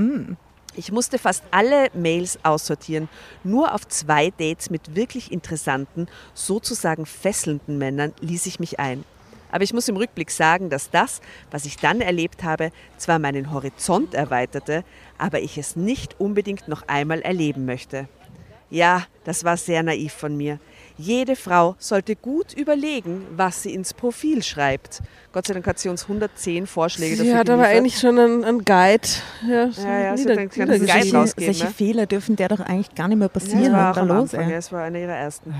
Ich 0.77 0.93
musste 0.93 1.19
fast 1.19 1.43
alle 1.51 1.89
Mails 1.95 2.39
aussortieren. 2.45 3.09
Nur 3.43 3.75
auf 3.75 3.89
zwei 3.89 4.31
Dates 4.31 4.71
mit 4.71 4.95
wirklich 4.95 5.33
interessanten, 5.33 6.07
sozusagen 6.35 7.07
fesselnden 7.07 7.79
Männern 7.79 8.13
ließ 8.21 8.47
ich 8.47 8.61
mich 8.61 8.79
ein. 8.79 9.05
Aber 9.51 9.65
ich 9.65 9.73
muss 9.73 9.89
im 9.89 9.97
Rückblick 9.97 10.31
sagen, 10.31 10.71
dass 10.71 10.91
das, 10.91 11.21
was 11.51 11.65
ich 11.65 11.77
dann 11.77 12.01
erlebt 12.01 12.43
habe, 12.43 12.71
zwar 12.97 13.19
meinen 13.19 13.53
Horizont 13.53 14.15
erweiterte, 14.15 14.85
aber 15.19 15.41
ich 15.41 15.59
es 15.59 15.77
nicht 15.77 16.19
unbedingt 16.19 16.69
noch 16.69 16.83
einmal 16.89 17.21
erleben 17.23 17.65
möchte. 17.65 18.09
Ja, 18.71 19.03
das 19.25 19.43
war 19.43 19.57
sehr 19.57 19.83
naiv 19.83 20.13
von 20.13 20.37
mir. 20.37 20.61
Jede 20.97 21.35
Frau 21.35 21.75
sollte 21.79 22.15
gut 22.15 22.53
überlegen, 22.53 23.27
was 23.35 23.65
sie 23.65 23.75
ins 23.75 23.93
Profil 23.93 24.45
schreibt. 24.45 25.03
Gott 25.33 25.47
sei 25.47 25.55
Dank 25.55 25.67
hat 25.67 25.79
sie 25.79 25.89
uns 25.89 26.03
110 26.03 26.67
Vorschläge 26.67 27.17
Sie 27.17 27.25
dafür 27.25 27.39
hat 27.39 27.51
aber 27.51 27.65
eigentlich 27.65 27.99
schon 27.99 28.19
einen, 28.19 28.45
einen 28.45 28.65
Guide. 28.65 29.09
Ja, 29.49 29.73
so 29.73 29.83
Ja, 29.83 30.01
ja, 30.01 30.17
sie 30.17 30.25
hat 30.25 30.39
einen. 30.39 30.49
Guide 30.51 30.79
solche, 30.79 31.17
rausgeben, 31.17 31.55
solche 31.55 31.65
ne? 31.65 31.75
Fehler 31.75 32.07
dürfen 32.07 32.37
der 32.37 32.49
doch 32.49 32.61
eigentlich 32.61 32.95
gar 32.95 33.09
nicht 33.09 33.19
mehr 33.19 33.29
passieren. 33.29 33.65
Ja, 33.65 33.69
das 33.71 33.73
war 33.73 33.91
auch 33.91 33.95
da 33.95 34.01
am 34.03 34.09
los, 34.09 34.35
Anfang, 34.35 34.41
ey? 34.41 34.51
ja, 34.53 34.59
es 34.59 34.73
war 34.73 34.85
einer 34.85 34.99
ihrer 34.99 35.17
ersten. 35.17 35.55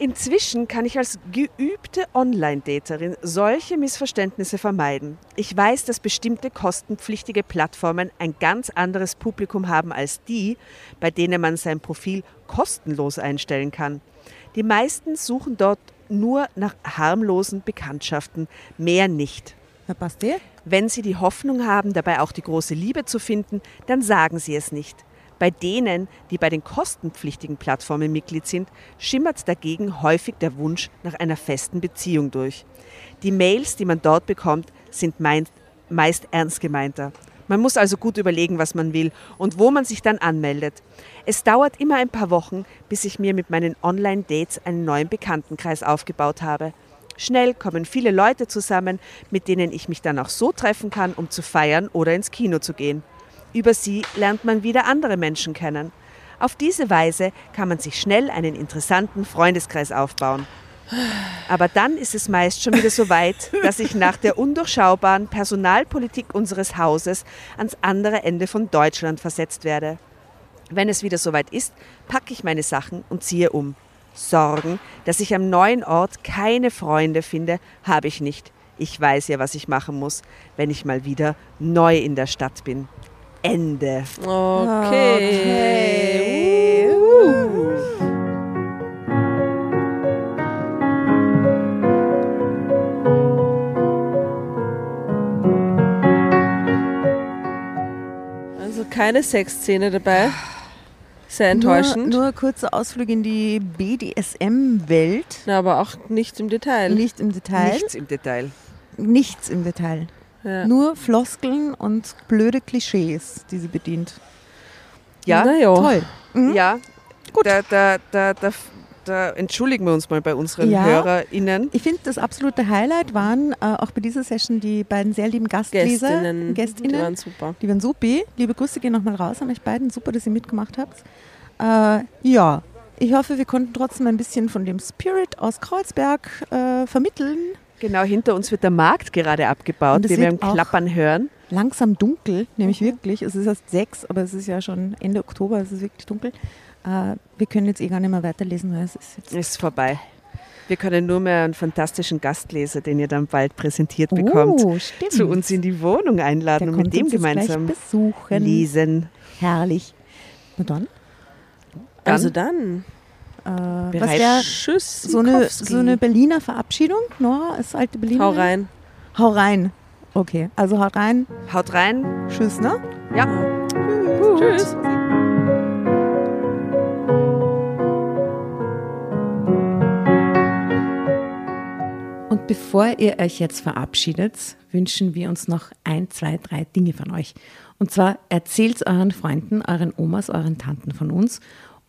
Inzwischen 0.00 0.66
kann 0.66 0.86
ich 0.86 0.96
als 0.96 1.18
geübte 1.30 2.06
Online-Daterin 2.14 3.18
solche 3.20 3.76
Missverständnisse 3.76 4.56
vermeiden. 4.56 5.18
Ich 5.36 5.54
weiß, 5.54 5.84
dass 5.84 6.00
bestimmte 6.00 6.50
kostenpflichtige 6.50 7.42
Plattformen 7.42 8.10
ein 8.18 8.34
ganz 8.40 8.70
anderes 8.70 9.14
Publikum 9.14 9.68
haben 9.68 9.92
als 9.92 10.24
die, 10.24 10.56
bei 11.00 11.10
denen 11.10 11.38
man 11.38 11.58
sein 11.58 11.80
Profil 11.80 12.22
kostenlos 12.46 13.18
einstellen 13.18 13.72
kann. 13.72 14.00
Die 14.54 14.62
meisten 14.62 15.16
suchen 15.16 15.58
dort 15.58 15.80
nur 16.08 16.48
nach 16.56 16.74
harmlosen 16.82 17.62
Bekanntschaften, 17.62 18.48
mehr 18.78 19.06
nicht. 19.06 19.54
Herr? 19.86 20.40
Wenn 20.64 20.88
Sie 20.88 21.02
die 21.02 21.16
Hoffnung 21.16 21.66
haben, 21.66 21.92
dabei 21.92 22.20
auch 22.20 22.32
die 22.32 22.40
große 22.40 22.72
Liebe 22.72 23.04
zu 23.04 23.18
finden, 23.18 23.60
dann 23.86 24.00
sagen 24.00 24.38
Sie 24.38 24.56
es 24.56 24.72
nicht. 24.72 25.04
Bei 25.40 25.50
denen, 25.50 26.06
die 26.30 26.36
bei 26.36 26.50
den 26.50 26.62
kostenpflichtigen 26.62 27.56
Plattformen 27.56 28.12
Mitglied 28.12 28.46
sind, 28.46 28.68
schimmert 28.98 29.48
dagegen 29.48 30.02
häufig 30.02 30.34
der 30.34 30.56
Wunsch 30.58 30.90
nach 31.02 31.14
einer 31.14 31.38
festen 31.38 31.80
Beziehung 31.80 32.30
durch. 32.30 32.66
Die 33.22 33.32
Mails, 33.32 33.74
die 33.74 33.86
man 33.86 34.02
dort 34.02 34.26
bekommt, 34.26 34.70
sind 34.90 35.18
meist, 35.18 36.28
ernst 36.30 36.60
gemeinter. 36.60 37.12
Man 37.48 37.58
muss 37.58 37.78
also 37.78 37.96
gut 37.96 38.18
überlegen, 38.18 38.58
was 38.58 38.74
man 38.74 38.92
will 38.92 39.12
und 39.38 39.58
wo 39.58 39.70
man 39.70 39.86
sich 39.86 40.02
dann 40.02 40.18
anmeldet. 40.18 40.82
Es 41.24 41.42
dauert 41.42 41.80
immer 41.80 41.96
ein 41.96 42.10
paar 42.10 42.28
Wochen, 42.28 42.66
bis 42.90 43.06
ich 43.06 43.18
mir 43.18 43.32
mit 43.32 43.48
meinen 43.48 43.76
Online-Dates 43.82 44.60
einen 44.66 44.84
neuen 44.84 45.08
Bekanntenkreis 45.08 45.82
aufgebaut 45.82 46.42
habe. 46.42 46.74
Schnell 47.16 47.54
kommen 47.54 47.86
viele 47.86 48.10
Leute 48.10 48.46
zusammen, 48.46 49.00
mit 49.30 49.48
denen 49.48 49.72
ich 49.72 49.88
mich 49.88 50.02
dann 50.02 50.18
auch 50.18 50.28
so 50.28 50.52
treffen 50.52 50.90
kann, 50.90 51.14
um 51.14 51.30
zu 51.30 51.40
feiern 51.40 51.88
oder 51.94 52.14
ins 52.14 52.30
Kino 52.30 52.58
zu 52.58 52.74
gehen. 52.74 53.02
Über 53.52 53.74
sie 53.74 54.02
lernt 54.16 54.44
man 54.44 54.62
wieder 54.62 54.86
andere 54.86 55.16
Menschen 55.16 55.54
kennen. 55.54 55.92
Auf 56.38 56.54
diese 56.54 56.88
Weise 56.88 57.32
kann 57.52 57.68
man 57.68 57.78
sich 57.78 58.00
schnell 58.00 58.30
einen 58.30 58.54
interessanten 58.54 59.24
Freundeskreis 59.24 59.92
aufbauen. 59.92 60.46
Aber 61.48 61.68
dann 61.68 61.96
ist 61.96 62.14
es 62.14 62.28
meist 62.28 62.62
schon 62.62 62.74
wieder 62.74 62.90
so 62.90 63.08
weit, 63.08 63.52
dass 63.62 63.78
ich 63.78 63.94
nach 63.94 64.16
der 64.16 64.38
undurchschaubaren 64.38 65.28
Personalpolitik 65.28 66.34
unseres 66.34 66.76
Hauses 66.76 67.24
ans 67.56 67.76
andere 67.80 68.22
Ende 68.22 68.46
von 68.46 68.70
Deutschland 68.70 69.20
versetzt 69.20 69.64
werde. 69.64 69.98
Wenn 70.70 70.88
es 70.88 71.02
wieder 71.02 71.18
soweit 71.18 71.50
ist, 71.50 71.72
packe 72.08 72.32
ich 72.32 72.44
meine 72.44 72.62
Sachen 72.62 73.04
und 73.08 73.22
ziehe 73.22 73.50
um. 73.50 73.74
Sorgen, 74.14 74.80
dass 75.04 75.20
ich 75.20 75.34
am 75.34 75.50
neuen 75.50 75.84
Ort 75.84 76.24
keine 76.24 76.70
Freunde 76.70 77.22
finde, 77.22 77.60
habe 77.84 78.08
ich 78.08 78.20
nicht. 78.20 78.52
Ich 78.76 79.00
weiß 79.00 79.28
ja, 79.28 79.38
was 79.38 79.54
ich 79.54 79.68
machen 79.68 79.98
muss, 79.98 80.22
wenn 80.56 80.70
ich 80.70 80.84
mal 80.84 81.04
wieder 81.04 81.36
neu 81.58 81.98
in 81.98 82.16
der 82.16 82.26
Stadt 82.26 82.64
bin. 82.64 82.88
Ende. 83.42 84.04
Okay. 84.22 85.30
Uh. 86.90 87.70
Also 98.60 98.84
keine 98.90 99.22
Sexszene 99.22 99.90
dabei. 99.90 100.30
Sehr 101.28 101.50
enttäuschend. 101.50 102.08
Nur, 102.08 102.18
nur 102.18 102.26
ein 102.26 102.34
kurzer 102.34 102.74
Ausflug 102.74 103.08
in 103.08 103.22
die 103.22 103.60
BDSM-Welt. 103.60 105.46
Aber 105.46 105.80
auch 105.80 105.96
nicht 106.08 106.40
im 106.40 106.48
Detail. 106.48 106.90
Nicht 106.90 107.20
im 107.20 107.32
Detail. 107.32 107.72
Nichts 107.72 107.94
im 107.94 108.06
Detail. 108.08 108.50
Nichts 108.96 109.48
im 109.48 109.64
Detail. 109.64 110.08
Ja. 110.42 110.66
Nur 110.66 110.96
Floskeln 110.96 111.74
und 111.74 112.14
blöde 112.28 112.60
Klischees, 112.60 113.44
die 113.50 113.58
sie 113.58 113.68
bedient. 113.68 114.14
Ja, 115.26 115.44
Na 115.44 115.56
ja. 115.56 115.74
Toll. 115.74 116.02
Mhm. 116.34 116.54
ja. 116.54 116.78
Gut. 117.32 117.46
Da, 117.46 117.60
da, 117.62 117.96
da, 118.10 118.34
da, 118.34 118.50
da 119.04 119.30
entschuldigen 119.30 119.84
wir 119.84 119.92
uns 119.92 120.08
mal 120.10 120.20
bei 120.20 120.34
unseren 120.34 120.70
Ja. 120.70 120.84
HörerInnen. 120.84 121.68
Ich 121.72 121.82
finde, 121.82 122.00
das 122.04 122.18
absolute 122.18 122.68
Highlight 122.68 123.14
waren 123.14 123.52
äh, 123.52 123.56
auch 123.60 123.90
bei 123.90 124.00
dieser 124.00 124.24
Session 124.24 124.60
die 124.60 124.82
beiden 124.84 125.12
sehr 125.12 125.28
lieben 125.28 125.46
Gastleser. 125.48 126.08
Gästinnen. 126.08 126.54
Gästinnen. 126.54 126.92
Die 126.92 126.98
waren 126.98 127.16
super. 127.16 127.54
Die 127.60 127.68
waren 127.68 127.80
supi. 127.80 128.24
Liebe 128.36 128.54
Grüße 128.54 128.80
gehen 128.80 128.92
nochmal 128.92 129.14
raus 129.16 129.42
an 129.42 129.50
euch 129.50 129.60
beiden. 129.60 129.90
Super, 129.90 130.12
dass 130.12 130.26
ihr 130.26 130.32
mitgemacht 130.32 130.78
habt. 130.78 131.04
Äh, 131.60 132.04
ja, 132.22 132.62
ich 132.98 133.12
hoffe, 133.14 133.38
wir 133.38 133.44
konnten 133.44 133.72
trotzdem 133.72 134.06
ein 134.06 134.16
bisschen 134.16 134.48
von 134.48 134.64
dem 134.64 134.78
Spirit 134.78 135.38
aus 135.38 135.60
Kreuzberg 135.60 136.28
äh, 136.50 136.86
vermitteln. 136.86 137.38
Genau, 137.80 138.02
hinter 138.02 138.34
uns 138.34 138.50
wird 138.50 138.62
der 138.62 138.70
Markt 138.70 139.12
gerade 139.12 139.48
abgebaut, 139.48 139.96
Und 140.04 140.10
wie 140.10 140.18
wir 140.18 140.28
im 140.28 140.38
Klappern 140.38 140.94
hören. 140.94 141.30
Langsam 141.48 141.96
dunkel, 141.98 142.46
nämlich 142.56 142.80
wirklich. 142.80 143.22
Es 143.22 143.34
ist 143.34 143.46
erst 143.46 143.68
sechs, 143.70 144.04
aber 144.04 144.22
es 144.22 144.34
ist 144.34 144.46
ja 144.46 144.60
schon 144.60 144.94
Ende 145.00 145.20
Oktober, 145.20 145.58
es 145.60 145.72
ist 145.72 145.80
wirklich 145.80 146.06
dunkel. 146.06 146.30
Äh, 146.84 147.16
wir 147.38 147.46
können 147.48 147.66
jetzt 147.66 147.80
eh 147.80 147.88
gar 147.88 147.98
nicht 148.00 148.10
mehr 148.10 148.22
weiterlesen, 148.22 148.72
weil 148.74 148.84
es 148.84 148.94
ist 148.96 149.16
jetzt 149.16 149.32
Ist 149.34 149.60
vorbei. 149.60 149.98
Wir 150.68 150.76
können 150.76 151.06
nur 151.06 151.18
mehr 151.18 151.42
einen 151.42 151.54
fantastischen 151.54 152.20
Gastleser, 152.20 152.80
den 152.80 153.00
ihr 153.00 153.08
dann 153.08 153.26
bald 153.26 153.56
präsentiert 153.56 154.10
bekommt, 154.10 154.60
Oh, 154.64 154.78
zu 155.10 155.26
uns 155.26 155.50
in 155.50 155.62
die 155.62 155.80
Wohnung 155.82 156.18
Der 156.18 156.26
einladen 156.26 156.68
und 156.68 156.74
kommt 156.76 156.84
mit 156.86 156.94
dem 156.94 157.08
gemeinsam 157.08 157.66
besuchen. 157.66 158.44
lesen. 158.44 159.08
Herrlich. 159.40 159.92
Na 160.56 160.62
dann, 160.64 160.86
Also 162.04 162.30
dann, 162.30 162.84
äh, 163.44 164.00
was 164.00 164.44
tschüss. 164.44 165.02
so 165.02 165.18
eine, 165.18 165.48
so 165.48 165.78
eine 165.78 165.96
Berliner 165.96 166.40
Verabschiedung? 166.40 167.00
Nora, 167.18 167.54
als 167.56 167.74
alte 167.74 167.98
Berliner? 167.98 168.24
Hau 168.24 168.30
rein. 168.30 168.68
Hau 169.18 169.28
rein. 169.28 169.72
Okay, 170.14 170.50
also 170.56 170.78
hau 170.78 170.88
rein. 170.88 171.26
Haut 171.52 171.72
rein. 171.72 172.04
Tschüss, 172.28 172.60
ne? 172.60 172.80
Ja. 173.14 173.26
Tschüss. 174.38 174.74
Und 182.28 182.46
bevor 182.46 182.98
ihr 182.98 183.18
euch 183.18 183.38
jetzt 183.38 183.60
verabschiedet, 183.60 184.56
wünschen 184.72 185.14
wir 185.14 185.28
uns 185.28 185.48
noch 185.48 185.70
ein, 185.84 186.10
zwei, 186.10 186.38
drei 186.42 186.64
Dinge 186.64 186.92
von 186.92 187.12
euch. 187.12 187.34
Und 187.78 187.90
zwar 187.90 188.18
erzählt 188.28 188.86
euren 188.86 189.10
Freunden, 189.10 189.62
euren 189.62 189.92
Omas, 189.96 190.28
euren 190.28 190.58
Tanten 190.58 190.92
von 190.92 191.10
uns 191.10 191.40